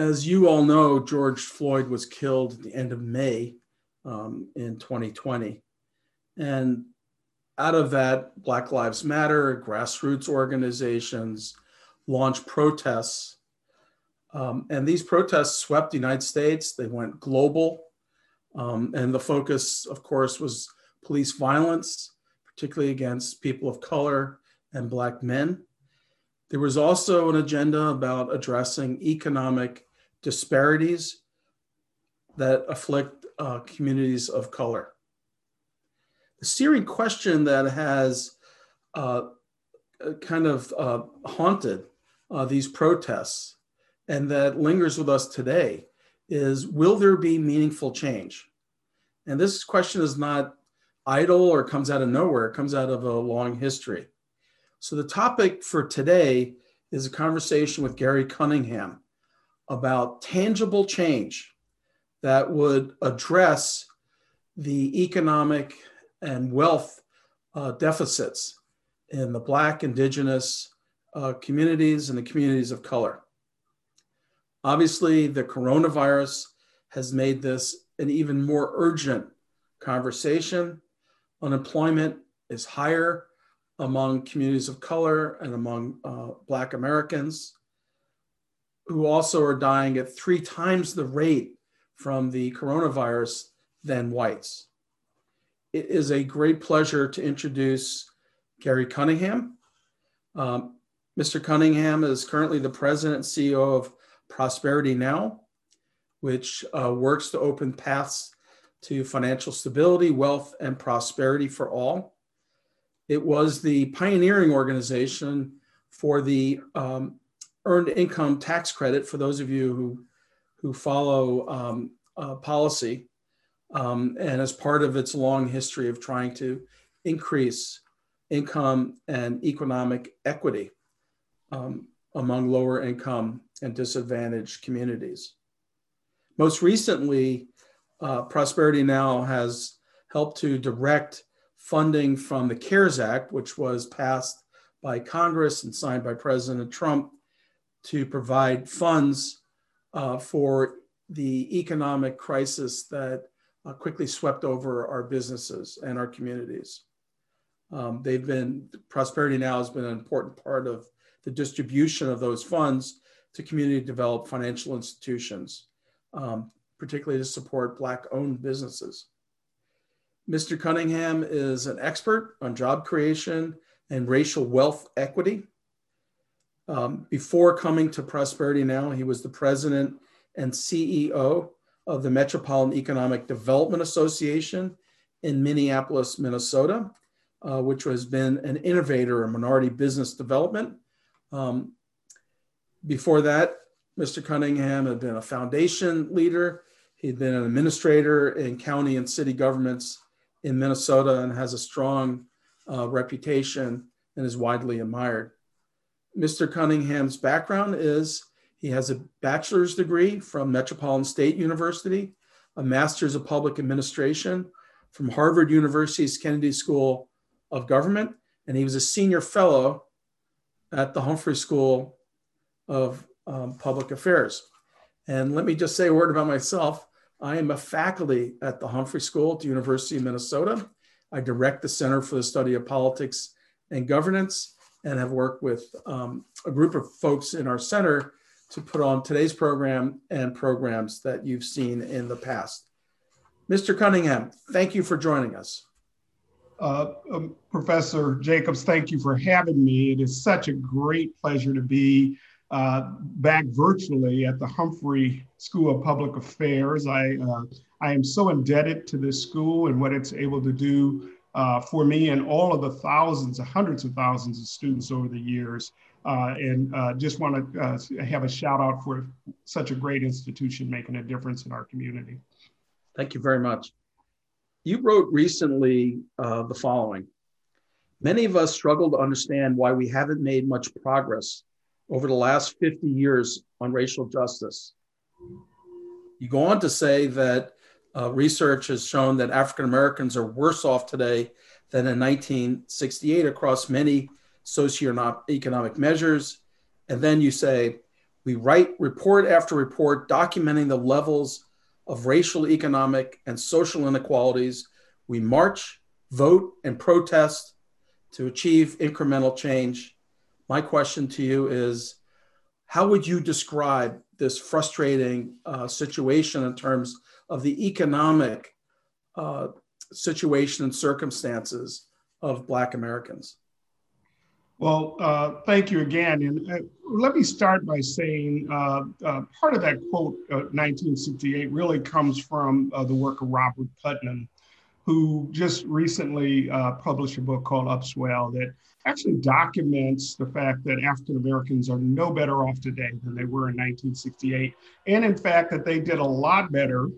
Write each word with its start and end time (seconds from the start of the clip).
As 0.00 0.26
you 0.26 0.48
all 0.48 0.64
know, 0.64 0.98
George 0.98 1.40
Floyd 1.40 1.88
was 1.88 2.06
killed 2.06 2.54
at 2.54 2.62
the 2.62 2.74
end 2.74 2.90
of 2.90 3.02
May 3.02 3.56
um, 4.06 4.48
in 4.56 4.78
2020. 4.78 5.62
And 6.38 6.86
out 7.58 7.74
of 7.74 7.90
that, 7.90 8.32
Black 8.40 8.72
Lives 8.72 9.04
Matter, 9.04 9.62
grassroots 9.62 10.26
organizations 10.26 11.54
launched 12.06 12.46
protests. 12.46 13.36
Um, 14.32 14.64
and 14.70 14.88
these 14.88 15.02
protests 15.02 15.58
swept 15.58 15.90
the 15.90 15.98
United 15.98 16.22
States, 16.22 16.72
they 16.72 16.86
went 16.86 17.20
global. 17.20 17.82
Um, 18.54 18.94
and 18.96 19.12
the 19.12 19.20
focus, 19.20 19.84
of 19.84 20.02
course, 20.02 20.40
was 20.40 20.66
police 21.04 21.32
violence, 21.32 22.12
particularly 22.46 22.90
against 22.90 23.42
people 23.42 23.68
of 23.68 23.82
color 23.82 24.38
and 24.72 24.88
Black 24.88 25.22
men. 25.22 25.62
There 26.48 26.58
was 26.58 26.78
also 26.78 27.28
an 27.28 27.36
agenda 27.36 27.88
about 27.88 28.34
addressing 28.34 29.02
economic 29.02 29.84
disparities 30.22 31.22
that 32.36 32.64
afflict 32.68 33.26
uh, 33.38 33.60
communities 33.60 34.28
of 34.28 34.50
color. 34.50 34.92
The 36.40 36.46
searing 36.46 36.84
question 36.84 37.44
that 37.44 37.66
has 37.66 38.36
uh, 38.94 39.22
kind 40.20 40.46
of 40.46 40.72
uh, 40.78 41.02
haunted 41.26 41.84
uh, 42.30 42.44
these 42.44 42.68
protests 42.68 43.56
and 44.08 44.30
that 44.30 44.58
lingers 44.58 44.98
with 44.98 45.08
us 45.08 45.28
today 45.28 45.86
is 46.28 46.66
will 46.66 46.96
there 46.96 47.16
be 47.16 47.38
meaningful 47.38 47.92
change? 47.92 48.48
And 49.26 49.38
this 49.38 49.64
question 49.64 50.02
is 50.02 50.16
not 50.16 50.54
idle 51.06 51.48
or 51.48 51.64
comes 51.64 51.90
out 51.90 52.02
of 52.02 52.08
nowhere, 52.08 52.46
it 52.46 52.54
comes 52.54 52.74
out 52.74 52.88
of 52.88 53.04
a 53.04 53.12
long 53.12 53.58
history. 53.58 54.06
So 54.78 54.96
the 54.96 55.04
topic 55.04 55.62
for 55.62 55.86
today 55.86 56.54
is 56.90 57.06
a 57.06 57.10
conversation 57.10 57.84
with 57.84 57.96
Gary 57.96 58.24
Cunningham 58.24 59.00
about 59.70 60.20
tangible 60.20 60.84
change 60.84 61.54
that 62.22 62.50
would 62.50 62.92
address 63.00 63.86
the 64.56 65.02
economic 65.02 65.74
and 66.20 66.52
wealth 66.52 67.00
uh, 67.54 67.72
deficits 67.72 68.58
in 69.10 69.32
the 69.32 69.40
Black, 69.40 69.82
Indigenous 69.82 70.74
uh, 71.14 71.32
communities 71.34 72.10
and 72.10 72.18
the 72.18 72.22
communities 72.22 72.72
of 72.72 72.82
color. 72.82 73.20
Obviously, 74.62 75.28
the 75.28 75.44
coronavirus 75.44 76.44
has 76.88 77.12
made 77.12 77.40
this 77.40 77.84
an 77.98 78.10
even 78.10 78.44
more 78.44 78.72
urgent 78.74 79.26
conversation. 79.80 80.80
Unemployment 81.42 82.16
is 82.50 82.66
higher 82.66 83.26
among 83.78 84.22
communities 84.22 84.68
of 84.68 84.80
color 84.80 85.38
and 85.40 85.54
among 85.54 85.98
uh, 86.04 86.28
Black 86.46 86.74
Americans 86.74 87.54
who 88.90 89.06
also 89.06 89.40
are 89.44 89.54
dying 89.54 89.98
at 89.98 90.16
three 90.16 90.40
times 90.40 90.94
the 90.94 91.04
rate 91.04 91.52
from 91.94 92.28
the 92.28 92.50
coronavirus 92.50 93.44
than 93.84 94.10
whites. 94.10 94.66
It 95.72 95.86
is 95.86 96.10
a 96.10 96.24
great 96.24 96.60
pleasure 96.60 97.06
to 97.06 97.22
introduce 97.22 98.10
Gary 98.60 98.86
Cunningham. 98.86 99.58
Um, 100.34 100.74
Mr. 101.16 101.40
Cunningham 101.40 102.02
is 102.02 102.24
currently 102.24 102.58
the 102.58 102.68
president 102.68 103.14
and 103.14 103.24
CEO 103.24 103.76
of 103.78 103.92
Prosperity 104.28 104.94
Now, 104.94 105.42
which 106.20 106.64
uh, 106.76 106.92
works 106.92 107.30
to 107.30 107.38
open 107.38 107.72
paths 107.72 108.34
to 108.82 109.04
financial 109.04 109.52
stability, 109.52 110.10
wealth, 110.10 110.56
and 110.60 110.76
prosperity 110.76 111.46
for 111.46 111.70
all. 111.70 112.16
It 113.08 113.24
was 113.24 113.62
the 113.62 113.86
pioneering 113.86 114.50
organization 114.50 115.60
for 115.90 116.20
the 116.22 116.60
um, 116.74 117.19
earned 117.64 117.88
income 117.88 118.38
tax 118.38 118.72
credit 118.72 119.06
for 119.06 119.16
those 119.16 119.40
of 119.40 119.50
you 119.50 119.74
who, 119.74 120.04
who 120.60 120.72
follow 120.72 121.48
um, 121.48 121.90
uh, 122.16 122.34
policy. 122.36 123.08
Um, 123.72 124.16
and 124.18 124.40
as 124.40 124.52
part 124.52 124.82
of 124.82 124.96
its 124.96 125.14
long 125.14 125.48
history 125.48 125.88
of 125.88 126.00
trying 126.00 126.34
to 126.34 126.62
increase 127.04 127.80
income 128.28 128.96
and 129.06 129.44
economic 129.44 130.12
equity 130.24 130.70
um, 131.52 131.88
among 132.14 132.48
lower 132.48 132.82
income 132.82 133.42
and 133.62 133.74
disadvantaged 133.74 134.62
communities. 134.62 135.34
Most 136.38 136.62
recently, 136.62 137.48
uh, 138.00 138.22
Prosperity 138.22 138.82
Now 138.82 139.22
has 139.22 139.76
helped 140.10 140.38
to 140.38 140.58
direct 140.58 141.22
funding 141.58 142.16
from 142.16 142.48
the 142.48 142.56
CARES 142.56 142.98
Act, 142.98 143.32
which 143.32 143.58
was 143.58 143.86
passed 143.86 144.42
by 144.82 144.98
Congress 144.98 145.64
and 145.64 145.74
signed 145.74 146.02
by 146.02 146.14
President 146.14 146.72
Trump 146.72 147.10
to 147.84 148.06
provide 148.06 148.68
funds 148.68 149.42
uh, 149.94 150.18
for 150.18 150.74
the 151.08 151.58
economic 151.58 152.18
crisis 152.18 152.84
that 152.84 153.24
uh, 153.66 153.72
quickly 153.72 154.06
swept 154.06 154.44
over 154.44 154.86
our 154.86 155.02
businesses 155.02 155.78
and 155.82 155.98
our 155.98 156.06
communities. 156.06 156.82
Um, 157.72 158.00
they've 158.02 158.26
been, 158.26 158.68
Prosperity 158.88 159.38
Now 159.38 159.58
has 159.58 159.70
been 159.70 159.84
an 159.84 159.92
important 159.92 160.42
part 160.42 160.66
of 160.66 160.86
the 161.24 161.30
distribution 161.30 162.08
of 162.08 162.20
those 162.20 162.42
funds 162.42 163.00
to 163.34 163.42
community 163.42 163.80
developed 163.80 164.28
financial 164.28 164.74
institutions, 164.74 165.66
um, 166.14 166.50
particularly 166.78 167.20
to 167.20 167.24
support 167.24 167.78
Black 167.78 168.06
owned 168.12 168.42
businesses. 168.42 169.06
Mr. 170.28 170.58
Cunningham 170.58 171.24
is 171.28 171.66
an 171.66 171.78
expert 171.80 172.36
on 172.40 172.54
job 172.54 172.84
creation 172.84 173.54
and 173.90 174.08
racial 174.08 174.44
wealth 174.44 174.88
equity. 174.96 175.42
Um, 176.70 177.04
before 177.10 177.56
coming 177.56 177.90
to 177.90 178.02
Prosperity 178.02 178.62
Now, 178.62 178.92
he 178.92 179.02
was 179.02 179.22
the 179.22 179.28
president 179.28 179.96
and 180.36 180.52
CEO 180.52 181.48
of 181.88 182.02
the 182.04 182.10
Metropolitan 182.10 182.78
Economic 182.78 183.26
Development 183.26 183.82
Association 183.82 184.76
in 185.24 185.42
Minneapolis, 185.42 186.20
Minnesota, 186.20 186.92
uh, 187.42 187.60
which 187.60 187.82
has 187.84 188.04
been 188.04 188.38
an 188.44 188.56
innovator 188.58 189.24
in 189.24 189.32
minority 189.32 189.68
business 189.68 190.14
development. 190.14 190.76
Um, 191.32 191.72
before 192.86 193.20
that, 193.22 193.56
Mr. 193.98 194.24
Cunningham 194.24 194.86
had 194.86 195.00
been 195.00 195.16
a 195.16 195.22
foundation 195.22 196.14
leader. 196.14 196.62
He'd 196.94 197.18
been 197.18 197.34
an 197.34 197.44
administrator 197.44 198.30
in 198.30 198.58
county 198.58 198.96
and 198.96 199.10
city 199.10 199.32
governments 199.32 199.98
in 200.44 200.56
Minnesota 200.56 201.22
and 201.22 201.36
has 201.36 201.52
a 201.52 201.58
strong 201.58 202.26
uh, 202.70 202.88
reputation 202.88 203.88
and 204.16 204.24
is 204.24 204.36
widely 204.36 204.78
admired. 204.78 205.32
Mr. 206.18 206.50
Cunningham's 206.50 207.16
background 207.16 207.76
is 207.78 208.24
he 208.58 208.68
has 208.68 208.90
a 208.90 209.00
bachelor's 209.22 209.74
degree 209.74 210.20
from 210.20 210.52
Metropolitan 210.52 211.04
State 211.04 211.36
University, 211.36 212.12
a 212.56 212.62
master's 212.62 213.14
of 213.14 213.26
public 213.26 213.58
administration 213.58 214.46
from 214.92 215.08
Harvard 215.08 215.50
University's 215.50 216.18
Kennedy 216.18 216.52
School 216.52 217.08
of 217.50 217.66
Government, 217.66 218.12
and 218.46 218.56
he 218.56 218.64
was 218.64 218.74
a 218.74 218.80
senior 218.80 219.20
fellow 219.20 219.84
at 220.72 220.94
the 220.94 221.00
Humphrey 221.00 221.36
School 221.36 221.96
of 222.68 223.06
um, 223.26 223.54
Public 223.54 223.90
Affairs. 223.90 224.42
And 225.08 225.34
let 225.34 225.44
me 225.44 225.54
just 225.54 225.76
say 225.76 225.88
a 225.88 225.94
word 225.94 226.10
about 226.10 226.26
myself. 226.26 226.86
I 227.20 227.36
am 227.36 227.50
a 227.50 227.56
faculty 227.56 228.34
at 228.42 228.60
the 228.60 228.68
Humphrey 228.68 229.00
School 229.00 229.34
at 229.34 229.40
the 229.40 229.48
University 229.48 229.96
of 229.96 230.02
Minnesota. 230.02 230.68
I 231.12 231.20
direct 231.20 231.62
the 231.62 231.68
Center 231.68 232.02
for 232.02 232.16
the 232.16 232.22
Study 232.22 232.54
of 232.54 232.66
Politics 232.66 233.34
and 233.70 233.88
Governance 233.88 234.54
and 234.84 234.98
have 234.98 235.12
worked 235.12 235.42
with 235.42 235.64
um, 235.86 236.24
a 236.46 236.50
group 236.50 236.74
of 236.74 236.90
folks 236.94 237.34
in 237.34 237.46
our 237.46 237.58
center 237.58 238.14
to 238.50 238.60
put 238.60 238.80
on 238.80 239.02
today's 239.02 239.32
program 239.32 240.00
and 240.10 240.34
programs 240.34 241.02
that 241.02 241.24
you've 241.24 241.44
seen 241.44 241.82
in 241.82 242.08
the 242.08 242.16
past. 242.16 242.66
Mr. 243.50 243.76
Cunningham, 243.76 244.30
thank 244.52 244.74
you 244.74 244.82
for 244.82 244.96
joining 244.96 245.34
us. 245.34 245.66
Uh, 246.58 246.92
um, 247.12 247.34
Professor 247.50 248.16
Jacobs, 248.16 248.64
thank 248.64 248.90
you 248.90 249.00
for 249.00 249.16
having 249.16 249.64
me. 249.64 249.92
It 249.92 250.00
is 250.00 250.22
such 250.22 250.48
a 250.48 250.52
great 250.52 251.16
pleasure 251.20 251.54
to 251.54 251.62
be 251.62 252.18
uh, 252.50 252.90
back 253.00 253.44
virtually 253.46 254.26
at 254.26 254.38
the 254.38 254.46
Humphrey 254.46 255.26
School 255.38 255.76
of 255.76 255.84
Public 255.84 256.16
Affairs. 256.16 256.86
I, 256.86 257.16
uh, 257.16 257.42
I 257.80 257.92
am 257.92 258.04
so 258.04 258.28
indebted 258.28 258.86
to 258.88 258.98
this 258.98 259.22
school 259.22 259.68
and 259.68 259.80
what 259.80 259.92
it's 259.92 260.12
able 260.12 260.42
to 260.42 260.52
do 260.52 261.10
uh, 261.34 261.60
for 261.60 261.84
me 261.84 262.08
and 262.08 262.26
all 262.26 262.52
of 262.52 262.60
the 262.60 262.78
thousands, 262.80 263.38
hundreds 263.38 263.84
of 263.84 263.92
thousands 263.94 264.40
of 264.40 264.46
students 264.46 264.90
over 264.90 265.08
the 265.08 265.18
years. 265.18 265.72
Uh, 266.04 266.34
and 266.38 266.74
uh, 266.74 266.94
just 266.94 267.20
want 267.20 267.52
to 267.52 267.60
uh, 267.60 267.78
have 268.02 268.24
a 268.24 268.28
shout 268.28 268.60
out 268.60 268.82
for 268.82 269.06
such 269.44 269.70
a 269.70 269.74
great 269.74 270.02
institution 270.02 270.70
making 270.70 270.96
a 270.96 271.02
difference 271.02 271.44
in 271.44 271.52
our 271.52 271.64
community. 271.64 272.18
Thank 272.96 273.14
you 273.14 273.20
very 273.20 273.38
much. 273.38 273.72
You 274.64 274.80
wrote 274.80 275.08
recently 275.12 276.00
uh, 276.18 276.42
the 276.44 276.54
following 276.54 277.06
Many 278.02 278.24
of 278.24 278.34
us 278.34 278.54
struggle 278.54 278.90
to 278.92 278.96
understand 278.96 279.56
why 279.56 279.72
we 279.72 279.86
haven't 279.86 280.22
made 280.22 280.48
much 280.48 280.68
progress 280.82 281.42
over 281.90 282.06
the 282.06 282.14
last 282.14 282.58
50 282.58 282.86
years 282.88 283.42
on 283.60 283.72
racial 283.72 284.06
justice. 284.06 284.72
You 286.18 286.28
go 286.28 286.44
on 286.44 286.60
to 286.60 286.70
say 286.70 287.08
that 287.08 287.52
uh, 287.96 288.12
research 288.12 288.68
has 288.68 288.86
shown 288.86 289.16
that 289.18 289.30
African 289.30 289.64
Americans 289.64 290.16
are 290.16 290.26
worse 290.26 290.64
off 290.64 290.86
today 290.86 291.32
than 291.70 291.86
in 291.86 291.98
1968 291.98 293.26
across 293.26 293.68
many 293.68 294.08
socioeconomic 294.44 295.76
measures. 295.76 296.38
And 296.88 297.00
then 297.00 297.20
you 297.20 297.30
say, 297.30 297.76
We 298.24 298.34
write 298.34 298.70
report 298.78 299.26
after 299.26 299.54
report 299.54 300.08
documenting 300.08 300.68
the 300.68 300.78
levels 300.78 301.44
of 301.86 302.06
racial, 302.06 302.48
economic, 302.48 303.20
and 303.26 303.38
social 303.38 303.88
inequalities. 303.88 304.68
We 305.08 305.20
march, 305.20 305.80
vote, 306.10 306.52
and 306.64 306.78
protest 306.78 307.54
to 308.12 308.26
achieve 308.26 308.76
incremental 308.80 309.36
change. 309.36 309.96
My 310.48 310.60
question 310.60 311.06
to 311.08 311.22
you 311.22 311.48
is 311.48 311.96
how 312.66 312.86
would 312.88 313.06
you 313.06 313.20
describe 313.20 314.00
this 314.18 314.38
frustrating 314.38 315.34
uh, 315.44 315.66
situation 315.66 316.44
in 316.44 316.54
terms 316.54 317.00
of 317.30 317.42
the 317.42 317.66
economic 317.66 318.54
uh, 319.16 319.48
situation 319.92 320.64
and 320.64 320.74
circumstances 320.74 321.86
of 322.20 322.46
Black 322.46 322.74
Americans? 322.74 323.36
Well, 324.58 324.96
uh, 325.00 325.36
thank 325.46 325.70
you 325.70 325.80
again. 325.80 326.22
And 326.22 326.52
uh, 326.52 326.58
let 326.84 327.14
me 327.14 327.22
start 327.22 327.64
by 327.64 327.80
saying 327.80 328.46
uh, 328.52 328.82
uh 329.02 329.22
part 329.40 329.54
of 329.54 329.62
that 329.62 329.78
quote, 329.90 330.18
1968, 330.28 331.46
uh, 331.46 331.50
really 331.50 331.80
comes 331.80 332.20
from 332.20 332.70
uh, 332.74 332.84
the 332.84 332.94
work 332.94 333.22
of 333.22 333.28
Robert 333.28 333.68
Putnam, 333.82 334.28
who 334.84 335.28
just 335.30 335.64
recently 335.64 336.48
published 336.84 337.16
a 337.16 337.22
book 337.22 337.44
called 337.44 337.68
Upswing 337.68 338.32
that 338.34 338.52
actually 338.84 339.16
documents 339.16 340.14
the 340.14 340.26
fact 340.26 340.64
that 340.64 340.82
African 340.82 341.16
Americans 341.16 341.70
are 341.70 341.78
no 341.78 342.10
better 342.10 342.46
off 342.46 342.60
today 342.60 342.90
than 343.02 343.14
they 343.14 343.24
were 343.24 343.48
in 343.48 343.56
1968. 343.56 344.54
And 344.86 345.04
in 345.04 345.16
fact, 345.16 345.50
that 345.52 345.64
they 345.64 345.80
did 345.80 345.98
a 345.98 346.04
lot 346.04 346.52
better, 346.52 346.90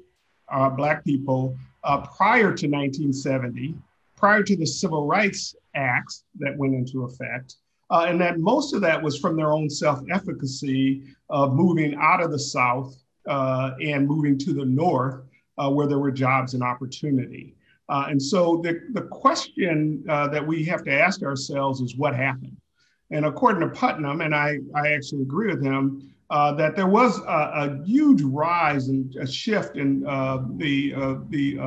Black 0.77 1.05
people, 1.05 1.57
prior 1.83 2.55
to 2.55 2.67
1970 2.69 3.75
prior 4.23 4.45
to 4.45 4.57
the 4.57 4.65
Civil 4.65 5.05
Rights 5.05 5.57
Acts 5.75 6.23
that 6.39 6.57
went 6.57 6.77
into 6.77 7.03
effect, 7.03 7.57
uh, 7.91 8.07
and 8.09 8.21
that 8.21 8.39
most 8.39 8.73
of 8.73 8.81
that 8.81 9.03
was 9.03 9.19
from 9.19 9.37
their 9.37 9.51
own 9.51 9.69
self 9.69 10.01
efficacy 10.13 11.03
of 11.29 11.55
moving 11.55 11.97
out 11.97 12.23
of 12.23 12.31
the 12.31 12.39
South 12.39 12.95
uh, 13.29 13.73
and 13.83 14.07
moving 14.07 14.39
to 14.39 14.53
the 14.53 14.65
North, 14.65 15.25
uh, 15.59 15.69
where 15.69 15.89
there 15.89 15.99
were 15.99 16.13
jobs 16.13 16.55
and 16.55 16.63
opportunity. 16.63 17.57
Uh, 17.89 18.07
and 18.11 18.23
so 18.23 18.61
the, 18.63 18.81
the 18.93 19.03
question 19.03 20.05
uh, 20.09 20.29
that 20.29 20.47
we 20.47 20.65
have 20.65 20.85
to 20.85 20.93
ask 20.93 21.25
ourselves 21.25 21.81
is 21.81 21.97
what 21.97 22.15
happened? 22.15 22.57
And 23.11 23.27
according 23.27 23.69
to 23.69 23.75
Putnam, 23.75 24.21
and 24.21 24.37
I, 24.37 24.59
I 24.73 24.93
actually 24.93 25.23
agree 25.23 25.53
with 25.53 25.63
him, 25.63 26.12
uh, 26.33 26.51
that 26.55 26.75
there 26.75 26.87
was 26.87 27.19
a, 27.19 27.23
a, 27.23 27.85
huge 27.85 28.23
rise 28.23 28.89
and 28.89 29.15
a 29.17 29.27
shift 29.27 29.77
in 29.77 30.05
uh, 30.07 30.39
the 30.57 30.95
uh, 30.95 31.15
the 31.29 31.59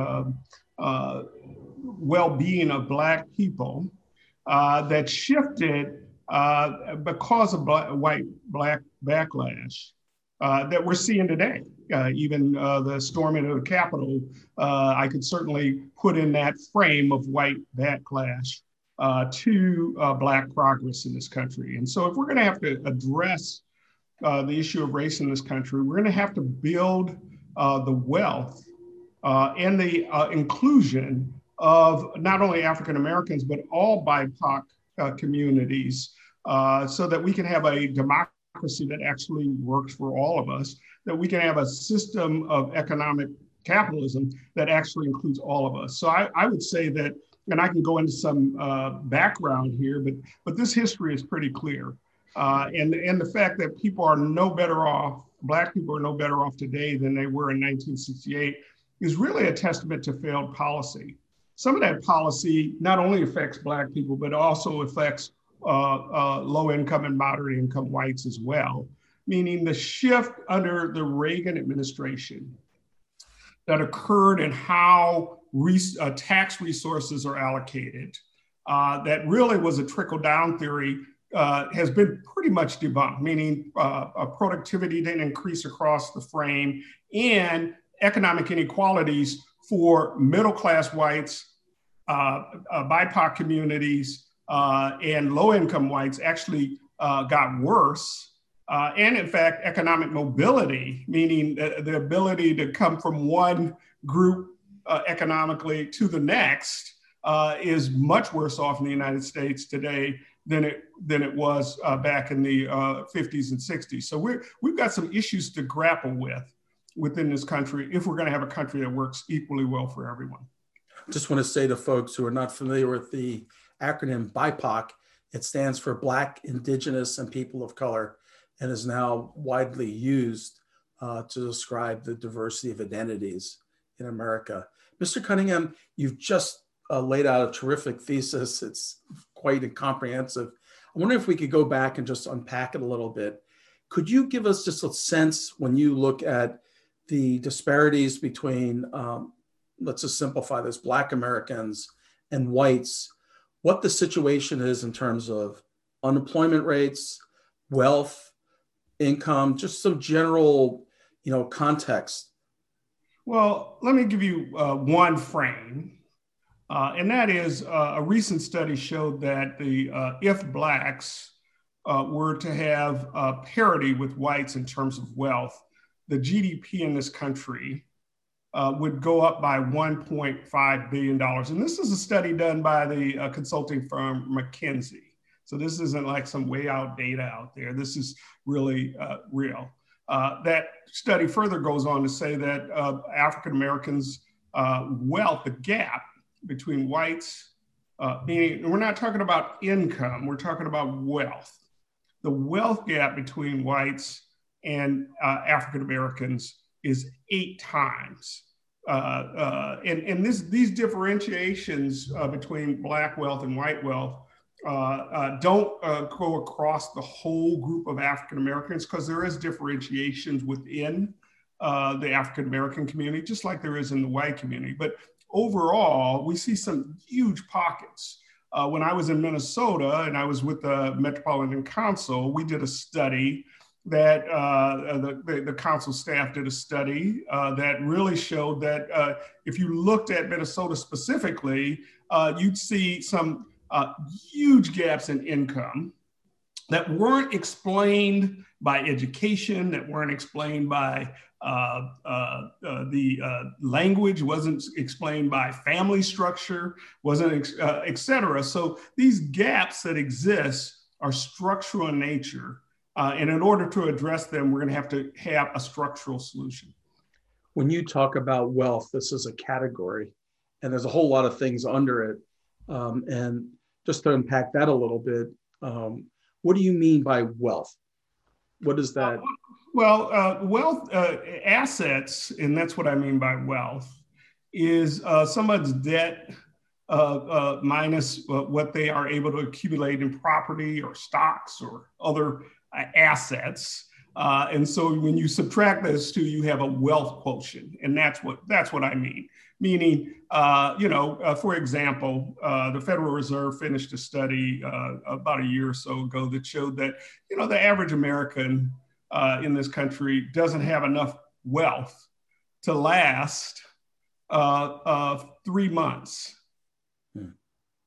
uh, 0.78 1.22
well-being 1.84 2.72
of 2.72 2.88
Black 2.88 3.30
people 3.32 3.88
uh, 4.46 4.82
that 4.88 5.08
shifted 5.08 6.06
uh, 6.28 6.96
because 6.96 7.54
of 7.54 7.64
black, 7.64 7.88
white 7.90 8.24
Black 8.48 8.80
backlash 9.04 9.90
uh, 10.40 10.66
that 10.66 10.84
we're 10.84 10.94
seeing 10.94 11.28
today. 11.28 11.62
Uh, 11.92 12.10
even 12.12 12.56
uh, 12.56 12.80
the 12.80 13.00
storming 13.00 13.48
of 13.48 13.54
the 13.54 13.62
Capitol, 13.62 14.20
uh, 14.58 14.94
I 14.96 15.06
could 15.06 15.24
certainly 15.24 15.84
put 15.96 16.16
in 16.16 16.32
that 16.32 16.54
frame 16.72 17.12
of 17.12 17.24
white 17.28 17.58
backlash 17.78 18.60
to 19.30 20.16
Black 20.18 20.52
progress 20.52 21.06
in 21.06 21.14
this 21.14 21.28
country. 21.28 21.76
And 21.76 21.88
so, 21.88 22.06
if 22.06 22.16
we're 22.16 22.24
going 22.24 22.38
to 22.38 22.44
have 22.44 22.60
to 22.62 22.82
address 22.84 23.62
the 24.20 24.58
issue 24.58 24.82
of 24.82 24.94
race 24.94 25.20
in 25.20 25.30
this 25.30 25.40
country, 25.40 25.82
we're 25.82 25.96
going 25.96 26.04
to 26.04 26.10
have 26.10 26.34
to 26.34 26.42
build 26.42 27.16
the 27.56 28.02
wealth 28.04 28.64
and 29.22 29.78
the 29.78 30.06
inclusion 30.32 31.32
of 31.58 32.04
not 32.18 32.42
only 32.42 32.62
African 32.62 32.96
Americans, 32.96 33.44
but 33.44 33.60
all 33.70 34.04
BIPOC 34.04 34.62
uh, 34.98 35.10
communities 35.12 36.12
uh, 36.44 36.86
so 36.86 37.06
that 37.06 37.22
we 37.22 37.32
can 37.32 37.44
have 37.44 37.64
a 37.64 37.86
democracy 37.86 38.86
that 38.86 39.00
actually 39.04 39.48
works 39.48 39.94
for 39.94 40.16
all 40.16 40.38
of 40.38 40.48
us, 40.48 40.76
that 41.04 41.16
we 41.16 41.28
can 41.28 41.40
have 41.40 41.58
a 41.58 41.66
system 41.66 42.48
of 42.50 42.74
economic 42.74 43.28
capitalism 43.64 44.30
that 44.54 44.68
actually 44.68 45.06
includes 45.06 45.38
all 45.38 45.66
of 45.66 45.76
us. 45.82 45.98
So 45.98 46.08
I, 46.08 46.28
I 46.36 46.46
would 46.46 46.62
say 46.62 46.88
that, 46.90 47.14
and 47.50 47.60
I 47.60 47.68
can 47.68 47.82
go 47.82 47.98
into 47.98 48.12
some 48.12 48.56
uh, 48.60 48.90
background 49.04 49.74
here, 49.74 50.00
but, 50.00 50.14
but 50.44 50.56
this 50.56 50.72
history 50.72 51.14
is 51.14 51.22
pretty 51.22 51.50
clear. 51.50 51.96
Uh, 52.36 52.68
and, 52.74 52.94
and 52.94 53.20
the 53.20 53.32
fact 53.32 53.58
that 53.58 53.80
people 53.80 54.04
are 54.04 54.16
no 54.16 54.50
better 54.50 54.86
off, 54.86 55.22
Black 55.42 55.74
people 55.74 55.96
are 55.96 56.00
no 56.00 56.12
better 56.12 56.44
off 56.44 56.56
today 56.56 56.96
than 56.96 57.14
they 57.14 57.26
were 57.26 57.50
in 57.50 57.60
1968 57.60 58.56
is 59.00 59.16
really 59.16 59.46
a 59.46 59.52
testament 59.52 60.02
to 60.04 60.12
failed 60.14 60.54
policy 60.54 61.16
some 61.56 61.74
of 61.74 61.80
that 61.80 62.02
policy 62.02 62.74
not 62.80 62.98
only 62.98 63.22
affects 63.22 63.58
Black 63.58 63.92
people, 63.92 64.14
but 64.14 64.32
also 64.32 64.82
affects 64.82 65.32
uh, 65.64 65.68
uh, 65.68 66.40
low 66.42 66.70
income 66.70 67.06
and 67.06 67.16
moderate 67.16 67.58
income 67.58 67.90
whites 67.90 68.26
as 68.26 68.38
well, 68.38 68.86
meaning 69.26 69.64
the 69.64 69.74
shift 69.74 70.32
under 70.50 70.92
the 70.92 71.02
Reagan 71.02 71.56
administration 71.56 72.56
that 73.66 73.80
occurred 73.80 74.40
in 74.40 74.52
how 74.52 75.38
res- 75.52 75.98
uh, 75.98 76.10
tax 76.14 76.60
resources 76.60 77.24
are 77.24 77.38
allocated, 77.38 78.16
uh, 78.66 79.02
that 79.04 79.26
really 79.26 79.56
was 79.56 79.78
a 79.78 79.84
trickle 79.84 80.18
down 80.18 80.58
theory. 80.58 80.98
Uh, 81.36 81.70
has 81.70 81.90
been 81.90 82.22
pretty 82.24 82.48
much 82.48 82.80
debunked, 82.80 83.20
meaning 83.20 83.70
uh, 83.76 84.24
productivity 84.38 85.02
didn't 85.02 85.20
increase 85.20 85.66
across 85.66 86.14
the 86.14 86.20
frame, 86.22 86.82
and 87.12 87.74
economic 88.00 88.50
inequalities 88.50 89.44
for 89.68 90.18
middle 90.18 90.50
class 90.50 90.94
whites, 90.94 91.44
uh, 92.08 92.42
uh, 92.72 92.84
BIPOC 92.84 93.36
communities, 93.36 94.28
uh, 94.48 94.92
and 95.02 95.34
low 95.34 95.52
income 95.52 95.90
whites 95.90 96.18
actually 96.24 96.78
got 96.98 97.60
worse. 97.60 98.32
And 98.70 99.18
in 99.18 99.26
fact, 99.26 99.60
economic 99.62 100.10
mobility, 100.10 101.04
meaning 101.06 101.56
the, 101.56 101.82
the 101.82 101.96
ability 101.96 102.54
to 102.54 102.72
come 102.72 102.98
from 102.98 103.26
one 103.26 103.76
group 104.06 104.56
economically 105.06 105.86
to 105.88 106.08
the 106.08 106.20
next, 106.20 106.94
is 107.60 107.90
much 107.90 108.32
worse 108.32 108.58
off 108.58 108.78
in 108.78 108.86
the 108.86 108.90
United 108.90 109.22
States 109.22 109.66
today 109.66 110.18
than 110.46 110.64
it 110.64 110.84
than 111.04 111.22
it 111.22 111.34
was 111.34 111.78
uh, 111.84 111.96
back 111.96 112.30
in 112.30 112.42
the 112.42 112.68
uh, 112.68 113.04
50s 113.14 113.50
and 113.50 113.60
60s. 113.60 114.04
So 114.04 114.18
we're 114.18 114.44
we've 114.62 114.76
got 114.76 114.92
some 114.92 115.12
issues 115.12 115.52
to 115.52 115.62
grapple 115.62 116.14
with 116.14 116.54
within 116.96 117.30
this 117.30 117.44
country 117.44 117.88
if 117.92 118.06
we're 118.06 118.16
going 118.16 118.26
to 118.26 118.32
have 118.32 118.42
a 118.42 118.46
country 118.46 118.80
that 118.80 118.90
works 118.90 119.24
equally 119.28 119.64
well 119.64 119.88
for 119.88 120.10
everyone. 120.10 120.46
Just 121.10 121.30
want 121.30 121.38
to 121.38 121.44
say 121.44 121.66
to 121.66 121.76
folks 121.76 122.14
who 122.14 122.24
are 122.26 122.30
not 122.30 122.50
familiar 122.50 122.88
with 122.88 123.10
the 123.10 123.46
acronym 123.80 124.32
BIPOC, 124.32 124.90
it 125.32 125.44
stands 125.44 125.78
for 125.78 125.94
Black, 125.94 126.40
Indigenous, 126.44 127.18
and 127.18 127.30
People 127.30 127.62
of 127.62 127.74
Color, 127.74 128.16
and 128.60 128.72
is 128.72 128.86
now 128.86 129.32
widely 129.36 129.90
used 129.90 130.60
uh, 131.00 131.22
to 131.24 131.46
describe 131.46 132.02
the 132.02 132.14
diversity 132.14 132.72
of 132.72 132.80
identities 132.80 133.58
in 133.98 134.06
America. 134.06 134.66
Mr. 135.00 135.22
Cunningham, 135.22 135.74
you've 135.96 136.18
just 136.18 136.62
uh, 136.90 137.00
laid 137.00 137.26
out 137.26 137.48
a 137.48 137.52
terrific 137.52 138.00
thesis. 138.00 138.62
It's 138.62 139.00
quite 139.36 139.74
comprehensive. 139.76 140.50
I 140.94 140.98
wonder 140.98 141.14
if 141.14 141.28
we 141.28 141.36
could 141.36 141.50
go 141.52 141.64
back 141.64 141.98
and 141.98 142.06
just 142.06 142.26
unpack 142.26 142.74
it 142.74 142.82
a 142.82 142.84
little 142.84 143.10
bit. 143.10 143.42
Could 143.88 144.10
you 144.10 144.26
give 144.26 144.46
us 144.46 144.64
just 144.64 144.82
a 144.82 144.92
sense 144.92 145.60
when 145.60 145.76
you 145.76 145.94
look 145.94 146.24
at 146.24 146.60
the 147.06 147.38
disparities 147.38 148.18
between, 148.18 148.84
um, 148.92 149.32
let's 149.78 150.02
just 150.02 150.18
simplify 150.18 150.60
this, 150.60 150.78
Black 150.78 151.12
Americans 151.12 151.88
and 152.32 152.50
whites, 152.50 153.12
what 153.62 153.82
the 153.82 153.90
situation 153.90 154.60
is 154.60 154.82
in 154.82 154.92
terms 154.92 155.30
of 155.30 155.62
unemployment 156.02 156.64
rates, 156.64 157.20
wealth, 157.70 158.32
income, 158.98 159.56
just 159.56 159.82
some 159.82 160.00
general, 160.00 160.86
you 161.22 161.30
know, 161.30 161.44
context. 161.44 162.30
Well, 163.24 163.78
let 163.82 163.94
me 163.94 164.04
give 164.04 164.22
you 164.22 164.56
uh, 164.56 164.76
one 164.76 165.16
frame, 165.16 165.95
uh, 166.68 166.94
and 166.96 167.10
that 167.10 167.30
is 167.30 167.62
uh, 167.62 167.94
a 167.96 168.02
recent 168.02 168.42
study 168.42 168.74
showed 168.74 169.20
that 169.20 169.58
the 169.58 169.90
uh, 169.90 170.12
if 170.20 170.44
blacks 170.52 171.32
uh, 171.84 172.04
were 172.08 172.36
to 172.36 172.52
have 172.52 173.08
uh, 173.14 173.34
parity 173.42 173.94
with 173.94 174.16
whites 174.16 174.56
in 174.56 174.64
terms 174.64 174.98
of 174.98 175.16
wealth, 175.16 175.62
the 176.08 176.18
GDP 176.18 176.80
in 176.80 176.94
this 176.94 177.08
country 177.08 177.84
uh, 178.52 178.74
would 178.80 179.00
go 179.00 179.20
up 179.20 179.40
by 179.40 179.58
$1.5 179.58 180.90
billion. 180.90 181.22
And 181.22 181.62
this 181.62 181.78
is 181.78 181.92
a 181.92 181.96
study 181.96 182.32
done 182.32 182.62
by 182.62 182.86
the 182.86 183.30
consulting 183.32 183.88
firm 183.88 184.26
McKinsey. 184.28 185.02
So 185.44 185.56
this 185.56 185.78
isn't 185.78 186.06
like 186.06 186.26
some 186.26 186.48
way 186.48 186.68
out 186.68 186.96
data 186.96 187.22
out 187.22 187.54
there. 187.54 187.72
This 187.72 187.96
is 187.96 188.16
really 188.46 188.96
real. 189.30 189.68
That 190.08 190.64
study 190.86 191.28
further 191.28 191.60
goes 191.60 191.86
on 191.86 192.02
to 192.02 192.08
say 192.08 192.34
that 192.34 192.70
African 193.14 193.52
Americans' 193.52 194.20
wealth, 194.54 195.44
the 195.44 195.50
gap 195.50 196.02
between 196.46 196.88
whites, 196.88 197.52
meaning 198.26 198.70
we're 198.70 198.78
not 198.78 198.96
talking 198.96 199.20
about 199.20 199.56
income, 199.62 200.26
we're 200.26 200.36
talking 200.36 200.66
about 200.66 201.02
wealth. 201.02 201.52
The 202.22 202.30
wealth 202.30 202.86
gap 202.86 203.14
between 203.16 203.64
whites 203.64 204.22
and 204.64 205.08
African 205.22 205.82
Americans 205.82 206.56
is 206.82 207.10
eight 207.30 207.60
times. 207.60 208.42
Uh, 208.88 208.92
uh, 209.36 209.80
and 209.84 210.02
and 210.04 210.24
this, 210.24 210.42
these 210.42 210.70
differentiations 210.70 212.12
uh, 212.16 212.28
between 212.28 212.80
black 212.80 213.18
wealth 213.18 213.42
and 213.42 213.56
white 213.56 213.82
wealth 213.82 214.16
uh, 214.64 214.70
uh, 214.70 215.40
don't 215.40 215.72
uh, 215.82 216.02
go 216.02 216.42
across 216.42 216.92
the 216.92 217.00
whole 217.00 217.58
group 217.58 217.86
of 217.86 217.98
African 217.98 218.38
Americans 218.38 218.86
because 218.86 219.06
there 219.06 219.24
is 219.24 219.36
differentiations 219.36 220.44
within 220.44 221.14
uh, 221.60 221.96
the 221.98 222.12
African 222.12 222.46
American 222.46 222.86
community, 222.86 223.22
just 223.22 223.44
like 223.44 223.60
there 223.60 223.76
is 223.76 223.92
in 223.92 224.02
the 224.02 224.08
white 224.08 224.36
community. 224.36 224.74
But 224.78 224.94
overall, 225.36 226.24
we 226.24 226.34
see 226.34 226.56
some 226.56 226.96
huge 227.06 227.46
pockets. 227.48 228.18
Uh, 228.52 228.66
when 228.66 228.82
I 228.82 228.92
was 228.94 229.10
in 229.10 229.20
Minnesota 229.20 230.04
and 230.06 230.16
I 230.16 230.24
was 230.24 230.42
with 230.42 230.62
the 230.62 230.94
Metropolitan 230.98 231.62
Council, 231.62 232.32
we 232.32 232.42
did 232.42 232.62
a 232.62 232.66
study 232.66 233.44
that 233.84 234.26
uh, 234.28 234.98
the, 234.98 235.22
the, 235.26 235.40
the, 235.42 235.52
council 235.52 235.92
staff 235.92 236.34
did 236.34 236.46
a 236.46 236.50
study 236.50 237.22
uh, 237.30 237.54
that 237.54 237.80
really 237.82 238.16
showed 238.16 238.60
that 238.60 238.90
uh, 238.90 239.14
if 239.44 239.60
you 239.60 239.80
looked 239.80 240.10
at 240.10 240.28
Minnesota 240.28 240.74
specifically, 240.74 241.80
uh, 242.10 242.32
you'd 242.36 242.58
see 242.58 243.00
some 243.00 243.46
uh, 243.70 243.92
huge 244.32 244.72
gaps 244.72 245.08
in 245.08 245.24
income 245.24 245.92
that 246.68 246.90
weren't 246.90 247.32
explained 247.32 248.44
by 248.60 248.80
education, 248.80 249.70
that 249.70 249.88
weren't 249.88 250.10
explained 250.10 250.68
by 250.68 251.12
uh, 251.42 251.88
uh, 252.04 252.48
uh, 252.66 252.84
the 252.90 253.20
uh, 253.22 253.44
language 253.60 254.22
wasn't 254.22 254.62
explained 254.76 255.30
by 255.30 255.52
family 255.52 256.02
structure, 256.02 256.74
wasn't, 257.02 257.52
uh, 257.60 257.82
et 257.84 257.98
cetera. 257.98 258.42
So 258.42 258.78
these 258.96 259.20
gaps 259.20 259.82
that 259.82 259.96
exist 259.96 260.74
are 261.00 261.12
structural 261.12 261.88
in 261.88 261.98
nature. 261.98 262.62
Uh, 262.96 263.14
and 263.18 263.28
in 263.28 263.42
order 263.42 263.68
to 263.68 263.84
address 263.84 264.26
them, 264.26 264.50
we're 264.50 264.60
going 264.60 264.70
to 264.70 264.74
have 264.74 264.88
to 264.88 265.12
have 265.18 265.50
a 265.54 265.60
structural 265.60 266.18
solution. 266.18 266.72
When 267.52 267.68
you 267.68 267.84
talk 267.84 268.16
about 268.16 268.52
wealth, 268.52 268.88
this 268.92 269.12
is 269.12 269.26
a 269.26 269.32
category, 269.34 270.08
and 270.62 270.72
there's 270.72 270.86
a 270.86 270.88
whole 270.88 271.08
lot 271.08 271.26
of 271.26 271.38
things 271.38 271.66
under 271.66 272.10
it. 272.10 272.18
Um, 272.68 273.04
and 273.08 273.46
just 273.84 274.02
to 274.04 274.14
unpack 274.14 274.52
that 274.54 274.68
a 274.68 274.74
little 274.74 274.98
bit, 274.98 275.28
um, 275.62 276.06
what 276.46 276.54
do 276.54 276.62
you 276.62 276.72
mean 276.72 277.02
by 277.02 277.22
wealth? 277.40 277.74
What 278.60 278.78
is 278.78 278.94
that? 278.94 279.18
Well, 279.74 280.12
uh, 280.12 280.44
wealth, 280.44 280.88
uh, 280.94 281.16
assets, 281.44 282.30
and 282.30 282.56
that's 282.56 282.76
what 282.76 282.86
I 282.86 282.94
mean 282.94 283.18
by 283.18 283.34
wealth, 283.34 283.92
is 284.52 285.02
uh, 285.04 285.26
someone's 285.26 285.72
debt 285.72 286.30
uh, 286.88 286.92
uh, 286.92 287.60
minus 287.64 288.20
uh, 288.30 288.42
what 288.42 288.72
they 288.72 288.88
are 288.90 289.08
able 289.08 289.32
to 289.32 289.38
accumulate 289.38 290.00
in 290.02 290.20
property 290.20 290.80
or 290.80 290.94
stocks 290.94 291.60
or 291.60 291.90
other 292.00 292.42
assets. 292.94 293.88
And 294.16 294.68
so 294.68 294.98
when 294.98 295.16
you 295.16 295.28
subtract 295.28 295.84
those 295.84 296.12
two, 296.12 296.24
you 296.24 296.42
have 296.42 296.60
a 296.60 296.66
wealth 296.66 297.20
quotient, 297.20 297.76
and 297.82 297.96
that's 297.96 298.22
what 298.22 298.38
that's 298.48 298.72
what 298.72 298.82
I 298.82 298.94
mean. 298.94 299.28
Meaning, 299.60 300.14
you 300.78 300.88
know, 300.88 301.36
for 301.40 301.56
example, 301.56 302.36
the 302.42 302.82
Federal 302.84 303.12
Reserve 303.12 303.58
finished 303.58 303.92
a 303.92 303.98
study 303.98 304.62
about 305.06 305.40
a 305.40 305.44
year 305.44 305.70
or 305.70 305.74
so 305.74 306.02
ago 306.02 306.26
that 306.26 306.46
showed 306.46 306.76
that 306.76 306.94
you 307.30 307.36
know 307.36 307.46
the 307.46 307.60
average 307.60 307.92
American 307.92 308.72
uh, 309.10 309.40
in 309.42 309.54
this 309.54 309.68
country 309.68 310.28
doesn't 310.32 310.60
have 310.60 310.84
enough 310.84 311.16
wealth 311.44 312.08
to 312.62 312.74
last 312.74 313.62
uh, 314.30 314.78
uh, 314.84 315.24
three 315.44 315.68
months. 315.68 316.34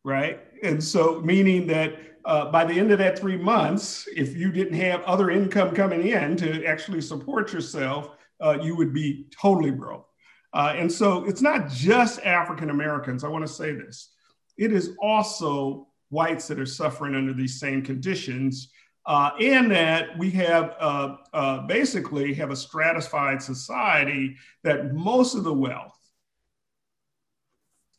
Right? 0.03 0.39
And 0.63 0.83
so, 0.83 1.21
meaning 1.21 1.67
that 1.67 1.95
uh, 2.25 2.51
by 2.51 2.65
the 2.65 2.73
end 2.73 2.91
of 2.91 2.99
that 2.99 3.17
three 3.17 3.37
months, 3.37 4.07
if 4.15 4.35
you 4.35 4.51
didn't 4.51 4.75
have 4.75 5.01
other 5.03 5.29
income 5.29 5.73
coming 5.73 6.07
in 6.07 6.35
to 6.37 6.65
actually 6.65 7.01
support 7.01 7.53
yourself, 7.53 8.11
uh, 8.41 8.57
you 8.61 8.75
would 8.75 8.93
be 8.93 9.27
totally 9.31 9.71
broke. 9.71 10.07
Uh, 10.53 10.73
and 10.75 10.91
so, 10.91 11.25
it's 11.25 11.41
not 11.41 11.69
just 11.69 12.19
African 12.21 12.69
Americans. 12.69 13.23
I 13.23 13.27
want 13.27 13.45
to 13.45 13.53
say 13.53 13.73
this 13.73 14.11
it 14.57 14.73
is 14.73 14.95
also 15.01 15.87
whites 16.09 16.47
that 16.47 16.59
are 16.59 16.65
suffering 16.65 17.15
under 17.15 17.33
these 17.33 17.59
same 17.59 17.81
conditions 17.81 18.71
uh, 19.05 19.31
and 19.39 19.71
that 19.71 20.17
we 20.17 20.29
have 20.31 20.75
uh, 20.79 21.15
uh, 21.33 21.59
basically 21.65 22.33
have 22.33 22.51
a 22.51 22.55
stratified 22.55 23.41
society 23.41 24.35
that 24.63 24.93
most 24.93 25.35
of 25.35 25.43
the 25.43 25.53
wealth 25.53 25.98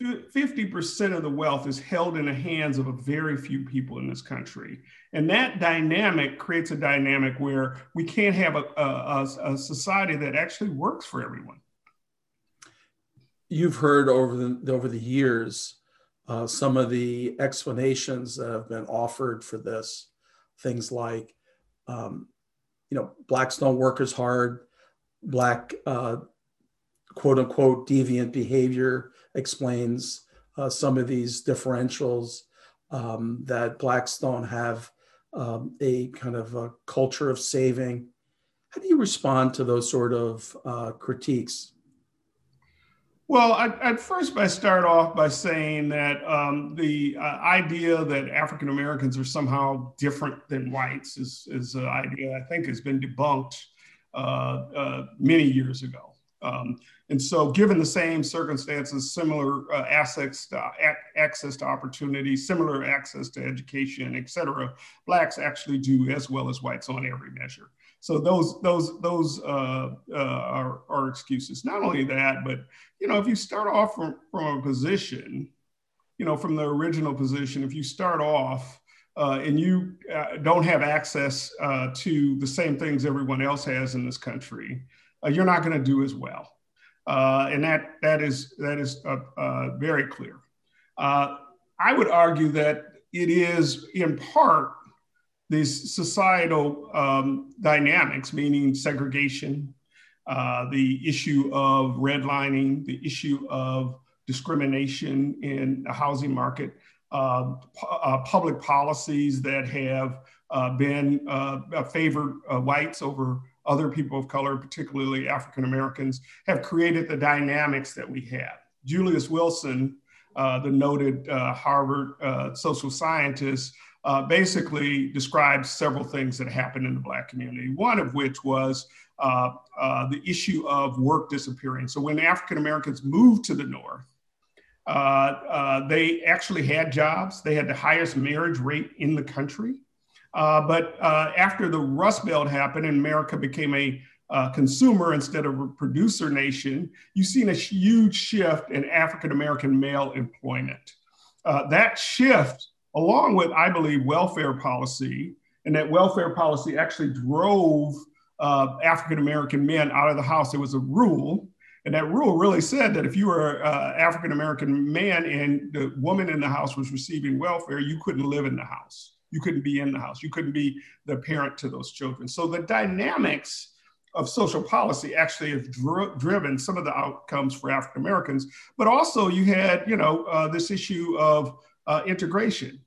50% 0.03 1.15
of 1.15 1.23
the 1.23 1.31
wealth 1.31 1.67
is 1.67 1.79
held 1.79 2.17
in 2.17 2.25
the 2.25 2.35
hands 2.35 2.79
of 2.79 2.87
a 2.87 2.93
very 2.93 3.37
few 3.37 3.67
people 3.67 3.99
in 3.99 4.09
this 4.09 4.23
country. 4.23 4.81
And 5.13 5.29
that 5.29 5.61
dynamic 5.61 6.39
creates 6.39 6.71
a 6.71 6.77
dynamic 6.77 7.39
where 7.39 7.77
we 7.95 8.05
can't 8.05 8.35
have 8.35 8.57
a, 8.57 8.65
a, 8.77 9.53
a 9.53 9.59
society 9.59 10.17
that 10.17 10.35
actually 10.35 10.71
works 10.71 11.05
for 11.05 11.23
everyone. 11.23 11.61
You've 13.51 13.77
heard 13.77 14.09
over 14.09 14.37
the, 14.37 14.73
over 14.73 14.89
the 14.89 14.99
years 14.99 15.77
uh, 16.29 16.47
some 16.47 16.77
of 16.77 16.89
the 16.89 17.37
explanations 17.39 18.37
that 18.37 18.49
have 18.49 18.69
been 18.69 18.87
offered 18.87 19.45
for 19.45 19.59
this 19.59 20.07
things 20.63 20.93
like, 20.93 21.35
um, 21.89 22.29
you 22.91 22.99
know, 22.99 23.13
blacks 23.29 23.57
don't 23.59 23.77
work 23.77 24.01
as 24.01 24.13
hard, 24.13 24.61
black 25.23 25.75
uh, 25.87 26.17
quote 27.15 27.39
unquote 27.39 27.89
deviant 27.89 28.33
behavior 28.33 29.10
explains 29.35 30.23
uh, 30.57 30.69
some 30.69 30.99
of 30.99 31.07
these 31.07 31.45
differentials 31.45 32.43
um, 32.91 33.43
that 33.45 33.79
blacks 33.79 34.19
don't 34.19 34.45
have 34.45 34.91
um, 35.33 35.77
a 35.81 36.09
kind 36.09 36.37
of 36.37 36.55
a 36.55 36.73
culture 36.87 37.31
of 37.31 37.39
saving. 37.39 38.09
How 38.71 38.81
do 38.81 38.89
you 38.89 38.97
respond 38.97 39.55
to 39.55 39.65
those 39.65 39.91
sort 39.91 40.13
of 40.13 40.57
uh, 40.65 40.93
critiques? 40.93 41.73
Well, 43.31 43.53
I'd, 43.53 44.01
first 44.01 44.37
I 44.37 44.49
start 44.49 44.85
off 44.85 45.15
by 45.15 45.29
saying 45.29 45.89
that 45.91 46.21
um, 46.27 46.75
the 46.75 47.17
uh, 47.17 47.23
idea 47.23 48.05
that 48.05 48.29
African 48.29 48.71
Americans 48.71 49.17
are 49.17 49.25
somehow 49.25 49.93
different 49.99 50.49
than 50.49 50.73
whites 50.73 51.17
is, 51.17 51.47
is 51.49 51.77
an 51.77 51.87
idea 51.87 52.37
I 52.37 52.41
think 52.49 52.67
has 52.67 52.81
been 52.81 52.99
debunked 52.99 53.57
uh, 54.15 54.17
uh, 54.77 55.07
many 55.21 55.45
years 55.45 55.85
ago. 55.85 56.15
Um, 56.43 56.77
and 57.11 57.21
so, 57.21 57.51
given 57.51 57.79
the 57.79 57.85
same 57.85 58.23
circumstances, 58.23 59.13
similar 59.13 59.71
uh, 59.73 59.85
access, 59.89 60.47
to, 60.47 60.71
access 61.17 61.57
to 61.57 61.65
opportunity, 61.65 62.37
similar 62.37 62.85
access 62.85 63.29
to 63.31 63.45
education, 63.45 64.15
et 64.15 64.31
cetera, 64.31 64.73
Blacks 65.07 65.37
actually 65.37 65.79
do 65.79 66.09
as 66.11 66.31
well 66.31 66.49
as 66.49 66.63
whites 66.63 66.89
on 66.89 67.05
every 67.05 67.33
measure. 67.33 67.71
So 67.99 68.19
those 68.19 68.61
those 68.63 68.99
those 69.01 69.43
uh, 69.43 69.91
uh, 70.11 70.17
are, 70.17 70.83
are 70.89 71.09
excuses. 71.09 71.65
Not 71.65 71.83
only 71.83 72.05
that, 72.05 72.45
but 72.45 72.61
you 73.01 73.09
know, 73.09 73.19
if 73.19 73.27
you 73.27 73.35
start 73.35 73.69
off 73.69 73.95
from, 73.97 74.17
from 74.31 74.59
a 74.59 74.63
position, 74.63 75.51
you 76.17 76.25
know, 76.25 76.37
from 76.37 76.55
the 76.55 76.63
original 76.65 77.13
position, 77.13 77.65
if 77.65 77.75
you 77.75 77.83
start 77.83 78.21
off 78.21 78.81
uh, 79.17 79.41
and 79.43 79.59
you 79.59 79.97
uh, 80.15 80.37
don't 80.43 80.63
have 80.63 80.81
access 80.83 81.53
uh, 81.61 81.89
to 81.97 82.39
the 82.39 82.47
same 82.47 82.79
things 82.79 83.05
everyone 83.05 83.43
else 83.43 83.65
has 83.65 83.97
in 83.97 84.07
this 84.07 84.17
country, 84.17 84.83
uh, 85.25 85.29
you're 85.29 85.45
not 85.45 85.63
going 85.63 85.77
to 85.77 85.85
do 85.85 86.05
as 86.05 86.15
well. 86.15 86.49
And 87.07 87.65
that 87.65 87.97
that 88.03 88.23
is 88.23 88.55
that 88.59 88.79
is 88.79 89.03
very 89.79 90.07
clear. 90.07 90.37
I 90.99 91.95
would 91.97 92.11
argue 92.11 92.49
that 92.53 92.85
it 93.13 93.31
is 93.31 93.87
in 93.95 94.19
part 94.19 94.73
these 95.49 95.95
societal 95.95 96.91
um, 96.95 97.53
dynamics, 97.61 98.33
meaning 98.33 98.75
segregation, 98.75 99.75
uh, 100.27 100.71
the 100.71 101.01
issue 101.07 101.51
of 101.53 101.97
redlining, 101.97 102.85
the 102.85 103.05
issue 103.05 103.47
of 103.51 103.99
discrimination 104.29 105.37
in 105.43 105.83
the 105.83 105.93
housing 105.93 106.33
market, 106.33 106.73
uh, 107.11 107.55
uh, 107.83 108.19
public 108.19 108.61
policies 108.63 109.43
that 109.43 109.67
have 109.69 110.21
uh, 110.51 110.71
been 110.71 111.21
uh, 111.29 111.83
favored 111.83 112.35
uh, 112.49 112.61
whites 112.61 113.03
over 113.03 113.41
other 113.67 113.89
people 113.89 114.19
of 114.19 114.29
color, 114.29 114.57
particularly 114.57 115.29
African 115.29 115.65
Americans, 115.65 116.21
have 116.47 116.63
created 116.63 117.09
the 117.09 117.17
dynamics 117.17 117.95
that 117.95 118.09
we 118.09 118.23
have. 118.27 118.59
Julius 118.85 119.29
Wilson, 119.29 119.97
the 120.37 120.71
noted 120.71 121.29
Harvard 121.29 122.57
social 122.57 122.91
scientist, 122.91 123.75
uh, 124.05 124.23
basically 124.23 125.09
described 125.09 125.67
several 125.67 126.05
things 126.05 126.39
that 126.39 126.49
happened 126.49 126.87
in 126.87 126.95
the 126.95 127.01
Black 127.01 127.29
community, 127.29 127.73
one 127.75 127.99
of 127.99 128.15
which 128.15 128.43
was 128.45 128.87
uh, 129.19 129.51
uh, 129.79 130.09
the 130.09 130.23
issue 130.25 130.67
of 130.67 130.99
work 130.99 131.29
disappearing. 131.29 131.87
So 131.87 132.01
when 132.01 132.19
African 132.19 132.59
Americans 132.59 133.03
moved 133.03 133.45
to 133.47 133.55
the 133.55 133.65
North, 133.65 134.07
uh, 134.87 134.91
uh, 134.91 135.89
they 135.89 136.23
actually 136.23 136.67
had 136.67 136.91
jobs. 136.91 137.43
They 137.43 137.55
had 137.55 137.69
the 137.69 137.75
highest 137.75 138.17
marriage 138.17 138.59
rate 138.59 138.93
in 138.99 139.15
the 139.15 139.23
country. 139.23 139.75
Uh, 140.35 140.61
but 140.67 140.97
after 141.01 141.69
the 141.69 141.79
Rust 141.79 142.25
Belt 142.25 142.49
happened 142.49 142.87
and 142.87 142.99
America 142.99 143.37
became 143.37 143.75
a 143.75 144.03
consumer 144.55 145.15
instead 145.15 145.47
of 145.47 145.61
a 145.61 145.67
producer 145.69 146.31
nation, 146.31 146.91
you've 147.15 147.27
seen 147.27 147.49
a 147.49 147.55
huge 147.55 148.15
shift 148.15 148.71
in 148.71 148.85
African 148.89 149.33
American 149.33 149.79
male 149.79 150.13
employment. 150.13 150.95
that 151.45 151.99
shift 151.99 152.69
along 152.95 153.37
with, 153.37 153.51
I 153.53 153.71
believe, 153.71 154.05
welfare 154.05 154.55
policy, 154.55 155.35
and 155.65 155.75
that 155.75 155.91
welfare 155.91 156.31
policy 156.35 156.77
actually 156.77 157.13
drove 157.13 157.95
uh, 158.39 158.79
African 158.83 159.19
American 159.19 159.65
men 159.65 159.91
out 159.93 160.09
of 160.09 160.17
the 160.17 160.23
house. 160.23 160.55
It 160.55 160.61
was 160.61 160.75
a 160.75 160.79
rule. 160.79 161.49
And 161.85 161.95
that 161.95 162.11
rule 162.11 162.37
really 162.37 162.61
said 162.61 162.93
that 162.95 163.07
if 163.07 163.17
you 163.17 163.27
were 163.27 163.63
an 163.63 164.01
African 164.01 164.33
American 164.33 164.93
man 164.93 165.25
and 165.25 165.73
the 165.73 165.95
woman 165.99 166.29
in 166.29 166.41
the 166.41 166.49
house 166.49 166.77
was 166.77 166.93
receiving 166.93 167.39
welfare, 167.39 167.79
you 167.79 167.99
couldn't 168.03 168.25
live 168.25 168.45
in 168.45 168.57
the 168.57 168.65
house. 168.65 169.13
You 169.31 169.41
couldn't 169.41 169.65
be 169.65 169.81
in 169.81 169.93
the 169.93 169.99
house. 169.99 170.23
You 170.23 170.31
couldn't 170.31 170.53
be 170.53 170.81
the 171.07 171.17
parent 171.17 171.57
to 171.59 171.69
those 171.69 171.93
children. 171.93 172.29
So 172.29 172.47
the 172.47 172.61
dynamics 172.61 173.73
of 174.15 174.29
social 174.29 174.63
policy 174.63 175.15
actually 175.15 175.51
have 175.51 175.71
dri- 175.71 176.11
driven 176.19 176.59
some 176.59 176.77
of 176.77 176.85
the 176.85 176.97
outcomes 176.97 177.55
for 177.55 177.71
African 177.71 178.03
Americans. 178.03 178.47
But 178.77 178.89
also, 178.89 179.29
you 179.29 179.45
had, 179.45 179.85
you 179.87 179.97
know, 179.97 180.25
uh, 180.25 180.49
this 180.49 180.71
issue 180.71 181.17
of 181.19 181.57
uh, 181.87 182.03
integration. 182.07 182.81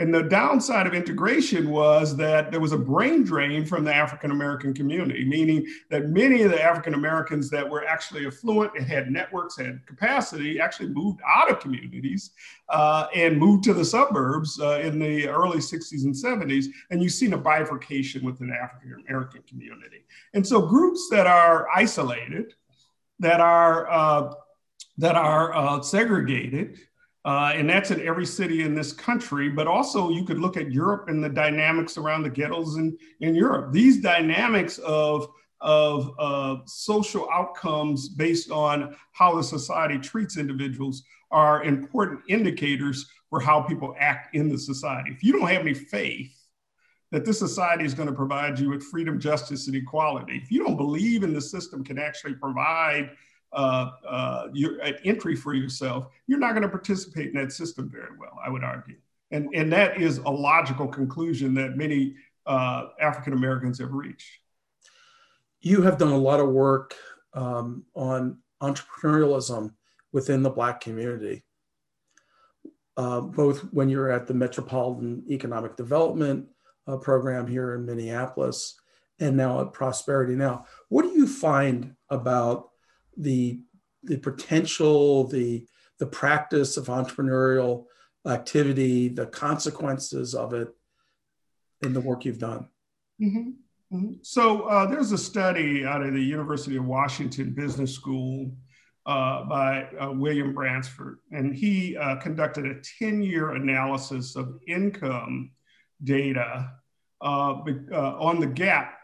And 0.00 0.14
the 0.14 0.22
downside 0.22 0.86
of 0.86 0.94
integration 0.94 1.68
was 1.68 2.16
that 2.16 2.50
there 2.50 2.58
was 2.58 2.72
a 2.72 2.78
brain 2.78 3.22
drain 3.22 3.66
from 3.66 3.84
the 3.84 3.94
African 3.94 4.30
American 4.30 4.72
community, 4.72 5.26
meaning 5.26 5.66
that 5.90 6.08
many 6.08 6.40
of 6.40 6.50
the 6.50 6.62
African 6.62 6.94
Americans 6.94 7.50
that 7.50 7.68
were 7.68 7.84
actually 7.84 8.26
affluent 8.26 8.72
and 8.76 8.86
had 8.86 9.10
networks, 9.10 9.58
had 9.58 9.86
capacity, 9.86 10.58
actually 10.58 10.88
moved 10.88 11.20
out 11.28 11.50
of 11.50 11.60
communities 11.60 12.30
uh, 12.70 13.08
and 13.14 13.36
moved 13.36 13.62
to 13.64 13.74
the 13.74 13.84
suburbs 13.84 14.58
uh, 14.58 14.80
in 14.82 14.98
the 14.98 15.28
early 15.28 15.58
60s 15.58 16.04
and 16.04 16.14
70s. 16.14 16.64
And 16.90 17.02
you've 17.02 17.12
seen 17.12 17.34
a 17.34 17.38
bifurcation 17.38 18.24
within 18.24 18.48
the 18.48 18.54
African 18.54 19.04
American 19.06 19.42
community. 19.42 20.06
And 20.32 20.46
so 20.46 20.62
groups 20.62 21.08
that 21.10 21.26
are 21.26 21.68
isolated, 21.74 22.54
that 23.18 23.40
are 23.40 23.90
uh, 23.90 24.32
that 24.96 25.16
are 25.16 25.54
uh, 25.54 25.82
segregated, 25.82 26.78
uh, 27.24 27.52
and 27.54 27.68
that's 27.68 27.90
in 27.90 28.00
every 28.06 28.24
city 28.24 28.62
in 28.62 28.74
this 28.74 28.92
country. 28.92 29.48
But 29.48 29.66
also, 29.66 30.10
you 30.10 30.24
could 30.24 30.38
look 30.38 30.56
at 30.56 30.72
Europe 30.72 31.08
and 31.08 31.22
the 31.22 31.28
dynamics 31.28 31.98
around 31.98 32.22
the 32.22 32.30
ghettos 32.30 32.76
in, 32.76 32.96
in 33.20 33.34
Europe. 33.34 33.72
These 33.72 34.00
dynamics 34.00 34.78
of, 34.78 35.28
of 35.60 36.10
uh, 36.18 36.56
social 36.66 37.28
outcomes 37.30 38.08
based 38.08 38.50
on 38.50 38.96
how 39.12 39.36
the 39.36 39.42
society 39.42 39.98
treats 39.98 40.38
individuals 40.38 41.02
are 41.30 41.62
important 41.64 42.20
indicators 42.28 43.06
for 43.28 43.38
how 43.38 43.60
people 43.60 43.94
act 43.98 44.34
in 44.34 44.48
the 44.48 44.58
society. 44.58 45.10
If 45.10 45.22
you 45.22 45.32
don't 45.32 45.48
have 45.48 45.60
any 45.60 45.74
faith 45.74 46.34
that 47.12 47.24
this 47.24 47.38
society 47.38 47.84
is 47.84 47.94
going 47.94 48.08
to 48.08 48.14
provide 48.14 48.58
you 48.58 48.70
with 48.70 48.82
freedom, 48.84 49.20
justice, 49.20 49.66
and 49.66 49.76
equality, 49.76 50.40
if 50.42 50.50
you 50.50 50.64
don't 50.64 50.76
believe 50.76 51.22
in 51.22 51.32
the 51.32 51.40
system 51.40 51.84
can 51.84 51.98
actually 51.98 52.34
provide 52.34 53.10
uh, 53.52 53.90
uh, 54.06 54.46
your, 54.52 54.80
an 54.80 54.94
entry 55.04 55.34
for 55.34 55.54
yourself, 55.54 56.06
you're 56.26 56.38
not 56.38 56.52
going 56.52 56.62
to 56.62 56.68
participate 56.68 57.28
in 57.28 57.34
that 57.34 57.52
system 57.52 57.90
very 57.90 58.16
well, 58.18 58.38
I 58.44 58.50
would 58.50 58.64
argue. 58.64 58.96
And, 59.30 59.48
and 59.54 59.72
that 59.72 60.00
is 60.00 60.18
a 60.18 60.30
logical 60.30 60.88
conclusion 60.88 61.54
that 61.54 61.76
many 61.76 62.16
uh, 62.46 62.88
African 63.00 63.32
Americans 63.32 63.78
have 63.78 63.92
reached. 63.92 64.38
You 65.60 65.82
have 65.82 65.98
done 65.98 66.12
a 66.12 66.18
lot 66.18 66.40
of 66.40 66.48
work 66.48 66.94
um, 67.34 67.84
on 67.94 68.38
entrepreneurialism 68.62 69.74
within 70.12 70.42
the 70.42 70.50
Black 70.50 70.80
community, 70.80 71.44
uh, 72.96 73.20
both 73.20 73.60
when 73.72 73.88
you're 73.88 74.10
at 74.10 74.26
the 74.26 74.34
Metropolitan 74.34 75.22
Economic 75.30 75.76
Development 75.76 76.46
uh, 76.86 76.96
Program 76.96 77.46
here 77.46 77.74
in 77.74 77.86
Minneapolis 77.86 78.80
and 79.20 79.36
now 79.36 79.60
at 79.60 79.72
Prosperity 79.72 80.34
Now. 80.34 80.66
What 80.88 81.02
do 81.02 81.10
you 81.10 81.26
find 81.26 81.94
about 82.08 82.69
the 83.20 83.60
the 84.02 84.18
potential, 84.18 85.26
the 85.28 85.66
the 85.98 86.06
practice 86.06 86.76
of 86.76 86.86
entrepreneurial 86.86 87.84
activity, 88.26 89.08
the 89.08 89.26
consequences 89.26 90.34
of 90.34 90.54
it 90.54 90.68
in 91.82 91.92
the 91.92 92.00
work 92.00 92.24
you've 92.24 92.38
done. 92.38 92.68
Mm-hmm. 93.20 93.50
Mm-hmm. 93.96 94.12
So 94.22 94.62
uh, 94.62 94.86
there's 94.86 95.12
a 95.12 95.18
study 95.18 95.84
out 95.84 96.02
of 96.02 96.14
the 96.14 96.22
University 96.22 96.76
of 96.76 96.84
Washington 96.84 97.52
Business 97.52 97.92
School 97.92 98.52
uh, 99.06 99.44
by 99.44 99.88
uh, 100.00 100.12
William 100.12 100.54
Bradford, 100.54 101.18
and 101.32 101.54
he 101.54 101.96
uh, 101.96 102.16
conducted 102.16 102.66
a 102.66 102.74
10-year 103.02 103.52
analysis 103.52 104.36
of 104.36 104.58
income 104.68 105.50
data 106.04 106.70
uh, 107.20 107.62
uh, 107.92 108.16
on 108.18 108.40
the 108.40 108.46
gap 108.46 108.99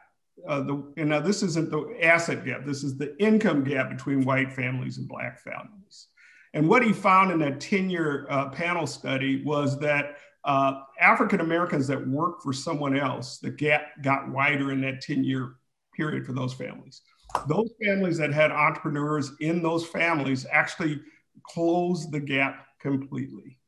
uh, 0.47 0.61
the, 0.61 0.93
and 0.97 1.09
now 1.09 1.21
this 1.21 1.43
isn't 1.43 1.71
the 1.71 1.99
asset 2.03 2.45
gap, 2.45 2.65
this 2.65 2.85
is 2.85 2.97
the 2.97 3.17
income 3.23 3.65
gap 3.65 3.91
between 3.91 4.25
white 4.25 4.53
families 4.53 4.99
and 4.99 5.09
black 5.09 5.41
families. 5.41 6.09
And 6.55 6.69
what 6.69 6.83
he 6.83 6.93
found 6.93 7.31
in 7.33 7.39
that 7.41 7.61
10 7.61 7.91
year 7.91 8.27
uh, 8.31 8.49
panel 8.51 8.87
study 8.87 9.43
was 9.45 9.79
that 9.81 10.17
uh, 10.45 10.81
African 11.01 11.41
Americans 11.41 11.87
that 11.89 12.07
worked 12.07 12.43
for 12.43 12.53
someone 12.53 12.97
else, 12.97 13.39
the 13.39 13.51
gap 13.51 13.83
got 14.03 14.31
wider 14.31 14.73
in 14.73 14.81
that 14.83 15.01
10 15.01 15.25
year 15.25 15.57
period 15.95 16.25
for 16.25 16.33
those 16.33 16.55
families. 16.55 17.03
Those 17.49 17.71
families 17.85 18.17
that 18.19 18.33
had 18.33 18.53
entrepreneurs 18.53 19.33
in 19.41 19.63
those 19.63 19.87
families 19.87 20.47
actually 20.51 21.01
closed 21.43 22.13
the 22.13 22.21
gap 22.21 22.67
completely 22.81 23.59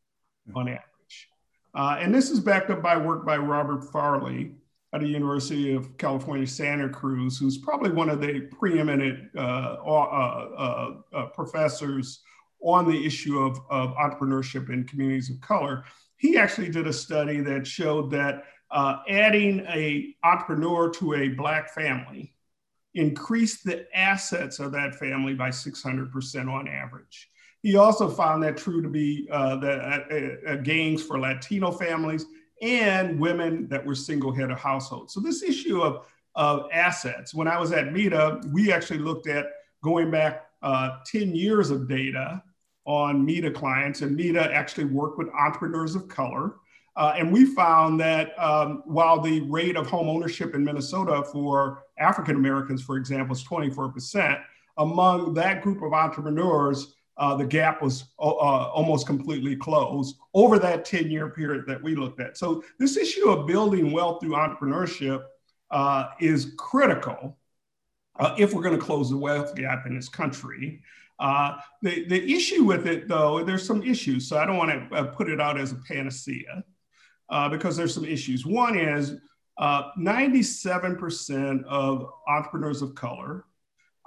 on 0.55 0.69
average. 0.69 1.29
Uh, 1.75 1.99
and 2.01 2.15
this 2.15 2.31
is 2.31 2.41
backed 2.41 2.71
up 2.71 2.83
by 2.83 2.97
work 2.97 3.27
by 3.27 3.37
Robert 3.37 3.93
Fairlie, 3.93 4.53
at 4.93 5.01
the 5.01 5.07
University 5.07 5.75
of 5.75 5.97
California, 5.99 6.47
Santa 6.47 6.89
Cruz, 6.89 7.39
who's 7.39 7.59
probably 7.59 7.91
one 7.91 8.09
of 8.09 8.21
the 8.21 8.49
preeminent 8.59 9.31
uh, 9.37 9.77
uh, 9.85 10.49
uh, 10.57 10.95
uh, 11.13 11.27
professors 11.27 12.21
on 12.61 12.89
the 12.89 13.07
issue 13.07 13.39
of, 13.39 13.61
of 13.71 13.95
entrepreneurship 13.97 14.71
in 14.71 14.85
communities 14.85 15.31
of 15.31 15.41
color. 15.41 15.85
He 16.17 16.39
actually 16.39 16.71
did 16.71 16.87
a 16.87 16.93
study 16.93 17.41
that 17.41 17.67
showed 17.67 18.11
that 18.13 18.45
uh, 18.71 18.97
adding 19.09 19.61
a 19.69 20.15
entrepreneur 20.25 20.91
to 20.91 21.15
a 21.15 21.29
black 21.29 21.73
family 21.73 22.35
increased 22.95 23.65
the 23.65 23.87
assets 23.97 24.59
of 24.59 24.73
that 24.73 24.95
family 24.95 25.35
by 25.35 25.51
600% 25.51 26.53
on 26.53 26.67
average. 26.67 27.29
He 27.63 27.77
also 27.77 28.09
found 28.09 28.43
that 28.43 28.57
true 28.57 28.83
to 28.83 28.89
be 28.89 29.29
uh, 29.31 29.57
the 29.57 30.61
gains 30.65 31.03
for 31.03 31.19
Latino 31.19 31.71
families 31.71 32.25
and 32.63 33.19
women 33.19 33.69
that 33.69 33.85
were 33.85 33.95
single 33.95 34.33
head 34.33 34.51
of 34.51 34.59
households. 34.59 35.15
So 35.15 35.21
this 35.21 35.43
issue 35.43 35.83
of, 35.83 36.07
of 36.35 36.69
assets, 36.73 37.35
when 37.35 37.49
I 37.49 37.59
was 37.59 37.73
at 37.73 37.93
MEDA, 37.93 38.43
we 38.53 38.73
actually 38.73 38.99
looked 38.99 39.29
at 39.29 39.47
going 39.83 40.11
back 40.11 40.47
uh, 40.63 40.99
10 41.07 41.35
years 41.35 41.71
of 41.71 41.89
data 41.89 42.43
on 42.85 43.25
MEDA 43.25 43.51
clients, 43.51 44.01
and 44.01 44.17
MEDA 44.17 44.53
actually 44.53 44.85
worked 44.85 45.19
with 45.19 45.29
entrepreneurs 45.29 45.95
of 45.95 46.09
color. 46.09 46.57
Uh, 46.97 47.15
and 47.17 47.33
we 47.33 47.45
found 47.45 48.01
that 48.01 48.37
um, 48.43 48.83
while 48.87 49.21
the 49.21 49.41
rate 49.43 49.77
of 49.77 49.87
home 49.87 50.09
ownership 50.09 50.55
in 50.55 50.65
Minnesota 50.65 51.23
for 51.33 51.85
African 51.99 52.35
Americans, 52.35 52.83
for 52.83 52.97
example, 52.97 53.37
is 53.37 53.45
24%, 53.45 54.43
among 54.79 55.35
that 55.35 55.63
group 55.63 55.83
of 55.83 55.93
entrepreneurs, 55.93 56.95
uh, 57.19 57.35
the 57.35 57.45
gap 57.45 57.83
was 57.83 58.05
uh, 58.19 58.29
uh 58.29 58.71
almost 58.73 59.07
completely 59.07 59.55
closed 59.57 60.17
over 60.35 60.59
that 60.59 60.85
10 60.85 61.11
year 61.11 61.29
period 61.29 61.65
that 61.67 61.83
we 61.83 61.97
looked 61.97 62.21
at. 62.21 62.39
So, 62.39 62.63
this 62.79 62.97
issue 62.97 63.29
of 63.29 63.47
building 63.47 63.93
wealth 63.93 64.21
through 64.21 64.37
entrepreneurship 64.37 65.25
uh, 65.71 66.07
is 66.21 66.55
critical 66.57 67.37
uh, 68.19 68.35
if 68.39 68.55
we're 68.55 68.63
going 68.63 68.79
to 68.79 68.85
close 68.85 69.11
the 69.11 69.17
wealth 69.17 69.55
gap 69.55 69.87
in 69.87 69.97
this 69.97 70.09
country. 70.09 70.83
Uh, 71.19 71.57
the, 71.83 72.07
the 72.09 72.33
issue 72.33 72.63
with 72.63 72.87
it, 72.87 73.09
though, 73.09 73.43
there's 73.43 73.67
some 73.67 73.83
issues. 73.83 74.29
So, 74.29 74.39
I 74.39 74.47
don't 74.47 74.57
want 74.57 74.93
to 74.93 75.05
put 75.07 75.29
it 75.29 75.41
out 75.41 75.59
as 75.59 75.73
a 75.73 75.77
panacea 75.77 76.63
because 77.51 77.77
there's 77.77 77.95
some 77.95 78.05
issues. 78.05 78.47
One 78.47 78.79
is 78.79 79.17
97% 79.61 81.65
of 81.65 82.13
entrepreneurs 82.29 82.81
of 82.81 82.95
color 82.95 83.45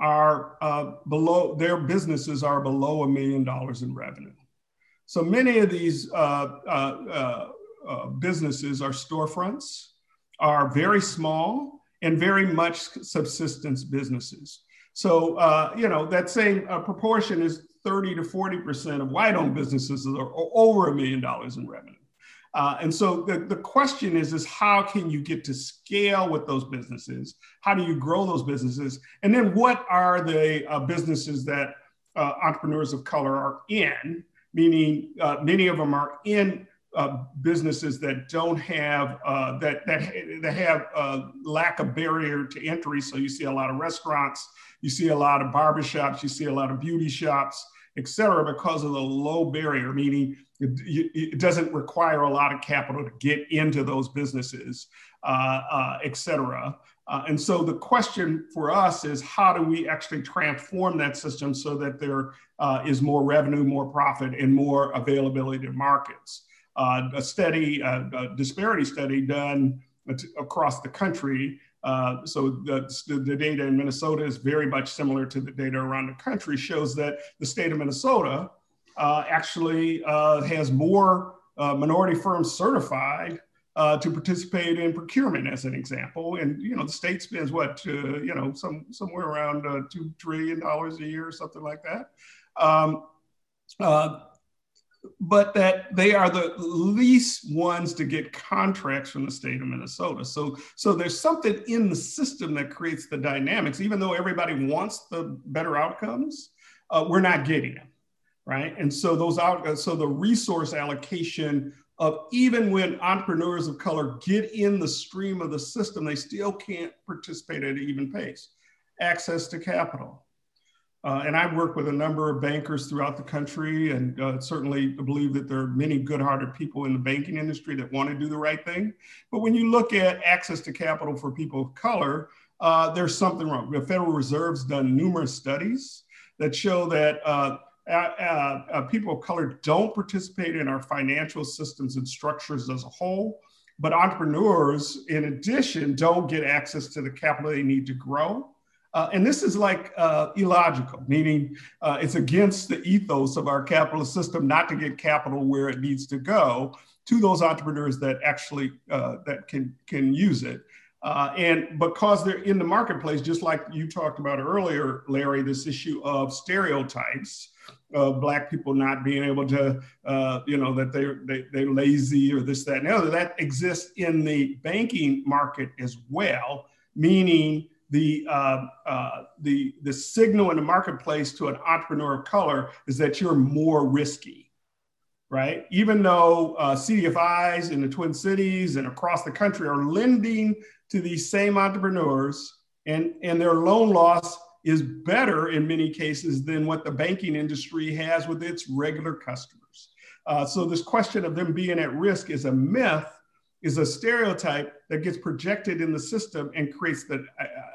are 0.01 0.57
uh, 0.61 0.93
below, 1.07 1.55
their 1.55 1.77
businesses 1.77 2.43
are 2.43 2.59
below 2.59 3.03
a 3.03 3.07
million 3.07 3.43
dollars 3.43 3.83
in 3.83 3.93
revenue. 3.93 4.33
So 5.05 5.21
many 5.21 5.59
of 5.59 5.69
these 5.69 6.11
uh, 6.11 6.47
uh, 6.67 6.97
uh, 7.09 7.47
uh 7.87 8.05
businesses 8.07 8.81
are 8.81 8.91
storefronts, 8.91 9.89
are 10.39 10.73
very 10.73 11.01
small 11.01 11.81
and 12.01 12.17
very 12.17 12.47
much 12.47 12.77
subsistence 13.03 13.83
businesses. 13.83 14.63
So, 14.93 15.39
you 15.77 15.87
know, 15.87 16.05
that 16.07 16.29
same 16.29 16.65
proportion 16.83 17.41
is 17.43 17.67
30 17.83 18.15
to 18.15 18.21
40% 18.21 19.01
of 19.01 19.11
white 19.11 19.35
owned 19.35 19.53
businesses 19.53 20.05
are 20.07 20.31
over 20.53 20.89
a 20.89 20.95
million 20.95 21.21
dollars 21.21 21.57
in 21.57 21.67
revenue. 21.67 22.00
Uh, 22.53 22.77
and 22.81 22.93
so 22.93 23.21
the, 23.21 23.39
the 23.39 23.55
question 23.55 24.17
is, 24.17 24.33
is 24.33 24.45
how 24.45 24.81
can 24.83 25.09
you 25.09 25.21
get 25.21 25.43
to 25.45 25.53
scale 25.53 26.29
with 26.29 26.45
those 26.45 26.65
businesses? 26.65 27.35
How 27.61 27.73
do 27.73 27.83
you 27.83 27.95
grow 27.95 28.25
those 28.25 28.43
businesses? 28.43 28.99
And 29.23 29.33
then 29.33 29.55
what 29.55 29.85
are 29.89 30.21
the 30.21 30.69
uh, 30.69 30.81
businesses 30.81 31.45
that 31.45 31.75
uh, 32.15 32.33
entrepreneurs 32.43 32.91
of 32.91 33.03
color 33.03 33.35
are 33.35 33.61
in? 33.69 34.23
Meaning 34.53 35.13
uh, 35.21 35.37
many 35.41 35.67
of 35.67 35.77
them 35.77 35.93
are 35.93 36.19
in 36.25 36.67
uh, 36.93 37.23
businesses 37.41 38.01
that 38.01 38.27
don't 38.27 38.57
have 38.57 39.17
uh, 39.25 39.57
that 39.59 39.85
that 39.85 40.13
that 40.41 40.53
have 40.53 40.87
lack 41.45 41.79
of 41.79 41.95
barrier 41.95 42.43
to 42.43 42.67
entry. 42.67 42.99
So 42.99 43.15
you 43.15 43.29
see 43.29 43.45
a 43.45 43.51
lot 43.51 43.69
of 43.69 43.77
restaurants, 43.77 44.45
you 44.81 44.89
see 44.89 45.07
a 45.07 45.15
lot 45.15 45.41
of 45.41 45.53
barbershops, 45.53 46.21
you 46.21 46.27
see 46.27 46.45
a 46.45 46.53
lot 46.53 46.69
of 46.69 46.81
beauty 46.81 47.07
shops, 47.07 47.65
et 47.97 48.07
cetera, 48.07 48.43
because 48.53 48.83
of 48.83 48.91
the 48.91 48.99
low 48.99 49.51
barrier, 49.51 49.91
meaning 49.93 50.35
it, 50.59 50.79
it 51.13 51.39
doesn't 51.39 51.73
require 51.73 52.21
a 52.21 52.29
lot 52.29 52.53
of 52.53 52.61
capital 52.61 53.03
to 53.03 53.11
get 53.19 53.51
into 53.51 53.83
those 53.83 54.09
businesses, 54.09 54.87
uh, 55.23 55.61
uh, 55.71 55.97
et 56.03 56.15
cetera. 56.15 56.77
Uh, 57.07 57.23
and 57.27 57.39
so 57.39 57.63
the 57.63 57.73
question 57.73 58.45
for 58.53 58.71
us 58.71 59.03
is 59.03 59.21
how 59.21 59.51
do 59.53 59.61
we 59.63 59.89
actually 59.89 60.21
transform 60.21 60.97
that 60.97 61.17
system 61.17 61.53
so 61.53 61.75
that 61.75 61.99
there 61.99 62.31
uh, 62.59 62.83
is 62.85 63.01
more 63.01 63.23
revenue, 63.23 63.63
more 63.63 63.85
profit, 63.85 64.33
and 64.39 64.53
more 64.53 64.91
availability 64.91 65.65
to 65.65 65.73
markets? 65.73 66.43
Uh, 66.77 67.09
a 67.15 67.21
study, 67.21 67.81
a 67.81 68.29
disparity 68.37 68.85
study 68.85 69.19
done 69.19 69.81
across 70.39 70.79
the 70.81 70.87
country. 70.89 71.59
Uh, 71.83 72.25
so 72.25 72.49
the, 72.63 72.87
the 73.07 73.35
data 73.35 73.65
in 73.65 73.77
Minnesota 73.77 74.23
is 74.23 74.37
very 74.37 74.67
much 74.67 74.91
similar 74.91 75.25
to 75.25 75.41
the 75.41 75.51
data 75.51 75.77
around 75.77 76.07
the 76.07 76.23
country, 76.23 76.55
shows 76.55 76.95
that 76.95 77.19
the 77.39 77.45
state 77.45 77.71
of 77.71 77.77
Minnesota 77.77 78.51
uh, 78.97 79.23
actually 79.27 80.03
has 80.03 80.71
more 80.71 81.35
minority 81.57 82.15
firms 82.19 82.51
certified 82.51 83.39
uh, 83.75 83.97
to 83.97 84.11
participate 84.11 84.79
in 84.79 84.93
procurement, 84.93 85.47
as 85.47 85.65
an 85.65 85.73
example. 85.73 86.35
And 86.35 86.61
you 86.61 86.75
know, 86.75 86.85
the 86.85 86.91
state 86.91 87.21
spends 87.21 87.51
what 87.51 87.81
uh, 87.87 88.19
you 88.21 88.33
know 88.35 88.53
some 88.53 88.85
somewhere 88.91 89.25
around 89.25 89.65
uh, 89.65 89.81
two 89.91 90.11
trillion 90.17 90.59
dollars 90.59 90.99
a 90.99 91.05
year, 91.05 91.27
or 91.27 91.31
something 91.31 91.63
like 91.63 91.81
that. 91.83 92.11
Um, 92.57 93.03
uh, 93.79 94.19
but 95.19 95.53
that 95.53 95.95
they 95.95 96.13
are 96.13 96.29
the 96.29 96.53
least 96.57 97.53
ones 97.53 97.93
to 97.95 98.03
get 98.03 98.33
contracts 98.33 99.09
from 99.09 99.25
the 99.25 99.31
state 99.31 99.61
of 99.61 99.67
Minnesota. 99.67 100.23
So, 100.23 100.57
so 100.75 100.93
there's 100.93 101.19
something 101.19 101.61
in 101.67 101.89
the 101.89 101.95
system 101.95 102.53
that 102.55 102.69
creates 102.69 103.07
the 103.07 103.17
dynamics. 103.17 103.81
Even 103.81 103.99
though 103.99 104.13
everybody 104.13 104.65
wants 104.65 105.07
the 105.09 105.39
better 105.45 105.75
outcomes, 105.75 106.51
uh, 106.89 107.05
we're 107.07 107.21
not 107.21 107.45
getting 107.45 107.75
them, 107.75 107.87
right? 108.45 108.77
And 108.77 108.93
so 108.93 109.15
those 109.15 109.39
out, 109.39 109.77
so 109.77 109.95
the 109.95 110.07
resource 110.07 110.73
allocation 110.73 111.73
of 111.97 112.25
even 112.31 112.71
when 112.71 112.99
entrepreneurs 112.99 113.67
of 113.67 113.77
color 113.77 114.17
get 114.25 114.51
in 114.51 114.79
the 114.79 114.87
stream 114.87 115.41
of 115.41 115.51
the 115.51 115.59
system, 115.59 116.03
they 116.03 116.15
still 116.15 116.51
can't 116.51 116.91
participate 117.05 117.63
at 117.63 117.71
an 117.71 117.79
even 117.79 118.11
pace. 118.11 118.49
Access 118.99 119.47
to 119.47 119.59
capital. 119.59 120.25
Uh, 121.03 121.23
and 121.25 121.35
I 121.35 121.51
work 121.53 121.75
with 121.75 121.87
a 121.87 121.91
number 121.91 122.29
of 122.29 122.41
bankers 122.41 122.87
throughout 122.87 123.17
the 123.17 123.23
country, 123.23 123.91
and 123.91 124.21
uh, 124.21 124.39
certainly 124.39 124.87
believe 124.87 125.33
that 125.33 125.47
there 125.47 125.59
are 125.59 125.67
many 125.67 125.97
good 125.97 126.21
hearted 126.21 126.53
people 126.53 126.85
in 126.85 126.93
the 126.93 126.99
banking 126.99 127.37
industry 127.37 127.75
that 127.77 127.91
want 127.91 128.09
to 128.09 128.15
do 128.15 128.27
the 128.27 128.37
right 128.37 128.63
thing. 128.63 128.93
But 129.31 129.39
when 129.39 129.55
you 129.55 129.71
look 129.71 129.93
at 129.93 130.21
access 130.23 130.61
to 130.61 130.71
capital 130.71 131.17
for 131.17 131.31
people 131.31 131.61
of 131.61 131.73
color, 131.73 132.29
uh, 132.59 132.91
there's 132.91 133.17
something 133.17 133.49
wrong. 133.49 133.71
The 133.71 133.81
Federal 133.81 134.11
Reserve's 134.11 134.63
done 134.63 134.95
numerous 134.95 135.33
studies 135.33 136.03
that 136.37 136.53
show 136.53 136.85
that 136.89 137.19
uh, 137.25 137.57
uh, 137.89 138.83
people 138.83 139.17
of 139.17 139.23
color 139.23 139.59
don't 139.63 139.95
participate 139.95 140.55
in 140.55 140.67
our 140.67 140.83
financial 140.83 141.43
systems 141.43 141.95
and 141.95 142.07
structures 142.07 142.69
as 142.69 142.83
a 142.83 142.89
whole. 142.89 143.39
But 143.79 143.93
entrepreneurs, 143.93 145.05
in 145.09 145.25
addition, 145.25 145.95
don't 145.95 146.29
get 146.29 146.43
access 146.43 146.87
to 146.89 147.01
the 147.01 147.09
capital 147.09 147.49
they 147.49 147.63
need 147.63 147.87
to 147.87 147.95
grow. 147.95 148.50
Uh, 148.93 149.09
and 149.13 149.25
this 149.25 149.41
is 149.41 149.55
like 149.55 149.93
uh, 149.97 150.31
illogical, 150.35 151.01
meaning 151.07 151.55
uh, 151.81 151.97
it's 152.01 152.15
against 152.15 152.67
the 152.67 152.81
ethos 152.83 153.37
of 153.37 153.47
our 153.47 153.63
capitalist 153.63 154.13
system 154.13 154.47
not 154.47 154.67
to 154.67 154.75
get 154.75 154.97
capital 154.97 155.45
where 155.45 155.69
it 155.69 155.79
needs 155.79 156.05
to 156.07 156.17
go 156.17 156.75
to 157.05 157.19
those 157.19 157.41
entrepreneurs 157.41 157.99
that 157.99 158.19
actually 158.23 158.71
that 158.87 159.45
can 159.47 159.73
can 159.87 160.13
use 160.13 160.43
it. 160.43 160.61
and 161.03 161.79
because 161.79 162.23
they're 162.23 162.43
in 162.43 162.59
the 162.59 162.65
marketplace, 162.65 163.21
just 163.21 163.41
like 163.41 163.61
you 163.71 163.87
talked 163.87 164.19
about 164.19 164.39
earlier, 164.39 165.03
Larry, 165.07 165.41
this 165.41 165.67
issue 165.67 166.01
of 166.03 166.33
stereotypes 166.33 167.49
of 167.93 168.21
black 168.21 168.49
people 168.49 168.73
not 168.73 169.03
being 169.03 169.23
able 169.23 169.45
to, 169.47 169.81
uh, 170.05 170.41
you 170.47 170.57
know, 170.57 170.73
that 170.73 170.91
they're 170.91 171.21
they, 171.25 171.45
they're 171.51 171.71
lazy 171.71 172.33
or 172.33 172.41
this, 172.41 172.63
that, 172.65 172.77
and 172.77 172.87
the 172.87 172.95
other. 172.95 173.09
That 173.09 173.35
exists 173.39 173.91
in 173.97 174.23
the 174.23 174.55
banking 174.63 175.23
market 175.25 175.69
as 175.79 175.97
well, 176.09 176.67
meaning 176.95 177.67
the 177.91 178.25
uh, 178.29 178.65
uh, 178.85 179.23
the 179.41 179.75
the 179.83 179.93
signal 179.93 180.49
in 180.49 180.55
the 180.55 180.63
marketplace 180.63 181.33
to 181.33 181.49
an 181.49 181.57
entrepreneur 181.67 182.19
of 182.19 182.25
color 182.25 182.71
is 182.87 182.97
that 182.97 183.21
you're 183.21 183.35
more 183.35 183.85
risky, 183.87 184.49
right? 185.29 185.65
Even 185.71 186.01
though 186.01 186.55
uh, 186.55 186.75
CDFIs 186.75 187.71
in 187.71 187.81
the 187.81 187.89
Twin 187.89 188.13
Cities 188.13 188.77
and 188.77 188.87
across 188.87 189.23
the 189.23 189.31
country 189.31 189.67
are 189.67 189.83
lending 189.83 190.55
to 190.89 191.01
these 191.01 191.29
same 191.29 191.57
entrepreneurs, 191.57 192.55
and 192.85 193.13
and 193.23 193.39
their 193.39 193.55
loan 193.55 193.89
loss 193.89 194.37
is 194.63 194.81
better 194.81 195.49
in 195.49 195.67
many 195.67 195.89
cases 195.89 196.45
than 196.45 196.65
what 196.65 196.85
the 196.85 196.91
banking 196.91 197.35
industry 197.35 197.93
has 197.93 198.27
with 198.27 198.41
its 198.41 198.69
regular 198.69 199.13
customers. 199.13 199.89
Uh, 200.27 200.45
so 200.45 200.65
this 200.65 200.83
question 200.83 201.25
of 201.25 201.35
them 201.35 201.51
being 201.51 201.79
at 201.79 201.91
risk 201.93 202.29
is 202.29 202.45
a 202.45 202.51
myth, 202.51 203.07
is 203.63 203.79
a 203.79 203.85
stereotype 203.85 204.73
that 204.89 204.99
gets 204.99 205.17
projected 205.17 205.81
in 205.81 205.91
the 205.91 205.99
system 205.99 206.51
and 206.55 206.73
creates 206.73 207.05
the 207.05 207.25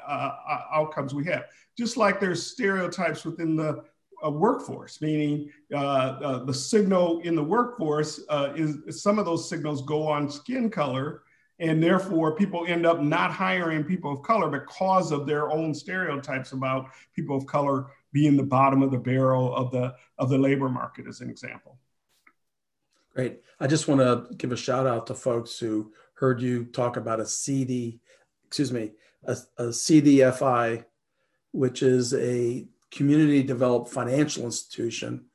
uh, 0.07 0.11
uh, 0.11 0.37
uh 0.49 0.61
outcomes 0.73 1.13
we 1.13 1.25
have. 1.25 1.45
Just 1.77 1.97
like 1.97 2.19
there's 2.19 2.45
stereotypes 2.45 3.25
within 3.25 3.55
the 3.55 3.83
uh, 4.25 4.31
workforce, 4.31 5.01
meaning 5.01 5.49
uh, 5.73 6.43
the 6.43 6.53
signal 6.53 7.19
in 7.21 7.35
the 7.35 7.43
workforce 7.43 8.19
is 8.55 9.01
some 9.01 9.19
of 9.19 9.25
those 9.25 9.47
signals 9.47 9.83
go 9.83 10.07
on 10.07 10.29
skin 10.29 10.69
color 10.69 11.21
and 11.59 11.81
therefore 11.81 12.35
people 12.35 12.65
end 12.67 12.85
up 12.85 13.01
not 13.01 13.31
hiring 13.31 13.83
people 13.83 14.11
of 14.11 14.21
color 14.21 14.49
because 14.49 15.11
of 15.11 15.25
their 15.25 15.49
own 15.51 15.73
stereotypes 15.73 16.51
about 16.51 16.89
people 17.15 17.35
of 17.35 17.45
color 17.45 17.87
being 18.11 18.37
the 18.37 18.43
bottom 18.43 18.81
of 18.81 18.91
the 18.91 18.97
barrel 18.97 19.55
of 19.55 19.71
the 19.71 19.93
of 20.17 20.29
the 20.29 20.37
labor 20.37 20.69
market 20.69 21.07
as 21.07 21.21
an 21.21 21.29
example 21.29 21.77
great 23.13 23.41
i 23.59 23.67
just 23.67 23.87
want 23.87 23.99
to 23.99 24.35
give 24.35 24.51
a 24.51 24.57
shout 24.57 24.85
out 24.85 25.07
to 25.07 25.13
folks 25.13 25.57
who 25.57 25.91
heard 26.13 26.41
you 26.41 26.65
talk 26.65 26.97
about 26.97 27.19
a 27.19 27.25
cd 27.25 27.99
excuse 28.45 28.71
me 28.71 28.91
a, 29.27 29.37
a 29.57 29.65
cdfi 29.65 30.83
which 31.51 31.83
is 31.83 32.13
a 32.13 32.65
community 32.91 33.43
developed 33.43 33.89
financial 33.89 34.45
institution 34.45 35.25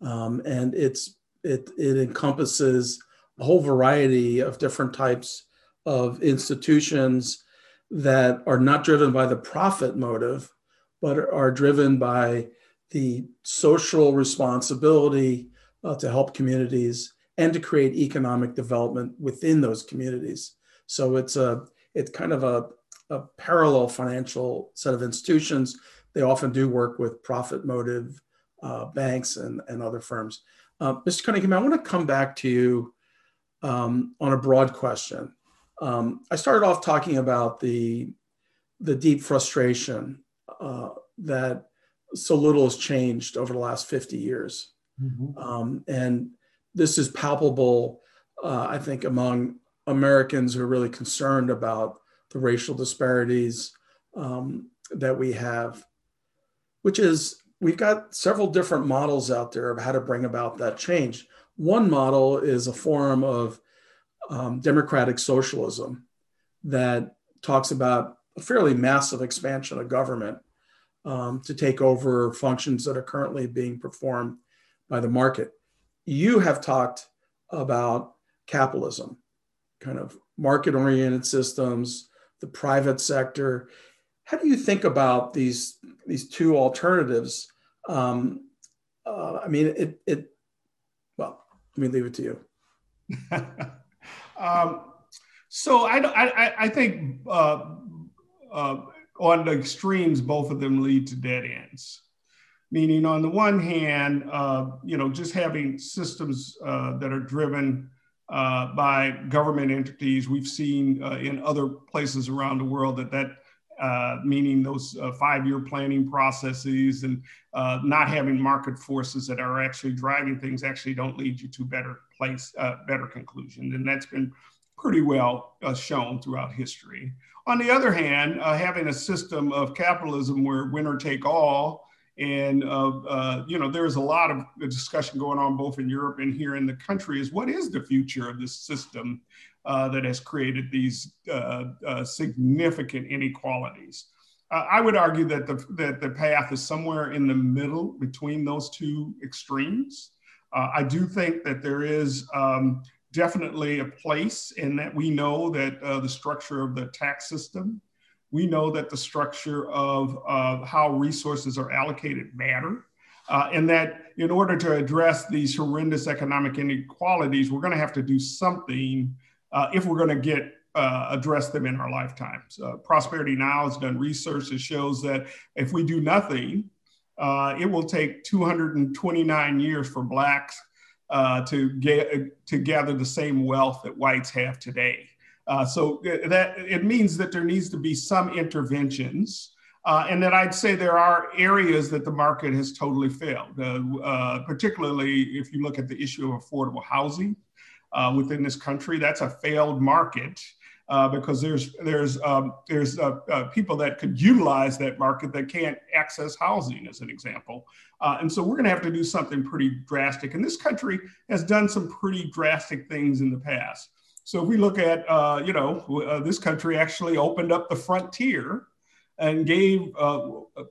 um, 0.00 0.40
and 0.44 0.74
it's 0.74 1.16
it, 1.44 1.70
it 1.78 1.96
encompasses 1.96 3.02
a 3.38 3.44
whole 3.44 3.60
variety 3.60 4.40
of 4.40 4.58
different 4.58 4.92
types 4.92 5.44
of 5.86 6.22
institutions 6.22 7.44
that 7.90 8.42
are 8.46 8.60
not 8.60 8.84
driven 8.84 9.12
by 9.12 9.26
the 9.26 9.36
profit 9.36 9.96
motive, 9.96 10.52
but 11.00 11.18
are 11.32 11.50
driven 11.50 11.98
by 11.98 12.48
the 12.90 13.24
social 13.42 14.12
responsibility 14.12 15.48
uh, 15.84 15.94
to 15.94 16.10
help 16.10 16.34
communities 16.34 17.14
and 17.38 17.52
to 17.52 17.60
create 17.60 17.94
economic 17.94 18.54
development 18.54 19.12
within 19.18 19.60
those 19.60 19.82
communities. 19.82 20.54
So 20.86 21.16
it's 21.16 21.36
a 21.36 21.64
it's 21.94 22.10
kind 22.10 22.32
of 22.32 22.44
a, 22.44 22.66
a 23.10 23.20
parallel 23.36 23.88
financial 23.88 24.70
set 24.74 24.94
of 24.94 25.02
institutions. 25.02 25.78
They 26.14 26.22
often 26.22 26.52
do 26.52 26.68
work 26.68 26.98
with 26.98 27.22
profit 27.22 27.64
motive 27.64 28.20
uh, 28.62 28.86
banks 28.86 29.36
and, 29.36 29.60
and 29.68 29.82
other 29.82 30.00
firms. 30.00 30.42
Uh, 30.80 30.96
Mr. 31.06 31.24
Cunningham, 31.24 31.52
I 31.52 31.58
want 31.58 31.74
to 31.74 31.90
come 31.90 32.06
back 32.06 32.36
to 32.36 32.48
you 32.48 32.94
um, 33.62 34.14
on 34.20 34.32
a 34.32 34.38
broad 34.38 34.72
question. 34.72 35.32
Um, 35.80 36.20
I 36.30 36.36
started 36.36 36.66
off 36.66 36.84
talking 36.84 37.18
about 37.18 37.60
the 37.60 38.10
the 38.80 38.94
deep 38.94 39.22
frustration 39.22 40.22
uh, 40.60 40.90
that 41.18 41.66
so 42.14 42.36
little 42.36 42.64
has 42.64 42.76
changed 42.76 43.36
over 43.36 43.52
the 43.52 43.58
last 43.58 43.86
50 43.86 44.16
years. 44.16 44.72
Mm-hmm. 45.02 45.36
Um, 45.36 45.84
and 45.88 46.30
this 46.74 46.96
is 46.96 47.08
palpable, 47.08 48.00
uh, 48.42 48.66
I 48.68 48.78
think, 48.78 49.04
among 49.04 49.56
Americans 49.86 50.54
who 50.54 50.62
are 50.62 50.68
really 50.68 50.88
concerned 50.88 51.50
about 51.50 51.98
the 52.30 52.38
racial 52.38 52.74
disparities 52.74 53.72
um, 54.16 54.70
that 54.90 55.18
we 55.18 55.32
have, 55.32 55.84
which 56.82 56.98
is 56.98 57.42
we've 57.60 57.76
got 57.76 58.14
several 58.14 58.48
different 58.48 58.86
models 58.86 59.30
out 59.30 59.52
there 59.52 59.70
of 59.70 59.82
how 59.82 59.92
to 59.92 60.00
bring 60.00 60.24
about 60.24 60.58
that 60.58 60.76
change. 60.76 61.26
One 61.56 61.90
model 61.90 62.38
is 62.38 62.66
a 62.66 62.72
form 62.72 63.24
of 63.24 63.60
um, 64.30 64.60
democratic 64.60 65.18
socialism 65.18 66.04
that 66.64 67.16
talks 67.42 67.70
about 67.70 68.18
a 68.36 68.40
fairly 68.40 68.74
massive 68.74 69.22
expansion 69.22 69.78
of 69.78 69.88
government 69.88 70.38
um, 71.04 71.40
to 71.44 71.54
take 71.54 71.80
over 71.80 72.32
functions 72.32 72.84
that 72.84 72.96
are 72.96 73.02
currently 73.02 73.46
being 73.46 73.78
performed 73.78 74.36
by 74.88 75.00
the 75.00 75.08
market. 75.08 75.52
You 76.06 76.38
have 76.38 76.60
talked 76.60 77.06
about 77.50 78.14
capitalism, 78.46 79.18
kind 79.80 79.98
of 79.98 80.16
market 80.36 80.74
oriented 80.74 81.26
systems, 81.26 82.08
the 82.40 82.46
private 82.46 83.00
sector. 83.00 83.68
How 84.24 84.38
do 84.38 84.48
you 84.48 84.56
think 84.56 84.84
about 84.84 85.32
these, 85.32 85.78
these 86.06 86.28
two 86.28 86.56
alternatives? 86.56 87.50
Um, 87.88 88.48
uh, 89.06 89.40
I 89.44 89.48
mean, 89.48 89.68
it, 89.68 90.00
it, 90.06 90.30
well, 91.16 91.42
let 91.76 91.82
me 91.82 91.88
leave 91.88 92.06
it 92.06 92.14
to 92.14 92.22
you. 92.22 92.40
Um, 94.38 94.82
so 95.48 95.86
I, 95.86 95.98
I, 95.98 96.54
I 96.64 96.68
think 96.68 97.20
uh, 97.26 97.64
uh, 98.52 98.80
on 99.18 99.44
the 99.44 99.52
extremes, 99.52 100.20
both 100.20 100.50
of 100.50 100.60
them 100.60 100.82
lead 100.82 101.06
to 101.08 101.16
dead 101.16 101.44
ends. 101.44 102.02
Meaning, 102.70 103.06
on 103.06 103.22
the 103.22 103.30
one 103.30 103.58
hand, 103.58 104.28
uh, 104.30 104.66
you 104.84 104.98
know, 104.98 105.08
just 105.08 105.32
having 105.32 105.78
systems 105.78 106.56
uh, 106.64 106.98
that 106.98 107.12
are 107.12 107.20
driven 107.20 107.90
uh, 108.28 108.74
by 108.74 109.10
government 109.28 109.70
entities, 109.70 110.28
we've 110.28 110.46
seen 110.46 111.02
uh, 111.02 111.16
in 111.16 111.42
other 111.42 111.68
places 111.68 112.28
around 112.28 112.58
the 112.58 112.64
world 112.64 112.96
that 112.96 113.10
that 113.10 113.38
uh, 113.80 114.16
meaning 114.24 114.60
those 114.60 114.96
uh, 115.00 115.12
five-year 115.12 115.60
planning 115.60 116.10
processes 116.10 117.04
and 117.04 117.22
uh, 117.54 117.78
not 117.84 118.08
having 118.08 118.40
market 118.40 118.76
forces 118.76 119.24
that 119.28 119.38
are 119.38 119.62
actually 119.62 119.92
driving 119.92 120.36
things 120.36 120.64
actually 120.64 120.94
don't 120.94 121.16
lead 121.16 121.40
you 121.40 121.46
to 121.46 121.64
better 121.64 122.00
place, 122.16 122.52
uh, 122.58 122.78
better 122.88 123.06
conclusion. 123.06 123.72
And 123.74 123.86
that's 123.86 124.06
been 124.06 124.32
pretty 124.76 125.00
well 125.00 125.54
shown 125.76 126.20
throughout 126.20 126.52
history. 126.52 127.12
On 127.46 127.56
the 127.56 127.70
other 127.70 127.92
hand, 127.92 128.40
having 128.42 128.88
a 128.88 128.92
system 128.92 129.52
of 129.52 129.74
capitalism 129.74 130.44
where 130.44 130.66
winner 130.66 130.96
take 130.96 131.24
all 131.24 131.87
and 132.18 132.64
uh, 132.64 132.88
uh, 133.08 133.44
you 133.46 133.58
know, 133.58 133.70
there's 133.70 133.94
a 133.94 134.00
lot 134.00 134.30
of 134.30 134.44
discussion 134.68 135.18
going 135.18 135.38
on 135.38 135.56
both 135.56 135.78
in 135.78 135.88
Europe 135.88 136.18
and 136.18 136.34
here 136.34 136.56
in 136.56 136.66
the 136.66 136.74
country. 136.74 137.20
Is 137.20 137.32
what 137.32 137.48
is 137.48 137.70
the 137.70 137.80
future 137.80 138.28
of 138.28 138.40
this 138.40 138.56
system 138.56 139.20
uh, 139.64 139.88
that 139.90 140.04
has 140.04 140.18
created 140.18 140.66
these 140.72 141.14
uh, 141.30 141.64
uh, 141.86 142.04
significant 142.04 143.06
inequalities? 143.06 144.06
Uh, 144.50 144.64
I 144.70 144.80
would 144.80 144.96
argue 144.96 145.26
that 145.28 145.46
the 145.46 145.64
that 145.76 146.00
the 146.00 146.10
path 146.10 146.50
is 146.52 146.60
somewhere 146.60 147.12
in 147.12 147.28
the 147.28 147.34
middle 147.34 147.92
between 147.92 148.44
those 148.44 148.70
two 148.70 149.14
extremes. 149.22 150.12
I 150.50 150.82
do 150.82 151.04
think 151.04 151.44
that 151.44 151.60
there 151.60 151.82
is 151.82 152.26
um, 152.34 152.82
definitely 153.12 153.80
a 153.80 153.84
place 153.84 154.50
in 154.52 154.76
that 154.76 154.94
we 154.94 155.10
know 155.10 155.50
that 155.50 155.78
the 155.82 156.08
structure 156.08 156.62
of 156.62 156.74
the 156.74 156.86
tax 156.86 157.28
system 157.28 157.82
we 158.30 158.46
know 158.46 158.70
that 158.70 158.90
the 158.90 158.96
structure 158.96 159.70
of 159.70 160.18
uh, 160.26 160.64
how 160.64 160.90
resources 160.90 161.56
are 161.56 161.70
allocated 161.70 162.34
matter. 162.34 162.84
Uh, 163.28 163.50
and 163.52 163.68
that 163.68 164.12
in 164.16 164.30
order 164.30 164.56
to 164.56 164.74
address 164.74 165.28
these 165.28 165.54
horrendous 165.54 166.06
economic 166.06 166.56
inequalities, 166.58 167.50
we're 167.50 167.60
going 167.60 167.72
to 167.72 167.78
have 167.78 167.92
to 167.92 168.02
do 168.02 168.18
something 168.18 169.14
uh, 169.52 169.68
if 169.74 169.84
we're 169.84 169.98
going 169.98 170.08
to 170.08 170.16
get 170.16 170.54
uh, 170.74 171.08
address 171.10 171.50
them 171.50 171.66
in 171.66 171.76
our 171.76 171.90
lifetimes. 171.90 172.58
Uh, 172.62 172.76
Prosperity 172.76 173.34
Now 173.34 173.64
has 173.64 173.76
done 173.76 173.98
research 173.98 174.48
that 174.48 174.60
shows 174.60 175.02
that 175.02 175.26
if 175.56 175.72
we 175.72 175.84
do 175.84 176.00
nothing, 176.00 176.70
uh, 177.18 177.56
it 177.58 177.66
will 177.66 177.82
take 177.82 178.22
229 178.24 179.60
years 179.60 179.88
for 179.88 180.02
blacks 180.02 180.60
to 181.48 181.70
get 181.80 182.46
to 182.46 182.58
gather 182.58 182.92
the 182.92 183.04
same 183.04 183.44
wealth 183.44 183.80
that 183.82 183.96
whites 183.96 184.30
have 184.30 184.58
today. 184.58 185.08
Uh, 185.48 185.64
so 185.64 186.00
that 186.04 186.54
it 186.58 186.84
means 186.84 187.16
that 187.16 187.32
there 187.32 187.44
needs 187.44 187.70
to 187.70 187.78
be 187.78 187.94
some 187.94 188.28
interventions. 188.38 189.54
Uh, 189.84 190.06
and 190.10 190.22
that 190.22 190.34
I'd 190.34 190.54
say 190.54 190.74
there 190.74 190.98
are 190.98 191.28
areas 191.38 191.88
that 191.90 192.04
the 192.04 192.10
market 192.10 192.52
has 192.52 192.74
totally 192.74 193.08
failed, 193.08 193.58
uh, 193.58 193.80
uh 194.02 194.42
particularly 194.44 195.22
if 195.38 195.50
you 195.50 195.62
look 195.62 195.78
at 195.78 195.88
the 195.88 196.00
issue 196.02 196.30
of 196.30 196.42
affordable 196.42 196.84
housing 196.84 197.34
uh, 197.92 198.12
within 198.14 198.42
this 198.42 198.56
country. 198.56 198.98
That's 198.98 199.22
a 199.22 199.30
failed 199.30 199.80
market 199.80 200.42
uh, 200.90 201.08
because 201.08 201.40
there's 201.40 201.74
there's 201.76 202.20
um, 202.20 202.52
there's 202.68 202.98
people 203.54 203.76
that 203.76 203.96
could 203.98 204.20
utilize 204.20 204.76
that 204.78 204.98
market 204.98 205.32
that 205.32 205.48
can't 205.48 205.78
access 205.94 206.36
housing, 206.36 206.86
as 206.86 207.00
an 207.00 207.08
example. 207.08 207.64
and 208.02 208.30
so 208.30 208.42
we're 208.42 208.56
going 208.56 208.64
to 208.64 208.70
have 208.70 208.82
to 208.82 208.90
do 208.90 209.04
something 209.04 209.42
pretty 209.42 209.70
drastic. 209.86 210.34
And 210.34 210.44
this 210.44 210.56
country 210.56 210.98
has 211.30 211.42
done 211.42 211.66
some 211.66 211.88
pretty 211.88 212.30
drastic 212.30 212.90
things 212.90 213.22
in 213.22 213.30
the 213.30 213.40
past. 213.40 213.88
So 214.28 214.42
if 214.42 214.46
we 214.46 214.58
look 214.58 214.78
at, 214.78 215.08
uh, 215.08 215.40
you 215.42 215.54
know, 215.54 215.78
uh, 216.06 216.20
this 216.20 216.38
country 216.38 216.76
actually 216.76 217.16
opened 217.16 217.50
up 217.50 217.70
the 217.70 217.76
frontier 217.76 218.66
and 219.16 219.46
gave 219.46 219.90
uh, 219.98 220.20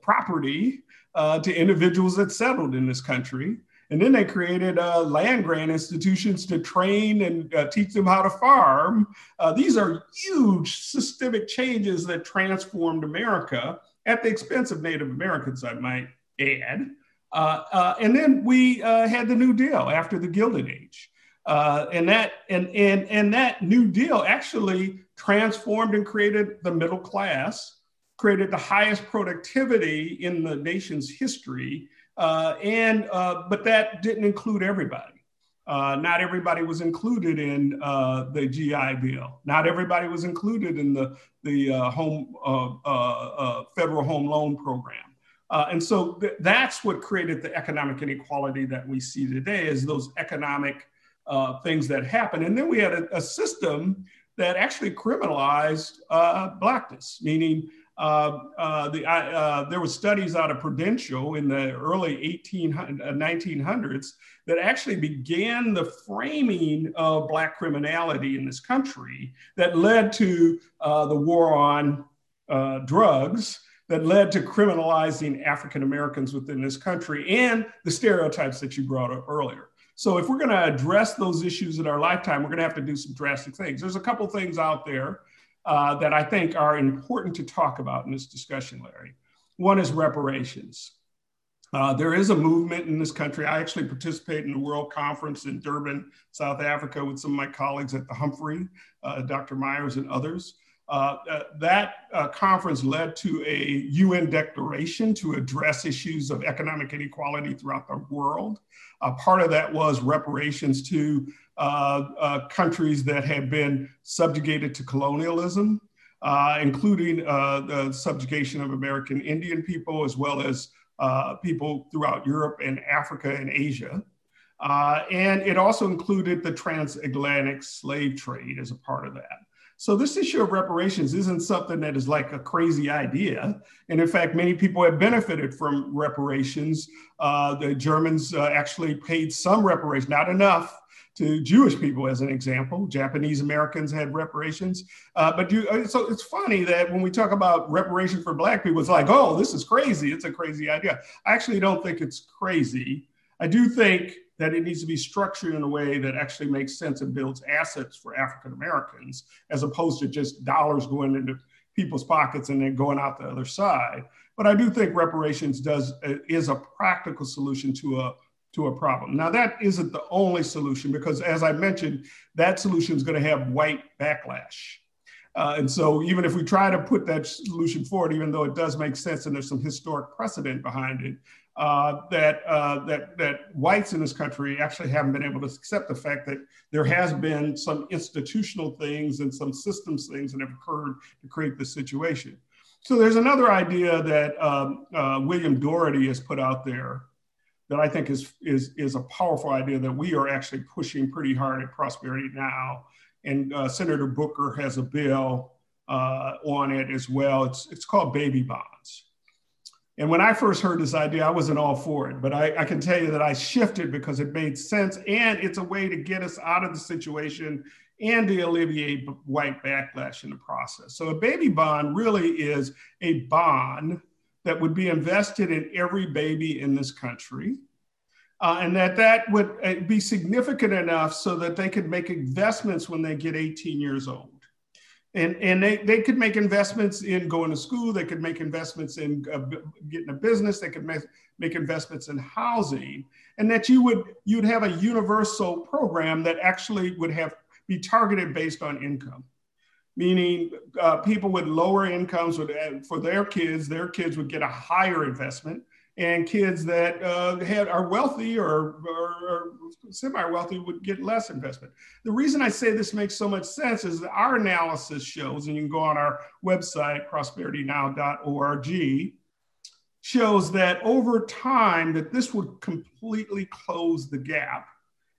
property 0.00 0.84
uh, 1.16 1.40
to 1.40 1.52
individuals 1.52 2.14
that 2.18 2.30
settled 2.30 2.76
in 2.76 2.86
this 2.86 3.00
country. 3.00 3.56
And 3.90 4.00
then 4.00 4.12
they 4.12 4.24
created 4.24 4.78
uh, 4.78 5.02
land 5.02 5.42
grant 5.42 5.72
institutions 5.72 6.46
to 6.46 6.60
train 6.60 7.22
and 7.22 7.52
uh, 7.52 7.66
teach 7.66 7.92
them 7.94 8.06
how 8.06 8.22
to 8.22 8.30
farm. 8.30 9.08
these 9.56 9.76
are 9.76 10.04
huge 10.14 10.78
systemic 10.78 11.48
changes 11.48 12.06
that 12.06 12.24
transformed 12.24 13.02
America 13.02 13.80
at 14.06 14.22
the 14.22 14.28
expense 14.28 14.70
of 14.70 14.82
Native 14.82 15.10
Americans, 15.10 15.64
I 15.64 15.72
might 15.72 16.06
add. 16.38 16.90
and 17.32 18.14
then 18.14 18.44
we 18.44 18.76
had 18.76 19.26
the 19.26 19.34
New 19.34 19.52
Deal 19.52 19.90
after 19.90 20.16
the 20.20 20.28
Gilded 20.28 20.68
Age. 20.68 21.10
Uh, 21.48 21.86
and 21.94 22.06
that 22.06 22.32
and, 22.50 22.68
and 22.76 23.08
and 23.08 23.32
that 23.32 23.62
New 23.62 23.86
Deal 23.86 24.22
actually 24.28 25.00
transformed 25.16 25.94
and 25.94 26.04
created 26.04 26.58
the 26.62 26.70
middle 26.70 26.98
class, 26.98 27.76
created 28.18 28.50
the 28.50 28.58
highest 28.58 29.06
productivity 29.06 30.18
in 30.20 30.44
the 30.44 30.56
nation's 30.56 31.08
history. 31.10 31.88
Uh, 32.18 32.56
and 32.62 33.08
uh, 33.10 33.44
but 33.48 33.64
that 33.64 34.02
didn't 34.02 34.24
include 34.24 34.62
everybody. 34.62 35.24
Uh, 35.66 35.96
not 35.96 36.20
everybody 36.20 36.62
was 36.62 36.82
included 36.82 37.38
in 37.38 37.80
uh, 37.82 38.24
the 38.34 38.46
GI 38.46 38.96
Bill. 39.00 39.40
Not 39.46 39.66
everybody 39.66 40.06
was 40.06 40.24
included 40.24 40.78
in 40.78 40.92
the 40.92 41.16
the 41.44 41.72
uh, 41.72 41.90
home 41.90 42.34
federal 43.74 44.04
home 44.04 44.26
loan 44.26 44.54
program. 44.62 45.14
and 45.50 45.82
so 45.82 46.12
th- 46.16 46.34
that's 46.40 46.84
what 46.84 47.00
created 47.00 47.40
the 47.40 47.56
economic 47.56 48.02
inequality 48.02 48.66
that 48.66 48.86
we 48.86 49.00
see 49.00 49.26
today 49.26 49.66
is 49.66 49.86
those 49.86 50.10
economic 50.18 50.84
uh, 51.28 51.60
things 51.60 51.86
that 51.88 52.06
happened. 52.06 52.44
And 52.44 52.56
then 52.56 52.68
we 52.68 52.78
had 52.78 52.92
a, 52.92 53.16
a 53.16 53.20
system 53.20 54.04
that 54.36 54.56
actually 54.56 54.92
criminalized 54.92 55.98
uh, 56.10 56.50
blackness, 56.60 57.18
meaning 57.22 57.68
uh, 57.98 58.38
uh 58.56 58.88
the, 58.90 59.04
uh, 59.04 59.68
there 59.68 59.80
were 59.80 59.88
studies 59.88 60.36
out 60.36 60.52
of 60.52 60.60
Prudential 60.60 61.34
in 61.34 61.48
the 61.48 61.72
early 61.72 62.38
1800, 62.44 63.00
1900s 63.18 64.06
uh, 64.06 64.10
that 64.46 64.58
actually 64.58 64.94
began 64.94 65.74
the 65.74 65.84
framing 66.06 66.92
of 66.94 67.28
Black 67.28 67.58
criminality 67.58 68.36
in 68.36 68.44
this 68.44 68.60
country 68.60 69.34
that 69.56 69.76
led 69.76 70.12
to 70.12 70.60
the 70.80 71.16
war 71.16 71.56
on 71.56 72.04
drugs 72.86 73.60
that 73.88 74.04
led 74.04 74.30
to 74.30 74.40
criminalizing 74.40 75.44
African 75.44 75.82
Americans 75.82 76.34
within 76.34 76.62
this 76.62 76.76
country 76.76 77.28
and 77.28 77.66
the 77.84 77.90
stereotypes 77.90 78.60
that 78.60 78.76
you 78.76 78.84
brought 78.84 79.12
up 79.12 79.24
earlier. 79.28 79.67
So 79.98 80.16
if 80.16 80.28
we're 80.28 80.38
going 80.38 80.50
to 80.50 80.64
address 80.64 81.14
those 81.14 81.42
issues 81.42 81.80
in 81.80 81.88
our 81.88 81.98
lifetime, 81.98 82.44
we're 82.44 82.50
going 82.50 82.58
to 82.58 82.62
have 82.62 82.76
to 82.76 82.80
do 82.80 82.94
some 82.94 83.14
drastic 83.14 83.56
things. 83.56 83.80
There's 83.80 83.96
a 83.96 84.00
couple 84.00 84.28
things 84.28 84.56
out 84.56 84.86
there 84.86 85.22
uh, 85.64 85.96
that 85.96 86.12
I 86.12 86.22
think 86.22 86.54
are 86.54 86.78
important 86.78 87.34
to 87.34 87.42
talk 87.42 87.80
about 87.80 88.06
in 88.06 88.12
this 88.12 88.26
discussion, 88.26 88.80
Larry. 88.80 89.14
One 89.56 89.80
is 89.80 89.90
reparations. 89.90 90.92
Uh, 91.72 91.94
there 91.94 92.14
is 92.14 92.30
a 92.30 92.36
movement 92.36 92.86
in 92.86 93.00
this 93.00 93.10
country. 93.10 93.44
I 93.44 93.58
actually 93.58 93.86
participated 93.88 94.44
in 94.44 94.52
the 94.52 94.60
World 94.60 94.92
Conference 94.92 95.46
in 95.46 95.58
Durban, 95.58 96.12
South 96.30 96.60
Africa, 96.60 97.04
with 97.04 97.18
some 97.18 97.32
of 97.32 97.36
my 97.36 97.48
colleagues 97.48 97.92
at 97.92 98.06
the 98.06 98.14
Humphrey, 98.14 98.68
uh, 99.02 99.22
Dr. 99.22 99.56
Myers, 99.56 99.96
and 99.96 100.08
others. 100.08 100.54
Uh, 100.88 101.18
uh, 101.30 101.42
that 101.58 101.94
uh, 102.14 102.28
conference 102.28 102.82
led 102.82 103.14
to 103.14 103.44
a 103.46 103.84
UN 103.90 104.30
declaration 104.30 105.12
to 105.12 105.34
address 105.34 105.84
issues 105.84 106.30
of 106.30 106.42
economic 106.44 106.94
inequality 106.94 107.52
throughout 107.52 107.86
the 107.86 108.02
world. 108.08 108.60
part 109.18 109.42
of 109.42 109.50
that 109.50 109.70
was 109.70 110.00
reparations 110.00 110.88
to 110.88 111.26
uh, 111.58 112.08
uh, 112.18 112.48
countries 112.48 113.04
that 113.04 113.24
had 113.24 113.50
been 113.50 113.90
subjugated 114.02 114.74
to 114.76 114.82
colonialism, 114.82 115.78
including 116.58 117.16
the 117.16 117.92
subjugation 117.92 118.62
of 118.62 118.72
American 118.72 119.20
Indian 119.20 119.62
people, 119.62 120.04
as 120.04 120.16
well 120.16 120.40
as 120.40 120.68
people 121.42 121.86
throughout 121.92 122.26
Europe 122.26 122.60
and 122.64 122.80
Africa 122.84 123.34
and 123.34 123.50
Asia. 123.50 124.02
and 124.62 125.42
it 125.42 125.58
also 125.58 125.86
included 125.86 126.42
the 126.42 126.52
transatlantic 126.52 127.62
slave 127.62 128.16
trade 128.16 128.58
as 128.58 128.70
a 128.70 128.76
part 128.76 129.06
of 129.06 129.12
that. 129.12 129.40
So 129.80 129.94
this 129.94 130.16
issue 130.16 130.42
of 130.42 130.50
reparations 130.50 131.14
isn't 131.14 131.40
something 131.40 131.78
that 131.80 131.96
is 131.96 132.08
like 132.08 132.32
a 132.32 132.38
crazy 132.40 132.90
idea. 132.90 133.62
And 133.88 134.00
in 134.00 134.08
fact, 134.08 134.34
many 134.34 134.52
people 134.52 134.82
have 134.82 134.98
benefited 134.98 135.54
from 135.54 135.96
reparations. 135.96 136.88
Uh, 137.20 137.54
the 137.54 137.76
Germans 137.76 138.34
uh, 138.34 138.46
actually 138.46 138.96
paid 138.96 139.32
some 139.32 139.64
reparations, 139.64 140.10
not 140.10 140.28
enough 140.28 140.76
to 141.14 141.40
Jewish 141.44 141.78
people, 141.78 142.08
as 142.08 142.20
an 142.22 142.28
example. 142.28 142.88
Japanese 142.88 143.40
Americans 143.40 143.92
had 143.92 144.12
reparations. 144.12 144.82
Uh, 145.14 145.32
but 145.36 145.52
you, 145.52 145.68
uh, 145.68 145.86
so 145.86 146.10
it's 146.10 146.24
funny 146.24 146.64
that 146.64 146.90
when 146.90 147.00
we 147.00 147.10
talk 147.10 147.30
about 147.30 147.70
reparations 147.70 148.24
for 148.24 148.34
Black 148.34 148.64
people, 148.64 148.80
it's 148.80 148.88
like, 148.88 149.06
oh, 149.08 149.36
this 149.36 149.54
is 149.54 149.62
crazy. 149.62 150.10
It's 150.10 150.24
a 150.24 150.32
crazy 150.32 150.68
idea. 150.68 150.98
I 151.24 151.34
actually 151.34 151.60
don't 151.60 151.84
think 151.84 152.00
it's 152.00 152.26
crazy. 152.36 153.06
I 153.38 153.46
do 153.46 153.68
think 153.68 154.14
that 154.38 154.54
it 154.54 154.62
needs 154.62 154.80
to 154.80 154.86
be 154.86 154.96
structured 154.96 155.54
in 155.54 155.62
a 155.62 155.68
way 155.68 155.98
that 155.98 156.14
actually 156.14 156.48
makes 156.48 156.78
sense 156.78 157.00
and 157.00 157.12
builds 157.12 157.42
assets 157.48 157.96
for 157.96 158.16
African 158.16 158.52
Americans, 158.52 159.24
as 159.50 159.62
opposed 159.62 160.00
to 160.00 160.08
just 160.08 160.44
dollars 160.44 160.86
going 160.86 161.14
into 161.14 161.38
people's 161.74 162.04
pockets 162.04 162.48
and 162.48 162.60
then 162.62 162.74
going 162.74 162.98
out 162.98 163.18
the 163.18 163.24
other 163.24 163.44
side. 163.44 164.04
But 164.36 164.46
I 164.46 164.54
do 164.54 164.70
think 164.70 164.94
reparations 164.94 165.60
does 165.60 165.92
uh, 166.04 166.14
is 166.28 166.48
a 166.48 166.54
practical 166.54 167.26
solution 167.26 167.72
to 167.74 168.00
a 168.00 168.14
to 168.54 168.68
a 168.68 168.76
problem. 168.76 169.16
Now 169.16 169.30
that 169.30 169.56
isn't 169.60 169.92
the 169.92 170.04
only 170.10 170.42
solution 170.42 170.90
because, 170.92 171.20
as 171.20 171.42
I 171.42 171.52
mentioned, 171.52 172.06
that 172.34 172.58
solution 172.58 172.96
is 172.96 173.02
going 173.02 173.20
to 173.20 173.28
have 173.28 173.48
white 173.48 173.82
backlash. 174.00 174.76
Uh, 175.34 175.54
and 175.58 175.70
so, 175.70 176.02
even 176.02 176.24
if 176.24 176.34
we 176.34 176.42
try 176.42 176.70
to 176.70 176.78
put 176.78 177.06
that 177.06 177.26
solution 177.26 177.84
forward, 177.84 178.12
even 178.12 178.32
though 178.32 178.44
it 178.44 178.54
does 178.54 178.76
make 178.76 178.96
sense 178.96 179.26
and 179.26 179.34
there's 179.34 179.48
some 179.48 179.62
historic 179.62 180.16
precedent 180.16 180.62
behind 180.62 181.04
it, 181.04 181.16
uh, 181.58 182.02
that, 182.08 182.42
uh, 182.46 182.84
that, 182.86 183.18
that 183.18 183.54
whites 183.54 183.92
in 183.92 184.00
this 184.00 184.12
country 184.12 184.60
actually 184.60 184.88
haven't 184.88 185.12
been 185.12 185.24
able 185.24 185.40
to 185.40 185.46
accept 185.46 185.88
the 185.88 185.94
fact 185.94 186.24
that 186.24 186.38
there 186.70 186.84
has 186.84 187.12
been 187.12 187.56
some 187.56 187.88
institutional 187.90 188.70
things 188.76 189.18
and 189.18 189.34
some 189.34 189.52
systems 189.52 190.06
things 190.06 190.30
that 190.30 190.40
have 190.40 190.52
occurred 190.52 190.94
to 191.20 191.26
create 191.28 191.58
this 191.58 191.74
situation. 191.74 192.38
So 192.80 192.96
there's 192.96 193.16
another 193.16 193.50
idea 193.50 194.00
that 194.04 194.40
um, 194.40 194.86
uh, 194.94 195.20
William 195.24 195.60
Darity 195.60 196.06
has 196.06 196.20
put 196.20 196.38
out 196.38 196.64
there 196.64 197.02
that 197.68 197.80
I 197.80 197.88
think 197.88 198.08
is, 198.08 198.32
is, 198.40 198.70
is 198.76 198.94
a 198.94 199.00
powerful 199.00 199.50
idea 199.50 199.80
that 199.80 199.92
we 199.92 200.14
are 200.14 200.28
actually 200.28 200.60
pushing 200.60 201.10
pretty 201.10 201.34
hard 201.34 201.60
at 201.60 201.72
Prosperity 201.72 202.28
Now. 202.32 202.84
And 203.24 203.52
uh, 203.52 203.68
Senator 203.68 204.06
Booker 204.06 204.54
has 204.60 204.78
a 204.78 204.82
bill 204.82 205.54
uh, 205.88 206.34
on 206.44 206.70
it 206.70 206.88
as 206.88 207.08
well. 207.08 207.44
It's, 207.44 207.66
it's 207.72 207.84
called 207.84 208.14
baby 208.14 208.42
bonds. 208.42 209.07
And 209.98 210.08
when 210.08 210.20
I 210.20 210.32
first 210.32 210.62
heard 210.62 210.80
this 210.80 210.94
idea, 210.94 211.26
I 211.26 211.30
wasn't 211.30 211.58
all 211.58 211.74
for 211.74 212.08
it, 212.08 212.22
but 212.22 212.32
I, 212.32 212.56
I, 212.58 212.64
can 212.64 212.80
tell 212.80 213.02
you 213.02 213.10
that 213.10 213.20
I 213.20 213.32
shifted 213.32 213.90
because 213.90 214.20
it 214.20 214.32
made 214.32 214.56
sense 214.56 214.96
and 215.08 215.40
it's 215.40 215.58
a 215.58 215.62
way 215.62 215.88
to 215.88 215.96
get 215.96 216.22
us 216.22 216.38
out 216.38 216.62
of 216.62 216.72
the 216.72 216.78
situation 216.78 217.64
and 218.00 218.28
to 218.28 218.40
alleviate 218.40 219.08
white 219.26 219.60
backlash 219.64 220.22
in 220.22 220.30
the 220.30 220.36
process. 220.36 220.94
So 220.94 221.08
a 221.08 221.16
baby 221.16 221.48
bond 221.48 221.96
really 221.96 222.28
is 222.28 222.72
a 223.00 223.22
bond 223.22 224.00
that 224.44 224.60
would 224.60 224.72
be 224.72 224.88
invested 224.88 225.50
in 225.50 225.68
every 225.74 226.06
baby 226.06 226.60
in 226.60 226.76
this 226.76 226.92
country. 226.92 227.56
Uh, 228.40 228.60
and 228.62 228.76
that 228.76 228.94
that 228.94 229.24
would 229.32 229.56
uh, 229.64 229.74
be 229.88 229.98
significant 229.98 230.72
enough 230.72 231.12
so 231.12 231.34
that 231.34 231.56
they 231.56 231.68
could 231.68 231.90
make 231.90 232.08
investments 232.08 232.88
when 232.88 233.02
they 233.02 233.16
get 233.16 233.34
18 233.34 233.80
years 233.80 234.06
old 234.06 234.30
and 235.18 235.36
and 235.42 235.62
they, 235.62 235.78
they 235.78 236.00
could 236.00 236.16
make 236.16 236.36
investments 236.36 237.02
in 237.02 237.28
going 237.28 237.50
to 237.50 237.56
school. 237.56 237.92
They 237.92 238.04
could 238.04 238.22
make 238.22 238.40
investments 238.40 238.98
in 238.98 239.24
uh, 239.32 239.40
getting 239.88 240.10
a 240.10 240.14
business. 240.14 240.60
They 240.60 240.70
could 240.70 240.84
make, 240.84 241.02
make 241.38 241.54
investments 241.54 242.08
in 242.08 242.18
housing 242.18 243.04
and 243.38 243.50
that 243.50 243.68
you 243.68 243.82
would 243.82 244.04
you'd 244.24 244.44
have 244.44 244.62
a 244.62 244.70
universal 244.70 245.58
program 245.58 246.22
that 246.24 246.36
actually 246.42 246.96
would 246.96 247.10
have 247.10 247.34
be 247.66 247.78
targeted 247.78 248.34
based 248.34 248.62
on 248.62 248.82
income. 248.82 249.24
Meaning 249.96 250.50
uh, 250.80 250.98
people 250.98 251.30
with 251.30 251.46
lower 251.46 251.86
incomes 251.86 252.38
would 252.38 252.50
uh, 252.50 252.80
for 252.86 253.00
their 253.00 253.24
kids 253.24 253.68
their 253.68 253.88
kids 253.88 254.16
would 254.16 254.28
get 254.28 254.42
a 254.42 254.48
higher 254.48 255.04
investment 255.04 255.62
and 255.98 256.26
kids 256.26 256.64
that 256.64 257.02
uh, 257.02 257.38
had, 257.40 257.66
are 257.66 257.88
wealthy 257.88 258.38
or, 258.38 258.76
or, 258.88 259.16
or 259.28 259.50
semi-wealthy 259.90 260.60
would 260.60 260.84
get 260.84 261.02
less 261.02 261.28
investment. 261.28 261.72
The 262.04 262.12
reason 262.12 262.40
I 262.40 262.50
say 262.50 262.70
this 262.70 262.94
makes 262.94 263.16
so 263.16 263.28
much 263.28 263.44
sense 263.44 263.84
is 263.84 263.98
that 264.00 264.12
our 264.12 264.36
analysis 264.36 265.02
shows, 265.02 265.48
and 265.48 265.56
you 265.56 265.62
can 265.62 265.70
go 265.70 265.80
on 265.80 265.98
our 265.98 266.20
website, 266.44 267.10
prosperitynow.org, 267.10 269.12
shows 270.00 270.52
that 270.52 270.80
over 270.84 271.26
time 271.26 271.92
that 271.94 272.12
this 272.12 272.32
would 272.32 272.60
completely 272.60 273.46
close 273.46 274.08
the 274.08 274.18
gap. 274.18 274.68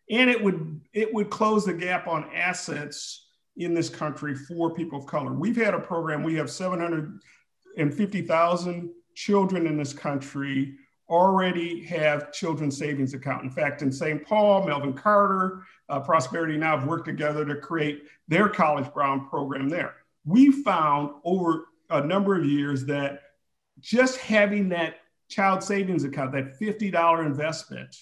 And 0.10 0.30
it 0.30 0.42
would, 0.42 0.80
it 0.94 1.13
would 1.13 1.30
close 1.30 1.65
the 1.65 1.74
gap 1.74 2.08
on 2.08 2.30
assets 2.34 3.26
in 3.58 3.74
this 3.74 3.89
country 3.89 4.34
for 4.34 4.74
people 4.74 4.98
of 4.98 5.06
color. 5.06 5.34
We've 5.34 5.58
had 5.58 5.74
a 5.74 5.80
program, 5.80 6.24
we 6.24 6.36
have 6.36 6.50
750,000 6.50 8.92
children 9.19 9.67
in 9.67 9.75
this 9.75 9.91
country 9.91 10.75
already 11.10 11.84
have 11.84 12.32
children's 12.32 12.77
savings 12.77 13.13
account. 13.13 13.43
In 13.43 13.49
fact, 13.49 13.82
in 13.82 13.91
St. 13.91 14.25
Paul, 14.25 14.65
Melvin 14.65 14.93
Carter, 14.93 15.63
uh, 15.89 15.99
Prosperity 15.99 16.55
Now 16.55 16.77
have 16.77 16.88
worked 16.88 17.05
together 17.05 17.43
to 17.43 17.55
create 17.55 18.03
their 18.29 18.47
College 18.47 18.88
Bound 18.95 19.29
program 19.29 19.67
there. 19.67 19.95
We 20.23 20.63
found 20.63 21.12
over 21.25 21.65
a 21.89 22.01
number 22.01 22.39
of 22.39 22.45
years 22.45 22.86
that 22.86 23.23
just 23.82 24.17
having 24.19 24.69
that 24.69 25.01
child 25.27 25.63
savings 25.63 26.05
account, 26.05 26.32
that 26.32 26.58
$50 26.58 27.25
investment, 27.25 27.93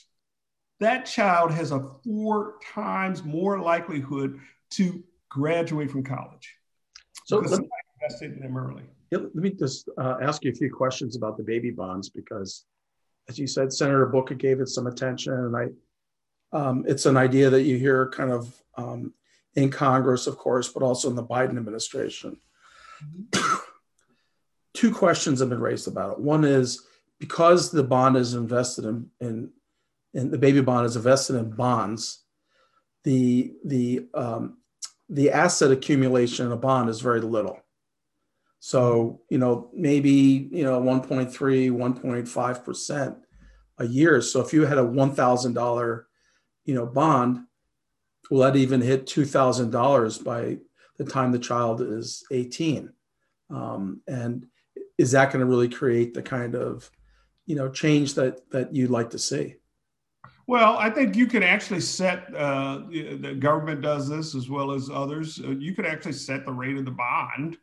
that 0.80 1.06
child 1.06 1.52
has 1.52 1.72
a 1.72 1.80
four 2.04 2.56
times 2.74 3.24
more 3.24 3.60
likelihood 3.60 4.40
to 4.72 5.04
graduate 5.30 5.90
from 5.90 6.04
college. 6.04 6.54
So 7.26 7.40
let 7.40 7.60
me, 7.60 7.68
invested 8.02 8.34
in 8.34 8.42
them 8.42 8.56
early. 8.56 8.84
Let 9.12 9.36
me 9.36 9.52
just 9.52 9.90
uh, 9.98 10.18
ask 10.22 10.44
you 10.44 10.52
a 10.52 10.56
few 10.56 10.74
questions 10.74 11.16
about 11.16 11.38
the 11.38 11.44
baby 11.44 11.72
bonds 11.72 12.10
because, 12.10 12.66
as 13.30 13.40
you 13.40 13.48
said, 13.48 13.72
Senator 13.72 14.06
Booker 14.06 14.36
gave 14.36 14.60
it 14.60 14.68
some 14.68 14.88
attention, 14.88 15.34
and 15.34 15.56
I, 15.56 15.68
um, 16.52 16.86
it's 16.88 17.06
an 17.06 17.18
idea 17.18 17.50
that 17.50 17.64
you 17.64 17.78
hear 17.78 18.10
kind 18.10 18.32
of 18.32 18.54
um, 18.76 19.14
in 19.56 19.70
Congress, 19.70 20.28
of 20.28 20.38
course, 20.38 20.70
but 20.70 20.84
also 20.84 21.10
in 21.10 21.16
the 21.16 21.24
Biden 21.24 21.58
administration. 21.58 22.38
Two 24.74 24.94
questions 24.94 25.40
have 25.40 25.50
been 25.50 25.62
raised 25.62 25.88
about 25.88 26.14
it. 26.14 26.20
One 26.20 26.44
is 26.44 26.86
because 27.20 27.72
the 27.72 27.84
bond 27.84 28.18
is 28.18 28.34
invested 28.34 28.86
in, 28.86 29.10
in, 29.20 29.52
in 30.14 30.32
the 30.32 30.38
baby 30.38 30.62
bond 30.62 30.86
is 30.86 30.96
invested 30.96 31.36
in 31.36 31.52
bonds, 31.52 32.24
the 33.04 33.54
the 33.64 34.08
um, 34.14 34.58
the 35.10 35.32
asset 35.32 35.72
accumulation 35.72 36.46
in 36.46 36.52
a 36.52 36.58
bond 36.58 36.90
is 36.90 37.00
very 37.00 37.22
little. 37.22 37.60
So, 38.60 39.22
you 39.30 39.38
know, 39.38 39.70
maybe, 39.74 40.50
you 40.52 40.64
know, 40.64 40.82
1.3, 40.82 41.32
1.5% 41.32 43.18
a 43.80 43.88
year. 43.88 44.22
So 44.22 44.42
if 44.42 44.54
you 44.54 44.66
had 44.66 44.78
a 44.78 44.84
$1,000, 44.84 46.04
you 46.66 46.76
know, 46.76 46.86
bond, 46.86 47.40
will 48.30 48.40
that 48.40 48.56
even 48.56 48.82
hit 48.82 49.06
$2,000 49.06 50.24
by 50.24 50.58
the 50.98 51.06
time 51.06 51.32
the 51.32 51.40
child 51.40 51.82
is 51.82 52.26
18? 52.32 52.92
Um, 53.50 54.02
and 54.08 54.46
is 54.98 55.12
that 55.12 55.32
going 55.32 55.40
to 55.40 55.46
really 55.46 55.70
create 55.70 56.14
the 56.14 56.24
kind 56.24 56.56
of, 56.56 56.90
you 57.46 57.56
know, 57.56 57.70
change 57.70 58.16
that 58.16 58.50
that 58.50 58.76
you'd 58.76 58.90
like 58.90 59.12
to 59.12 59.20
see? 59.20 59.56
Well, 60.48 60.78
I 60.78 60.90
think 60.90 61.16
you 61.16 61.28
can 61.28 61.44
actually 61.44 61.82
set, 61.82 62.34
uh, 62.34 62.80
the 62.90 63.36
government 63.38 63.82
does 63.82 64.08
this 64.08 64.34
as 64.34 64.50
well 64.50 64.72
as 64.72 64.90
others. 64.90 65.42
Uh, 65.44 65.52
you 65.52 65.76
could 65.76 65.86
actually 65.86 66.14
set 66.14 66.46
the 66.46 66.54
rate 66.54 66.78
of 66.78 66.86
the 66.86 66.92
bond 66.92 67.58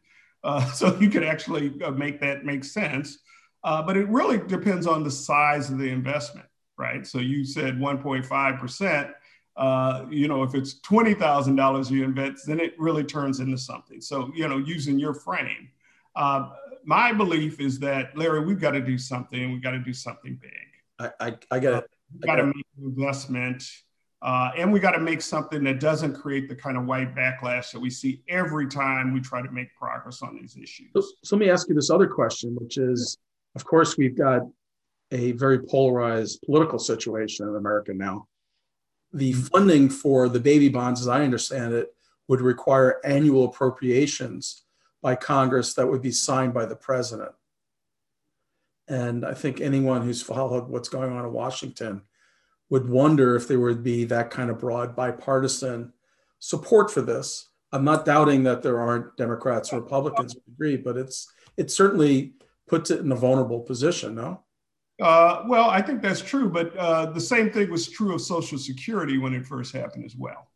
uh, 0.44 0.64
so 0.72 0.96
you 1.00 1.10
could 1.10 1.24
actually 1.24 1.80
uh, 1.82 1.90
make 1.90 2.20
that 2.20 2.44
make 2.44 2.64
sense. 2.64 3.18
Uh, 3.64 3.82
but 3.82 3.96
it 3.96 4.06
really 4.08 4.38
depends 4.38 4.86
on 4.86 5.02
the 5.02 5.10
size 5.10 5.70
of 5.70 5.78
the 5.78 5.88
investment, 5.88 6.46
right? 6.76 7.06
So 7.06 7.18
you 7.18 7.44
said 7.44 7.78
1.5%. 7.78 9.12
Uh, 9.56 10.04
you 10.10 10.28
know, 10.28 10.42
if 10.42 10.54
it's 10.54 10.80
$20,000 10.80 11.90
you 11.90 12.04
invest, 12.04 12.46
then 12.46 12.60
it 12.60 12.74
really 12.78 13.04
turns 13.04 13.40
into 13.40 13.56
something. 13.56 14.00
So, 14.00 14.30
you 14.34 14.46
know, 14.48 14.58
using 14.58 14.98
your 14.98 15.14
frame. 15.14 15.70
Uh, 16.14 16.50
my 16.84 17.12
belief 17.12 17.60
is 17.60 17.78
that, 17.78 18.16
Larry, 18.18 18.44
we've 18.44 18.60
got 18.60 18.72
to 18.72 18.80
do 18.80 18.98
something. 18.98 19.52
We've 19.52 19.62
got 19.62 19.70
to 19.70 19.78
do 19.78 19.94
something 19.94 20.38
big. 20.40 20.50
I, 20.98 21.28
I, 21.28 21.38
I 21.52 21.58
got. 21.58 21.84
We've 22.12 22.22
got 22.22 22.36
to 22.36 22.46
make 22.46 22.66
an 22.78 22.84
investment 22.84 23.64
uh, 24.24 24.50
and 24.56 24.72
we 24.72 24.80
got 24.80 24.92
to 24.92 25.00
make 25.00 25.22
something 25.22 25.62
that 25.62 25.78
doesn't 25.78 26.14
create 26.14 26.48
the 26.48 26.56
kind 26.56 26.76
of 26.76 26.86
white 26.86 27.14
backlash 27.14 27.70
that 27.70 27.78
we 27.78 27.90
see 27.90 28.22
every 28.28 28.66
time 28.66 29.12
we 29.12 29.20
try 29.20 29.42
to 29.42 29.52
make 29.52 29.74
progress 29.76 30.22
on 30.22 30.34
these 30.34 30.56
issues. 30.56 30.88
So, 30.96 31.02
so 31.22 31.36
let 31.36 31.40
me 31.40 31.50
ask 31.50 31.68
you 31.68 31.74
this 31.74 31.90
other 31.90 32.08
question, 32.08 32.56
which 32.58 32.78
is 32.78 33.18
of 33.54 33.64
course, 33.64 33.96
we've 33.96 34.16
got 34.16 34.42
a 35.12 35.32
very 35.32 35.60
polarized 35.60 36.42
political 36.42 36.78
situation 36.78 37.48
in 37.48 37.56
America 37.56 37.94
now. 37.94 38.26
The 39.12 39.32
mm-hmm. 39.32 39.42
funding 39.42 39.88
for 39.88 40.28
the 40.28 40.40
baby 40.40 40.68
bonds, 40.68 41.00
as 41.00 41.08
I 41.08 41.22
understand 41.22 41.74
it, 41.74 41.94
would 42.26 42.40
require 42.40 43.00
annual 43.04 43.44
appropriations 43.44 44.64
by 45.02 45.14
Congress 45.14 45.74
that 45.74 45.86
would 45.86 46.02
be 46.02 46.10
signed 46.10 46.54
by 46.54 46.66
the 46.66 46.76
president. 46.76 47.32
And 48.88 49.24
I 49.24 49.34
think 49.34 49.60
anyone 49.60 50.02
who's 50.02 50.22
followed 50.22 50.68
what's 50.68 50.88
going 50.88 51.12
on 51.12 51.24
in 51.24 51.32
Washington 51.32 52.02
would 52.70 52.88
wonder 52.88 53.36
if 53.36 53.46
there 53.46 53.60
would 53.60 53.82
be 53.82 54.04
that 54.04 54.30
kind 54.30 54.50
of 54.50 54.58
broad 54.58 54.96
bipartisan 54.96 55.92
support 56.38 56.90
for 56.90 57.02
this. 57.02 57.48
I'm 57.72 57.84
not 57.84 58.04
doubting 58.04 58.44
that 58.44 58.62
there 58.62 58.80
aren't 58.80 59.16
Democrats 59.16 59.72
or 59.72 59.80
Republicans 59.80 60.34
who 60.34 60.52
agree, 60.52 60.76
but 60.76 60.96
it's 60.96 61.32
it 61.56 61.70
certainly 61.70 62.34
puts 62.66 62.90
it 62.90 63.00
in 63.00 63.12
a 63.12 63.16
vulnerable 63.16 63.60
position, 63.60 64.14
no? 64.14 64.44
Uh, 65.00 65.42
well, 65.48 65.68
I 65.68 65.82
think 65.82 66.02
that's 66.02 66.20
true, 66.20 66.48
but 66.48 66.76
uh, 66.76 67.06
the 67.06 67.20
same 67.20 67.50
thing 67.50 67.70
was 67.70 67.88
true 67.88 68.14
of 68.14 68.20
Social 68.20 68.58
Security 68.58 69.18
when 69.18 69.34
it 69.34 69.44
first 69.44 69.74
happened 69.74 70.04
as 70.04 70.14
well. 70.16 70.48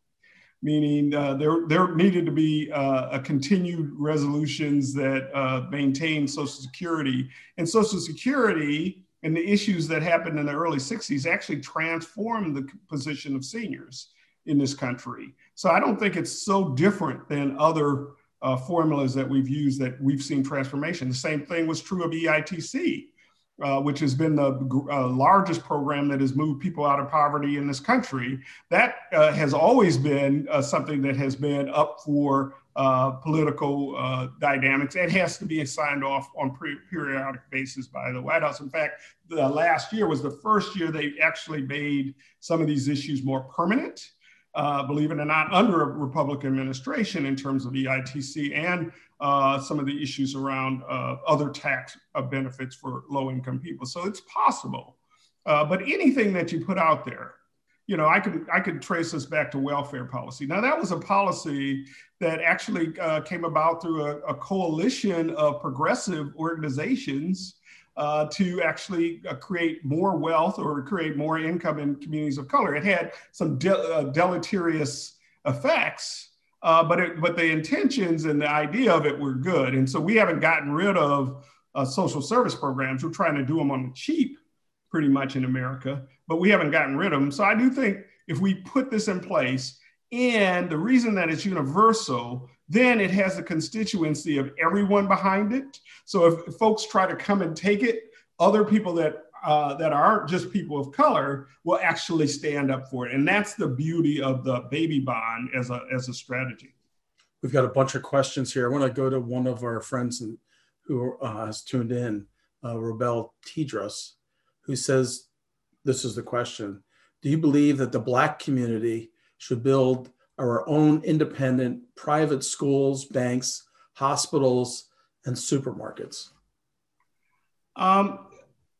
Meaning 0.61 1.13
uh, 1.13 1.35
there, 1.35 1.67
there 1.67 1.93
needed 1.95 2.25
to 2.25 2.31
be 2.31 2.71
uh, 2.71 3.09
a 3.11 3.19
continued 3.19 3.91
resolutions 3.97 4.93
that 4.93 5.29
uh, 5.33 5.67
maintain 5.69 6.27
Social 6.27 6.47
Security. 6.47 7.29
And 7.57 7.67
Social 7.67 7.99
Security 7.99 9.03
and 9.23 9.35
the 9.35 9.45
issues 9.45 9.87
that 9.87 10.01
happened 10.01 10.39
in 10.39 10.45
the 10.45 10.53
early 10.53 10.77
60s 10.77 11.25
actually 11.25 11.59
transformed 11.59 12.55
the 12.55 12.67
position 12.87 13.35
of 13.35 13.43
seniors 13.43 14.09
in 14.45 14.57
this 14.57 14.73
country. 14.73 15.33
So 15.55 15.69
I 15.69 15.79
don't 15.79 15.99
think 15.99 16.15
it's 16.15 16.43
so 16.45 16.69
different 16.69 17.27
than 17.27 17.57
other 17.59 18.07
uh, 18.41 18.55
formulas 18.55 19.13
that 19.13 19.29
we've 19.29 19.49
used 19.49 19.81
that 19.81 20.01
we've 20.01 20.23
seen 20.23 20.43
transformation. 20.43 21.09
The 21.09 21.15
same 21.15 21.45
thing 21.45 21.67
was 21.67 21.81
true 21.81 22.03
of 22.03 22.11
EITC, 22.11 23.07
uh, 23.61 23.81
which 23.81 23.99
has 23.99 24.15
been 24.15 24.35
the 24.35 24.53
uh, 24.91 25.07
largest 25.07 25.63
program 25.63 26.07
that 26.07 26.21
has 26.21 26.35
moved 26.35 26.61
people 26.61 26.85
out 26.85 26.99
of 26.99 27.09
poverty 27.09 27.57
in 27.57 27.67
this 27.67 27.79
country. 27.79 28.39
That 28.69 28.95
uh, 29.11 29.31
has 29.33 29.53
always 29.53 29.97
been 29.97 30.47
uh, 30.49 30.61
something 30.61 31.01
that 31.01 31.15
has 31.17 31.35
been 31.35 31.69
up 31.69 31.99
for 32.05 32.55
uh, 32.75 33.11
political 33.11 34.31
dynamics. 34.39 34.95
It 34.95 35.11
has 35.11 35.37
to 35.39 35.45
be 35.45 35.65
signed 35.65 36.03
off 36.03 36.29
on 36.37 36.55
pre- 36.55 36.77
periodic 36.89 37.41
basis 37.51 37.87
by 37.87 38.11
the 38.11 38.21
White 38.21 38.43
House. 38.43 38.61
In 38.61 38.69
fact, 38.69 39.01
the 39.27 39.47
last 39.47 39.91
year 39.91 40.07
was 40.07 40.21
the 40.21 40.31
first 40.31 40.75
year 40.77 40.91
they 40.91 41.13
actually 41.21 41.61
made 41.63 42.15
some 42.39 42.61
of 42.61 42.67
these 42.67 42.87
issues 42.87 43.23
more 43.23 43.41
permanent. 43.41 44.11
Uh, 44.55 44.83
believe 44.83 45.11
it 45.11 45.19
or 45.19 45.25
not, 45.25 45.51
under 45.53 45.83
a 45.83 45.85
Republican 45.85 46.49
administration 46.49 47.25
in 47.25 47.35
terms 47.35 47.65
of 47.65 47.73
EITC 47.73 48.55
and 48.55 48.91
uh, 49.19 49.59
some 49.59 49.79
of 49.79 49.85
the 49.85 50.01
issues 50.01 50.35
around 50.35 50.81
uh, 50.89 51.17
other 51.27 51.49
tax 51.49 51.97
uh, 52.15 52.21
benefits 52.21 52.75
for 52.75 53.03
low 53.09 53.29
income 53.29 53.59
people. 53.59 53.85
So 53.85 54.05
it's 54.05 54.21
possible. 54.21 54.97
Uh, 55.45 55.65
but 55.65 55.81
anything 55.81 56.33
that 56.33 56.51
you 56.51 56.63
put 56.63 56.77
out 56.77 57.05
there, 57.05 57.35
you 57.87 57.97
know, 57.97 58.07
I 58.07 58.19
could 58.19 58.45
I 58.53 58.59
could 58.59 58.83
trace 58.83 59.11
this 59.11 59.25
back 59.25 59.49
to 59.51 59.57
welfare 59.57 60.05
policy. 60.05 60.45
Now 60.45 60.61
that 60.61 60.77
was 60.77 60.91
a 60.91 60.97
policy 60.97 61.85
that 62.19 62.39
actually 62.41 62.97
uh, 62.99 63.21
came 63.21 63.45
about 63.45 63.81
through 63.81 64.05
a, 64.05 64.17
a, 64.19 64.35
coalition 64.35 65.31
of 65.31 65.61
progressive 65.61 66.35
organizations 66.35 67.55
uh, 67.99 68.25
to 68.27 68.61
actually 68.61 69.21
uh, 69.29 69.35
create 69.35 69.83
more 69.83 70.15
wealth 70.15 70.57
or 70.57 70.81
create 70.81 71.17
more 71.17 71.37
income 71.37 71.79
in 71.79 71.95
communities 71.95 72.37
of 72.37 72.47
color. 72.47 72.73
It 72.73 72.85
had 72.85 73.11
some 73.33 73.59
de- 73.59 73.77
uh, 73.77 74.03
deleterious 74.03 75.17
effects, 75.45 76.29
uh, 76.63 76.81
but 76.81 76.99
it, 77.01 77.19
but 77.19 77.35
the 77.35 77.43
intentions 77.51 78.23
and 78.23 78.41
the 78.41 78.49
idea 78.49 78.93
of 78.93 79.05
it 79.05 79.19
were 79.19 79.33
good. 79.33 79.75
And 79.75 79.87
so 79.87 79.99
we 79.99 80.15
haven't 80.15 80.39
gotten 80.39 80.71
rid 80.71 80.95
of 80.95 81.45
uh, 81.75 81.83
social 81.83 82.21
service 82.21 82.55
programs. 82.55 83.03
We're 83.03 83.11
trying 83.11 83.35
to 83.35 83.43
do 83.43 83.57
them 83.57 83.69
on 83.69 83.83
the 83.83 83.93
cheap, 83.93 84.39
pretty 84.89 85.09
much 85.09 85.35
in 85.35 85.43
America, 85.43 86.01
but 86.25 86.39
we 86.39 86.49
haven't 86.49 86.71
gotten 86.71 86.95
rid 86.95 87.11
of 87.11 87.19
them. 87.19 87.31
So 87.31 87.43
I 87.43 87.53
do 87.53 87.69
think 87.69 87.97
if 88.29 88.39
we 88.39 88.55
put 88.55 88.89
this 88.89 89.09
in 89.09 89.19
place, 89.19 89.77
and 90.13 90.69
the 90.69 90.77
reason 90.77 91.13
that 91.15 91.29
it's 91.29 91.45
universal, 91.45 92.49
then 92.69 93.01
it 93.01 93.09
has 93.09 93.37
a 93.37 93.43
constituency 93.43 94.37
of 94.37 94.53
everyone 94.63 95.07
behind 95.07 95.51
it. 95.53 95.79
So 96.05 96.25
if 96.27 96.55
folks 96.55 96.85
try 96.85 97.07
to 97.07 97.15
come 97.15 97.41
and 97.41 97.57
take 97.57 97.81
it, 97.81 98.11
other 98.39 98.63
people 98.63 98.93
that 98.93 99.23
uh, 99.43 99.73
that 99.75 99.93
aren't 99.93 100.29
just 100.29 100.51
people 100.51 100.77
of 100.79 100.91
color 100.91 101.47
will 101.63 101.79
actually 101.81 102.27
stand 102.27 102.71
up 102.71 102.89
for 102.89 103.07
it, 103.07 103.13
and 103.13 103.27
that's 103.27 103.53
the 103.55 103.67
beauty 103.67 104.21
of 104.21 104.43
the 104.43 104.65
baby 104.69 104.99
bond 104.99 105.49
as 105.55 105.69
a 105.69 105.81
as 105.93 106.09
a 106.09 106.13
strategy. 106.13 106.75
We've 107.41 107.51
got 107.51 107.65
a 107.65 107.69
bunch 107.69 107.95
of 107.95 108.03
questions 108.03 108.53
here. 108.53 108.67
I 108.67 108.71
want 108.71 108.83
to 108.83 109.01
go 109.01 109.09
to 109.09 109.19
one 109.19 109.47
of 109.47 109.63
our 109.63 109.81
friends 109.81 110.21
who 110.81 111.17
uh, 111.21 111.45
has 111.45 111.63
tuned 111.63 111.93
in, 111.93 112.27
uh, 112.63 112.73
Robel 112.73 113.29
Tidros, 113.45 114.13
who 114.61 114.75
says, 114.75 115.27
"This 115.85 116.03
is 116.03 116.15
the 116.15 116.23
question: 116.23 116.83
Do 117.21 117.29
you 117.29 117.37
believe 117.37 117.77
that 117.77 117.93
the 117.93 117.99
Black 117.99 118.39
community 118.39 119.11
should 119.37 119.63
build 119.63 120.11
our 120.39 120.67
own 120.67 121.03
independent 121.03 121.83
private 121.95 122.43
schools, 122.43 123.05
banks, 123.05 123.67
hospitals, 123.93 124.85
and 125.25 125.35
supermarkets? 125.35 126.29
Um, 127.75 128.19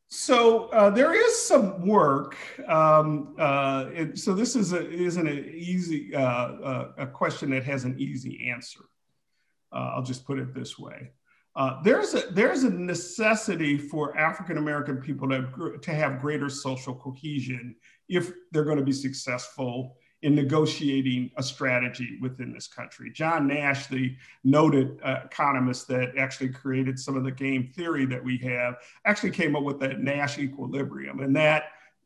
so 0.07 0.66
uh, 0.70 0.89
there 0.89 1.14
is 1.14 1.39
some 1.39 1.86
work. 1.86 2.36
Um, 2.68 3.36
uh, 3.38 3.86
it, 3.93 4.18
so 4.18 4.34
this 4.34 4.55
is 4.55 4.74
a, 4.74 4.89
isn't 4.89 5.28
an 5.28 5.51
easy 5.53 6.16
uh, 6.16 6.22
uh 6.22 6.91
a 6.97 7.07
question 7.07 7.51
that 7.51 7.64
has 7.64 7.84
an 7.84 7.95
easy 7.99 8.49
answer. 8.49 8.82
Uh, 9.72 9.91
I'll 9.95 10.03
just 10.03 10.26
put 10.26 10.39
it 10.39 10.53
this 10.55 10.80
way. 10.80 11.12
Uh, 11.55 11.82
there's 11.84 12.16
a 12.16 12.22
there's 12.32 12.64
a 12.64 12.70
necessity 12.70 13.78
for 13.78 14.18
African 14.18 14.57
American 14.57 14.97
people 14.97 15.30
to, 15.30 15.78
to 15.80 15.91
have 15.93 16.22
greater 16.22 16.49
social 16.49 16.95
cohesion 16.95 17.76
if 18.07 18.32
they're 18.51 18.64
going 18.64 18.78
to 18.78 18.84
be 18.84 18.91
successful 18.91 19.95
in 20.22 20.36
negotiating 20.36 21.32
a 21.38 21.43
strategy 21.43 22.17
within 22.22 22.51
this 22.53 22.67
country. 22.67 23.09
John 23.11 23.47
Nash, 23.47 23.88
the 23.88 24.15
noted 24.43 24.99
uh, 25.03 25.22
economist 25.26 25.88
that 25.88 26.17
actually 26.17 26.49
created 26.49 26.99
some 26.99 27.15
of 27.15 27.24
the 27.24 27.32
game 27.32 27.72
theory 27.74 28.05
that 28.05 28.24
we 28.24 28.38
have, 28.39 28.76
actually 29.05 29.32
came 29.32 29.55
up 29.55 29.63
with 29.63 29.80
that 29.80 29.99
Nash 30.01 30.38
equilibrium. 30.38 31.22
And 31.22 31.36
that 31.36 31.63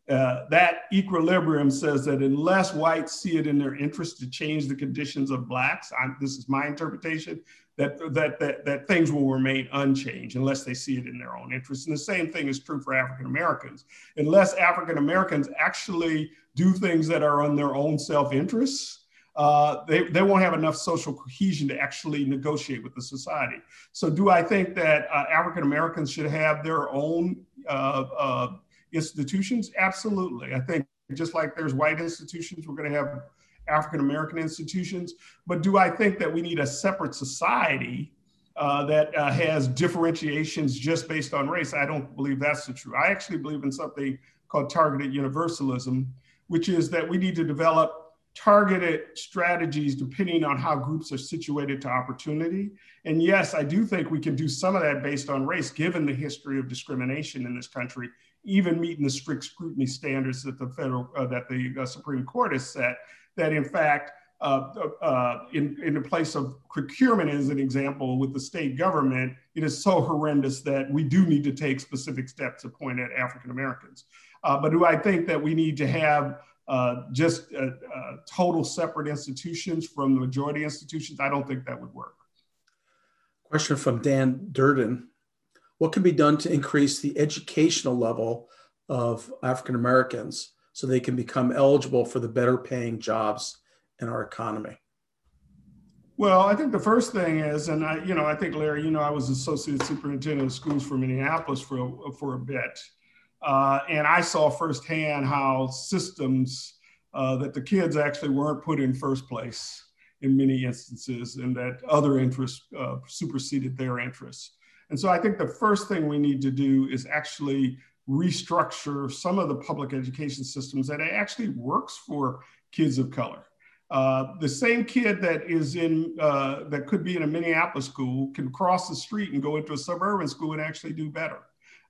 uh, 0.10 0.44
that 0.50 0.82
equilibrium 0.92 1.72
says 1.72 2.04
that 2.04 2.22
unless 2.22 2.74
whites 2.74 3.22
see 3.22 3.38
it 3.38 3.48
in 3.48 3.58
their 3.58 3.76
interest 3.76 4.20
to 4.20 4.30
change 4.30 4.68
the 4.68 4.76
conditions 4.76 5.32
of 5.32 5.48
blacks, 5.48 5.94
I'm, 5.98 6.18
this 6.20 6.32
is 6.32 6.50
my 6.50 6.68
interpretation, 6.68 7.42
that, 7.78 7.98
that, 8.14 8.40
that, 8.40 8.66
that 8.66 8.88
things 8.88 9.12
will 9.12 9.28
remain 9.28 9.68
unchanged 9.74 10.36
unless 10.36 10.64
they 10.64 10.74
see 10.74 10.98
it 10.98 11.08
in 11.08 11.18
their 11.18 11.36
own 11.36 11.54
interest. 11.54 11.88
And 11.88 11.96
the 11.96 12.00
same 12.00 12.32
thing 12.32 12.48
is 12.48 12.60
true 12.60 12.80
for 12.80 12.94
African 12.94 13.26
Americans. 13.26 13.86
Unless 14.18 14.54
African 14.56 14.98
Americans 14.98 15.50
actually 15.58 16.32
do 16.56 16.74
things 16.74 17.08
that 17.08 17.24
are 17.24 17.42
on 17.42 17.56
their 17.56 17.76
own 17.76 17.98
self 17.98 18.32
interest, 18.32 19.00
uh, 19.36 19.84
they, 19.86 20.04
they 20.04 20.22
won't 20.22 20.44
have 20.44 20.54
enough 20.54 20.76
social 20.76 21.14
cohesion 21.14 21.68
to 21.68 21.80
actually 21.80 22.24
negotiate 22.26 22.84
with 22.84 22.94
the 22.94 23.02
society. 23.02 23.58
So, 23.92 24.10
do 24.10 24.30
I 24.30 24.44
think 24.44 24.76
that 24.76 25.08
uh, 25.12 25.26
African 25.32 25.64
Americans 25.64 26.12
should 26.12 26.28
have 26.28 26.64
their 26.64 26.92
own 26.92 27.44
uh, 27.68 28.06
uh 28.18 28.48
institutions? 28.92 29.72
Absolutely. 29.80 30.54
I 30.54 30.60
think 30.60 30.86
just 31.14 31.34
like 31.34 31.56
there's 31.56 31.74
white 31.74 32.00
institutions, 32.00 32.68
we're 32.68 32.76
going 32.76 32.92
to 32.92 32.98
have 32.98 33.24
African 33.68 34.00
American 34.00 34.38
institutions. 34.38 35.14
But 35.48 35.62
do 35.62 35.78
I 35.78 35.90
think 35.90 36.20
that 36.20 36.32
we 36.32 36.42
need 36.42 36.60
a 36.60 36.68
separate 36.68 37.16
society 37.16 38.14
uh, 38.56 38.86
that 38.86 39.16
uh, 39.18 39.32
has 39.32 39.68
differentiations 39.68 40.78
just 40.78 41.08
based 41.08 41.34
on 41.34 41.50
race? 41.50 41.74
I 41.74 41.86
don't 41.86 42.16
believe 42.16 42.40
that's 42.40 42.66
the 42.66 42.74
truth. 42.74 42.96
I 42.96 43.08
actually 43.08 43.38
believe 43.38 43.64
in 43.64 43.72
something 43.72 44.18
called 44.48 44.70
targeted 44.70 45.14
universalism, 45.14 46.14
which 46.48 46.70
is 46.70 46.90
that 46.92 47.08
we 47.08 47.18
need 47.18 47.36
to 47.36 47.44
develop 47.44 48.04
targeted 48.36 49.02
strategies 49.16 49.96
depending 49.96 50.44
on 50.44 50.58
how 50.58 50.76
groups 50.76 51.12
are 51.12 51.18
situated 51.18 51.82
to 51.82 51.88
opportunity. 51.88 52.72
And 53.06 53.22
yes, 53.22 53.54
I 53.54 53.64
do 53.64 53.86
think 53.86 54.10
we 54.10 54.20
can 54.20 54.36
do 54.36 54.48
some 54.48 54.76
of 54.76 54.82
that 54.82 55.04
based 55.04 55.30
on 55.30 55.46
race, 55.46 55.70
given 55.70 56.06
the 56.06 56.14
history 56.14 56.58
of 56.60 56.68
discrimination 56.68 57.46
in 57.46 57.56
this 57.56 57.68
country, 57.68 58.10
even 58.44 58.80
meeting 58.80 59.04
the 59.04 59.10
strict 59.10 59.44
scrutiny 59.44 59.86
standards 59.86 60.44
that 60.44 60.58
the 60.58 60.68
federal, 60.70 61.10
uh, 61.16 61.26
that 61.28 61.48
the 61.48 61.74
uh, 61.80 61.86
Supreme 61.86 62.26
Court 62.26 62.54
has 62.54 62.70
set 62.70 62.98
that 63.36 63.54
in 63.54 63.64
fact, 63.64 64.12
uh, 64.42 64.70
uh, 65.02 65.46
in, 65.54 65.78
in 65.84 65.94
the 65.94 66.02
place 66.02 66.36
of 66.36 66.56
procurement 66.70 67.30
as 67.30 67.48
an 67.48 67.60
example 67.60 68.20
with 68.20 68.34
the 68.34 68.40
state 68.40 68.78
government, 68.78 69.34
it 69.56 69.64
is 69.64 69.82
so 69.82 70.02
horrendous 70.02 70.62
that 70.62 70.92
we 70.92 71.04
do 71.04 71.26
need 71.26 71.44
to 71.46 71.54
take 71.54 71.80
specific 71.80 72.28
steps 72.28 72.62
to 72.62 72.70
point 72.70 73.00
at 73.00 73.12
African 73.14 73.52
Americans. 73.52 74.04
Uh, 74.44 74.60
but 74.60 74.72
do 74.72 74.86
I 74.86 74.98
think 74.98 75.28
that 75.28 75.42
we 75.42 75.56
need 75.56 75.78
to 75.78 75.88
have 75.88 76.40
uh, 76.68 77.04
just 77.14 77.54
uh, 77.54 77.68
uh, 77.68 78.18
total 78.30 78.66
separate 78.66 79.08
institutions 79.08 79.88
from 79.88 80.14
the 80.14 80.20
majority 80.20 80.66
institutions? 80.66 81.22
I 81.22 81.30
don't 81.30 81.48
think 81.48 81.66
that 81.66 81.80
would 81.80 81.94
work. 81.94 82.16
Question 83.46 83.78
from 83.78 84.02
Dan 84.02 84.50
Durden. 84.52 85.08
What 85.78 85.94
can 85.94 86.04
be 86.04 86.12
done 86.12 86.38
to 86.40 86.52
increase 86.52 87.00
the 87.00 87.18
educational 87.18 87.98
level 87.98 88.50
of 88.90 89.32
African 89.42 89.76
Americans 89.76 90.52
so 90.74 90.86
they 90.86 91.00
can 91.00 91.16
become 91.16 91.52
eligible 91.52 92.04
for 92.04 92.20
the 92.20 92.28
better 92.28 92.58
paying 92.58 93.00
jobs 93.00 93.58
in 94.02 94.10
our 94.10 94.24
economy? 94.24 94.78
Well, 96.18 96.42
I 96.42 96.56
think 96.56 96.72
the 96.72 96.80
first 96.80 97.12
thing 97.12 97.40
is, 97.40 97.70
and 97.70 97.84
I, 97.84 98.04
you 98.04 98.14
know, 98.14 98.26
I 98.26 98.36
think 98.36 98.56
Larry, 98.56 98.84
you 98.84 98.92
know, 98.92 99.00
I 99.00 99.10
was 99.10 99.30
associate 99.30 99.82
superintendent 99.84 100.48
of 100.48 100.54
schools 100.54 100.86
for 100.86 100.96
Minneapolis 100.96 101.60
for 101.62 101.80
a, 101.80 102.12
for 102.12 102.36
a 102.36 102.40
bit, 102.40 102.80
uh, 103.42 103.80
and 103.90 104.06
I 104.06 104.22
saw 104.22 104.50
firsthand 104.50 105.26
how 105.26 105.68
systems 105.68 106.76
uh, 107.14 107.36
that 107.38 107.54
the 107.54 107.62
kids 107.62 107.98
actually 107.98 108.30
weren't 108.30 108.64
put 108.64 108.80
in 108.80 108.94
first 108.94 109.28
place 109.28 109.84
in 110.22 110.38
many 110.38 110.64
instances, 110.64 111.38
and 111.38 111.56
that 111.56 111.82
other 111.90 112.20
interests 112.20 112.62
uh, 112.78 112.98
superseded 113.08 113.76
their 113.78 114.00
interests. 114.00 114.52
And 114.90 115.00
so 115.00 115.10
I 115.10 115.18
think 115.18 115.38
the 115.38 115.48
first 115.48 115.88
thing 115.88 116.08
we 116.08 116.20
need 116.20 116.42
to 116.44 116.52
do 116.52 116.88
is 116.92 117.08
actually 117.12 117.78
restructure 118.10 119.12
some 119.12 119.40
of 119.40 119.48
the 119.48 119.56
public 119.56 119.94
education 119.94 120.44
systems 120.44 120.88
that 120.88 121.02
actually 121.02 121.50
works 121.50 122.02
for 122.06 122.42
kids 122.72 122.98
of 122.98 123.12
color. 123.12 123.46
Uh, 123.92 124.34
the 124.40 124.50
same 124.50 124.84
kid 124.84 125.22
that 125.22 125.44
is 125.44 125.76
in 125.76 126.16
uh, 126.20 126.64
that 126.70 126.88
could 126.88 127.04
be 127.04 127.16
in 127.16 127.24
a 127.24 127.28
Minneapolis 127.28 127.86
school 127.86 128.32
can 128.34 128.52
cross 128.52 128.90
the 128.90 128.96
street 128.96 129.34
and 129.34 129.42
go 129.42 129.58
into 129.58 129.74
a 129.74 129.78
suburban 129.78 130.28
school 130.28 130.54
and 130.54 130.62
actually 130.62 130.94
do 130.94 131.10
better. 131.10 131.40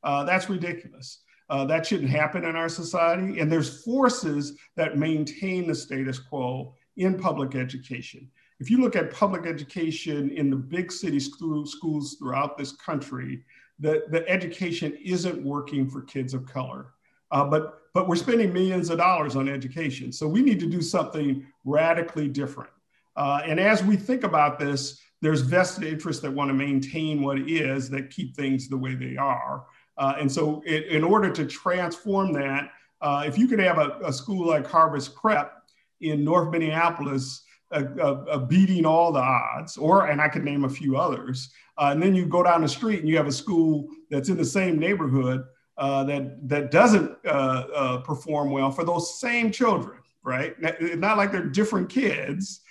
Uh, 0.03 0.23
that's 0.23 0.49
ridiculous. 0.49 1.19
Uh, 1.49 1.63
that 1.65 1.85
shouldn't 1.85 2.09
happen 2.09 2.45
in 2.45 2.55
our 2.55 2.69
society. 2.69 3.39
And 3.39 3.51
there's 3.51 3.83
forces 3.83 4.57
that 4.75 4.97
maintain 4.97 5.67
the 5.67 5.75
status 5.75 6.19
quo 6.19 6.73
in 6.97 7.17
public 7.17 7.55
education. 7.55 8.29
If 8.59 8.69
you 8.69 8.79
look 8.79 8.95
at 8.95 9.11
public 9.11 9.45
education 9.45 10.29
in 10.31 10.49
the 10.49 10.55
big 10.55 10.91
city 10.91 11.19
schools 11.19 12.15
throughout 12.19 12.57
this 12.57 12.71
country, 12.73 13.43
that 13.83 14.11
the 14.11 14.27
education 14.27 14.97
isn't 15.03 15.43
working 15.43 15.89
for 15.89 16.01
kids 16.01 16.33
of 16.33 16.45
color. 16.45 16.93
Uh, 17.31 17.45
but 17.45 17.79
but 17.93 18.07
we're 18.07 18.15
spending 18.15 18.51
millions 18.51 18.89
of 18.89 18.97
dollars 18.97 19.35
on 19.35 19.47
education, 19.47 20.11
so 20.11 20.27
we 20.27 20.41
need 20.41 20.59
to 20.59 20.65
do 20.65 20.81
something 20.81 21.45
radically 21.63 22.27
different. 22.27 22.71
Uh, 23.15 23.41
and 23.45 23.59
as 23.59 23.83
we 23.83 23.95
think 23.95 24.23
about 24.23 24.57
this, 24.57 24.99
there's 25.21 25.41
vested 25.41 25.83
interests 25.83 26.21
that 26.23 26.31
want 26.31 26.49
to 26.49 26.55
maintain 26.55 27.21
what 27.21 27.37
is 27.39 27.89
that 27.91 28.09
keep 28.09 28.35
things 28.35 28.67
the 28.67 28.77
way 28.77 28.95
they 28.95 29.15
are. 29.15 29.65
Uh, 29.97 30.15
and 30.19 30.31
so, 30.31 30.63
it, 30.65 30.87
in 30.87 31.03
order 31.03 31.29
to 31.29 31.45
transform 31.45 32.33
that, 32.33 32.71
uh, 33.01 33.23
if 33.27 33.37
you 33.37 33.47
could 33.47 33.59
have 33.59 33.77
a, 33.77 33.99
a, 34.03 34.11
school 34.11 34.47
like 34.47 34.65
Harvest 34.65 35.15
Prep 35.15 35.53
in 36.01 36.23
North 36.23 36.51
Minneapolis 36.51 37.43
uh, 37.73 38.37
beating 38.39 38.85
all 38.85 39.11
the 39.11 39.19
odds, 39.19 39.77
or 39.77 40.07
and 40.07 40.21
I 40.21 40.27
could 40.27 40.43
name 40.43 40.63
a 40.63 40.69
few 40.69 40.97
others, 40.97 41.49
uh, 41.77 41.89
and 41.91 42.01
then 42.01 42.13
you 42.15 42.25
go 42.25 42.43
down 42.43 42.61
the 42.61 42.67
street 42.67 42.99
and 42.99 43.09
you 43.09 43.17
have 43.17 43.27
a 43.27 43.31
school 43.31 43.87
that's 44.09 44.29
in 44.29 44.37
the 44.37 44.45
same 44.45 44.77
neighborhood 44.77 45.43
uh, 45.77 46.03
that 46.03 46.47
that 46.47 46.71
doesn't 46.71 47.17
uh, 47.25 47.29
uh 47.29 47.97
perform 48.01 48.51
well 48.51 48.71
for 48.71 48.83
those 48.83 49.19
same 49.19 49.51
children. 49.51 49.99
right? 50.23 50.55
It's 50.59 50.97
not 50.97 51.17
like 51.17 51.31
they're 51.31 51.45
different 51.45 51.89
kids. 51.89 52.61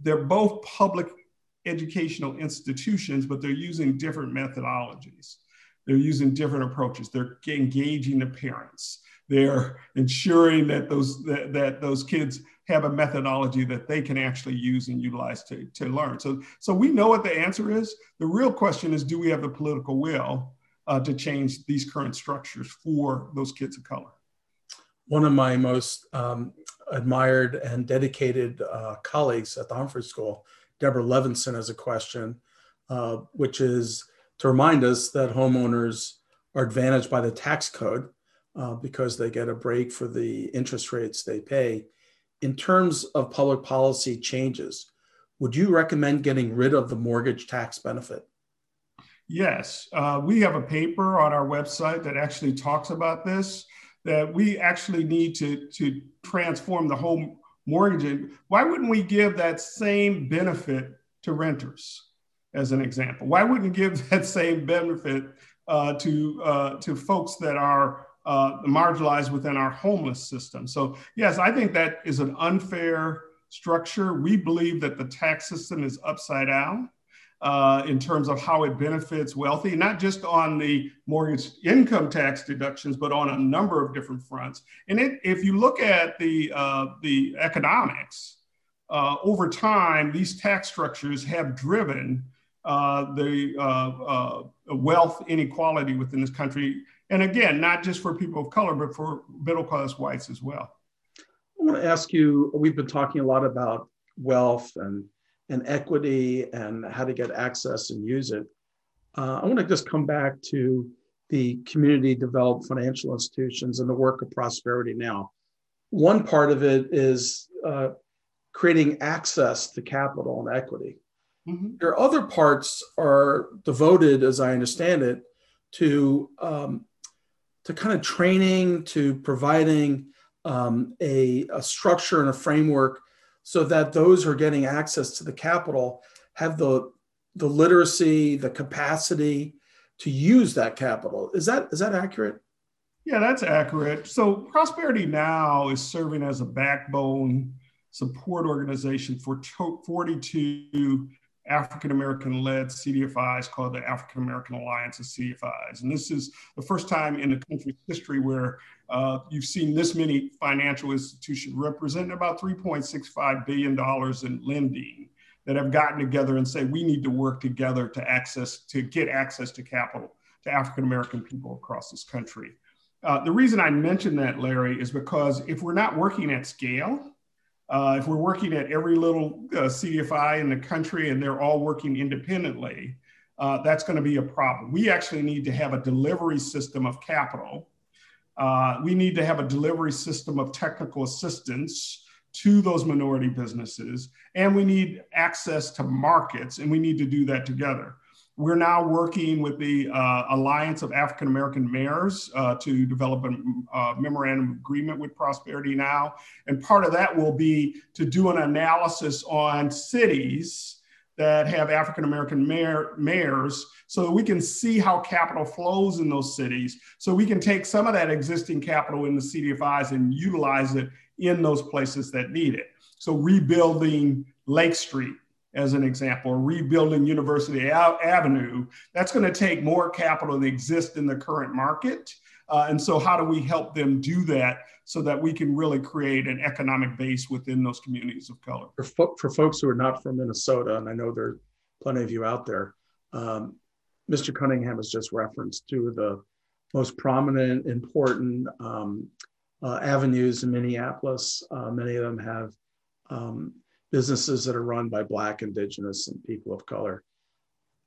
They're 0.00 0.24
both 0.24 0.62
public 0.62 1.08
educational 1.64 2.36
institutions, 2.36 3.26
but 3.26 3.40
they're 3.40 3.50
using 3.50 3.98
different 3.98 4.32
methodologies. 4.32 5.36
They're 5.86 5.96
using 5.96 6.34
different 6.34 6.64
approaches. 6.64 7.08
They're 7.08 7.38
engaging 7.48 8.18
the 8.18 8.26
parents. 8.26 9.00
They're 9.28 9.78
ensuring 9.96 10.68
that 10.68 10.88
those 10.88 11.24
that, 11.24 11.52
that 11.52 11.80
those 11.80 12.04
kids 12.04 12.40
have 12.66 12.84
a 12.84 12.90
methodology 12.90 13.64
that 13.64 13.86
they 13.86 14.02
can 14.02 14.18
actually 14.18 14.54
use 14.54 14.88
and 14.88 15.00
utilize 15.00 15.44
to, 15.44 15.66
to 15.74 15.86
learn. 15.86 16.18
So, 16.18 16.42
so 16.58 16.74
we 16.74 16.88
know 16.88 17.08
what 17.08 17.22
the 17.22 17.36
answer 17.36 17.70
is. 17.70 17.94
The 18.18 18.26
real 18.26 18.52
question 18.52 18.92
is, 18.92 19.04
do 19.04 19.18
we 19.18 19.30
have 19.30 19.42
the 19.42 19.48
political 19.48 19.98
will 19.98 20.52
uh, 20.86 21.00
to 21.00 21.14
change 21.14 21.64
these 21.66 21.90
current 21.90 22.16
structures 22.16 22.70
for 22.82 23.30
those 23.34 23.52
kids 23.52 23.76
of 23.76 23.84
color? 23.84 24.10
One 25.06 25.24
of 25.24 25.32
my 25.32 25.56
most 25.56 26.06
um, 26.12 26.52
admired 26.90 27.54
and 27.54 27.86
dedicated 27.86 28.60
uh, 28.62 28.96
colleagues 29.02 29.56
at 29.56 29.68
the 29.68 29.74
Humphrey 29.76 30.02
School, 30.02 30.44
Deborah 30.80 31.04
Levison, 31.04 31.54
has 31.54 31.70
a 31.70 31.74
question, 31.74 32.40
uh, 32.90 33.18
which 33.32 33.60
is 33.60 34.04
to 34.38 34.48
remind 34.48 34.82
us 34.82 35.10
that 35.10 35.34
homeowners 35.34 36.14
are 36.56 36.64
advantaged 36.64 37.10
by 37.10 37.20
the 37.20 37.30
tax 37.30 37.68
code 37.68 38.08
uh, 38.56 38.74
because 38.74 39.16
they 39.16 39.30
get 39.30 39.48
a 39.48 39.54
break 39.54 39.92
for 39.92 40.08
the 40.08 40.46
interest 40.46 40.92
rates 40.92 41.22
they 41.22 41.40
pay 41.40 41.84
in 42.42 42.54
terms 42.54 43.04
of 43.04 43.30
public 43.30 43.62
policy 43.62 44.16
changes, 44.16 44.90
would 45.38 45.54
you 45.54 45.68
recommend 45.68 46.22
getting 46.22 46.54
rid 46.54 46.74
of 46.74 46.88
the 46.88 46.96
mortgage 46.96 47.46
tax 47.46 47.78
benefit? 47.78 48.26
Yes, 49.28 49.88
uh, 49.92 50.20
we 50.22 50.40
have 50.40 50.54
a 50.54 50.62
paper 50.62 51.18
on 51.18 51.32
our 51.32 51.46
website 51.46 52.04
that 52.04 52.16
actually 52.16 52.54
talks 52.54 52.90
about 52.90 53.24
this. 53.24 53.66
That 54.04 54.32
we 54.32 54.56
actually 54.58 55.02
need 55.02 55.34
to 55.36 55.68
to 55.68 56.00
transform 56.24 56.86
the 56.86 56.94
whole 56.94 57.40
mortgage. 57.66 58.30
Why 58.46 58.62
wouldn't 58.62 58.88
we 58.88 59.02
give 59.02 59.36
that 59.36 59.60
same 59.60 60.28
benefit 60.28 60.92
to 61.22 61.32
renters, 61.32 62.02
as 62.54 62.70
an 62.70 62.80
example? 62.80 63.26
Why 63.26 63.42
wouldn't 63.42 63.72
give 63.72 64.08
that 64.10 64.24
same 64.24 64.64
benefit 64.64 65.24
uh, 65.66 65.94
to 65.94 66.42
uh, 66.44 66.74
to 66.76 66.94
folks 66.94 67.36
that 67.36 67.56
are 67.56 68.05
uh, 68.26 68.58
marginalized 68.62 69.30
within 69.30 69.56
our 69.56 69.70
homeless 69.70 70.28
system. 70.28 70.66
So, 70.66 70.96
yes, 71.14 71.38
I 71.38 71.52
think 71.52 71.72
that 71.72 72.00
is 72.04 72.18
an 72.18 72.34
unfair 72.38 73.22
structure. 73.48 74.14
We 74.14 74.36
believe 74.36 74.80
that 74.80 74.98
the 74.98 75.04
tax 75.04 75.48
system 75.48 75.84
is 75.84 75.98
upside 76.04 76.48
down. 76.48 76.90
Uh, 77.42 77.82
in 77.86 77.98
terms 77.98 78.30
of 78.30 78.40
how 78.40 78.64
it 78.64 78.78
benefits 78.78 79.36
wealthy, 79.36 79.76
not 79.76 79.98
just 79.98 80.24
on 80.24 80.56
the 80.56 80.90
mortgage 81.06 81.50
income 81.64 82.08
tax 82.08 82.44
deductions, 82.44 82.96
but 82.96 83.12
on 83.12 83.28
a 83.28 83.38
number 83.38 83.84
of 83.84 83.92
different 83.92 84.22
fronts. 84.22 84.62
And 84.88 84.98
it, 84.98 85.20
if 85.22 85.44
you 85.44 85.58
look 85.58 85.78
at 85.78 86.18
the, 86.18 86.50
uh, 86.54 86.86
the 87.02 87.36
economics, 87.38 88.38
uh, 88.88 89.16
over 89.22 89.50
time, 89.50 90.12
these 90.12 90.40
tax 90.40 90.68
structures 90.68 91.22
have 91.24 91.54
driven 91.54 92.24
uh, 92.64 93.14
the 93.14 93.54
uh, 93.60 94.42
wealth 94.74 95.22
inequality 95.28 95.94
within 95.94 96.22
this 96.22 96.30
country 96.30 96.82
and 97.10 97.22
again, 97.22 97.60
not 97.60 97.82
just 97.82 98.02
for 98.02 98.14
people 98.14 98.42
of 98.42 98.50
color, 98.50 98.74
but 98.74 98.94
for 98.94 99.22
middle 99.42 99.64
class 99.64 99.98
whites 99.98 100.28
as 100.30 100.42
well. 100.42 100.70
I 101.18 101.64
want 101.64 101.76
to 101.76 101.88
ask 101.88 102.12
you 102.12 102.50
we've 102.54 102.76
been 102.76 102.86
talking 102.86 103.20
a 103.20 103.26
lot 103.26 103.44
about 103.44 103.88
wealth 104.18 104.72
and, 104.76 105.04
and 105.48 105.62
equity 105.66 106.52
and 106.52 106.84
how 106.84 107.04
to 107.04 107.12
get 107.12 107.30
access 107.30 107.90
and 107.90 108.04
use 108.04 108.32
it. 108.32 108.44
Uh, 109.16 109.40
I 109.42 109.46
want 109.46 109.58
to 109.58 109.64
just 109.64 109.88
come 109.88 110.04
back 110.04 110.40
to 110.50 110.88
the 111.30 111.58
community 111.66 112.14
developed 112.14 112.66
financial 112.66 113.12
institutions 113.12 113.80
and 113.80 113.88
the 113.88 113.94
work 113.94 114.22
of 114.22 114.30
Prosperity 114.30 114.94
Now. 114.94 115.30
One 115.90 116.24
part 116.24 116.50
of 116.50 116.62
it 116.62 116.88
is 116.92 117.48
uh, 117.66 117.90
creating 118.52 118.98
access 119.00 119.72
to 119.72 119.82
capital 119.82 120.46
and 120.46 120.56
equity. 120.56 120.98
Mm-hmm. 121.48 121.76
Your 121.80 121.98
other 121.98 122.22
parts 122.22 122.82
are 122.98 123.48
devoted, 123.64 124.22
as 124.22 124.40
I 124.40 124.52
understand 124.52 125.02
it, 125.02 125.22
to 125.72 126.30
um, 126.40 126.84
to 127.66 127.74
kind 127.74 127.94
of 127.94 128.00
training 128.00 128.84
to 128.84 129.16
providing 129.16 130.06
um, 130.44 130.96
a, 131.00 131.46
a 131.52 131.60
structure 131.60 132.20
and 132.20 132.30
a 132.30 132.32
framework 132.32 133.00
so 133.42 133.64
that 133.64 133.92
those 133.92 134.22
who 134.22 134.30
are 134.30 134.36
getting 134.36 134.66
access 134.66 135.18
to 135.18 135.24
the 135.24 135.32
capital 135.32 136.02
have 136.34 136.56
the 136.58 136.90
the 137.34 137.46
literacy, 137.46 138.36
the 138.36 138.48
capacity 138.48 139.56
to 139.98 140.10
use 140.10 140.54
that 140.54 140.74
capital. 140.76 141.30
Is 141.34 141.44
that 141.46 141.68
is 141.72 141.80
that 141.80 141.94
accurate? 141.94 142.36
Yeah, 143.04 143.18
that's 143.18 143.42
accurate. 143.42 144.06
So 144.06 144.48
Prosperity 144.52 145.04
Now 145.04 145.68
is 145.68 145.82
serving 145.82 146.22
as 146.22 146.40
a 146.40 146.46
backbone 146.46 147.52
support 147.90 148.46
organization 148.46 149.18
for 149.18 149.40
42 149.84 151.08
African 151.48 151.90
American 151.90 152.42
led 152.42 152.66
CDFIs 152.66 153.50
called 153.50 153.74
the 153.74 153.88
African 153.88 154.22
American 154.22 154.56
Alliance 154.56 154.98
of 154.98 155.06
CDFIs. 155.06 155.82
And 155.82 155.90
this 155.90 156.10
is 156.10 156.32
the 156.56 156.62
first 156.62 156.88
time 156.88 157.18
in 157.18 157.30
the 157.30 157.42
country's 157.48 157.76
history 157.86 158.20
where 158.20 158.58
uh, 158.88 159.20
you've 159.30 159.44
seen 159.44 159.74
this 159.74 159.94
many 159.94 160.30
financial 160.40 160.92
institutions 160.92 161.54
representing 161.54 162.12
about 162.12 162.40
$3.65 162.40 163.46
billion 163.46 163.78
in 163.78 164.44
lending 164.44 165.08
that 165.44 165.56
have 165.56 165.70
gotten 165.70 165.98
together 165.98 166.36
and 166.36 166.46
say 166.46 166.64
we 166.64 166.82
need 166.82 167.02
to 167.04 167.10
work 167.10 167.40
together 167.40 167.88
to 167.88 168.10
access 168.10 168.58
to 168.66 168.82
get 168.82 169.08
access 169.08 169.50
to 169.52 169.62
capital 169.62 170.12
to 170.42 170.50
African 170.50 170.84
American 170.84 171.22
people 171.22 171.54
across 171.54 171.90
this 171.90 172.04
country. 172.04 172.52
Uh, 173.02 173.22
the 173.22 173.30
reason 173.30 173.60
I 173.60 173.70
mention 173.70 174.16
that, 174.16 174.40
Larry, 174.40 174.80
is 174.80 174.90
because 174.90 175.40
if 175.46 175.62
we're 175.62 175.74
not 175.74 175.96
working 175.96 176.32
at 176.32 176.46
scale, 176.46 177.12
uh, 177.68 177.96
if 177.98 178.06
we're 178.06 178.16
working 178.16 178.52
at 178.52 178.70
every 178.70 178.96
little 178.96 179.40
uh, 179.52 179.62
CDFI 179.62 180.40
in 180.40 180.48
the 180.48 180.56
country 180.56 181.10
and 181.10 181.22
they're 181.22 181.40
all 181.40 181.60
working 181.60 181.96
independently, 181.96 182.96
uh, 183.38 183.62
that's 183.62 183.82
going 183.82 183.96
to 183.96 184.02
be 184.02 184.16
a 184.16 184.22
problem. 184.22 184.72
We 184.72 184.88
actually 184.88 185.22
need 185.22 185.44
to 185.46 185.52
have 185.52 185.74
a 185.74 185.80
delivery 185.80 186.38
system 186.38 186.86
of 186.86 187.00
capital. 187.00 187.68
Uh, 188.36 188.80
we 188.84 188.94
need 188.94 189.14
to 189.16 189.24
have 189.24 189.40
a 189.40 189.48
delivery 189.48 189.92
system 189.92 190.38
of 190.38 190.52
technical 190.52 191.02
assistance 191.02 192.04
to 192.34 192.60
those 192.60 192.84
minority 192.84 193.28
businesses, 193.28 194.10
and 194.34 194.54
we 194.54 194.64
need 194.64 195.02
access 195.14 195.70
to 195.70 195.82
markets, 195.82 196.58
and 196.58 196.70
we 196.70 196.78
need 196.78 196.98
to 196.98 197.06
do 197.06 197.24
that 197.24 197.46
together. 197.46 197.96
We're 198.38 198.54
now 198.54 198.86
working 198.86 199.40
with 199.40 199.58
the 199.58 199.88
uh, 199.90 200.24
Alliance 200.28 200.82
of 200.82 200.92
African 200.92 201.26
American 201.26 201.70
Mayors 201.70 202.30
uh, 202.34 202.54
to 202.56 202.84
develop 202.84 203.24
a 203.24 203.76
uh, 203.76 203.94
memorandum 203.98 204.50
of 204.50 204.56
agreement 204.58 204.98
with 204.98 205.16
Prosperity 205.16 205.74
Now. 205.74 206.16
And 206.46 206.62
part 206.62 206.84
of 206.84 206.92
that 206.92 207.16
will 207.16 207.32
be 207.32 207.80
to 207.94 208.04
do 208.04 208.30
an 208.30 208.38
analysis 208.38 209.24
on 209.24 209.70
cities 209.70 210.82
that 211.16 211.46
have 211.46 211.70
African 211.70 212.04
American 212.04 212.46
mayor, 212.46 212.92
mayors 212.98 213.64
so 213.86 214.02
that 214.02 214.10
we 214.10 214.22
can 214.22 214.42
see 214.42 214.78
how 214.78 215.00
capital 215.00 215.44
flows 215.44 215.98
in 215.98 216.10
those 216.10 216.36
cities. 216.36 216.78
So 216.98 217.14
we 217.14 217.24
can 217.24 217.40
take 217.40 217.64
some 217.64 217.86
of 217.86 217.94
that 217.94 218.10
existing 218.10 218.60
capital 218.60 219.06
in 219.06 219.14
the 219.14 219.22
CDFIs 219.22 219.92
and 219.92 220.12
utilize 220.12 220.74
it 220.74 220.90
in 221.18 221.40
those 221.40 221.62
places 221.62 222.10
that 222.12 222.32
need 222.32 222.54
it. 222.54 222.66
So 222.98 223.14
rebuilding 223.14 224.26
Lake 224.46 224.74
Street, 224.74 225.14
as 225.56 225.72
an 225.72 225.82
example, 225.82 226.34
rebuilding 226.34 227.06
University 227.06 227.70
Avenue, 227.70 228.66
that's 228.94 229.10
going 229.10 229.24
to 229.24 229.32
take 229.32 229.62
more 229.62 229.90
capital 229.90 230.38
than 230.38 230.44
exists 230.44 230.96
in 230.96 231.06
the 231.06 231.16
current 231.16 231.54
market. 231.54 232.14
Uh, 232.48 232.66
and 232.68 232.80
so, 232.80 232.98
how 232.98 233.16
do 233.16 233.24
we 233.24 233.40
help 233.40 233.74
them 233.74 234.00
do 234.00 234.24
that 234.26 234.58
so 234.84 235.02
that 235.02 235.20
we 235.20 235.32
can 235.32 235.56
really 235.56 235.80
create 235.80 236.28
an 236.28 236.40
economic 236.40 236.96
base 236.96 237.28
within 237.28 237.64
those 237.64 237.80
communities 237.80 238.30
of 238.30 238.40
color? 238.42 238.68
For, 238.76 238.84
fo- 238.84 239.16
for 239.18 239.30
folks 239.30 239.60
who 239.60 239.68
are 239.68 239.74
not 239.74 240.02
from 240.02 240.18
Minnesota, 240.18 240.76
and 240.76 240.88
I 240.88 240.92
know 240.92 241.10
there 241.10 241.24
are 241.24 241.40
plenty 241.82 242.02
of 242.02 242.10
you 242.10 242.24
out 242.24 242.46
there, 242.46 242.74
um, 243.12 243.56
Mr. 244.10 244.32
Cunningham 244.32 244.76
has 244.76 244.90
just 244.90 245.10
referenced 245.10 245.66
two 245.68 245.88
of 245.88 245.96
the 245.96 246.22
most 246.74 246.96
prominent, 246.98 247.66
important 247.66 248.46
um, 248.60 249.08
uh, 249.62 249.80
avenues 249.82 250.44
in 250.44 250.50
Minneapolis. 250.50 251.42
Uh, 251.50 251.70
many 251.70 251.96
of 251.96 252.02
them 252.02 252.18
have 252.18 252.52
um, 253.10 253.54
businesses 253.96 254.44
that 254.44 254.54
are 254.54 254.62
run 254.62 254.90
by 254.90 255.02
Black, 255.02 255.40
Indigenous, 255.40 256.08
and 256.08 256.22
people 256.24 256.52
of 256.52 256.66
color. 256.66 257.02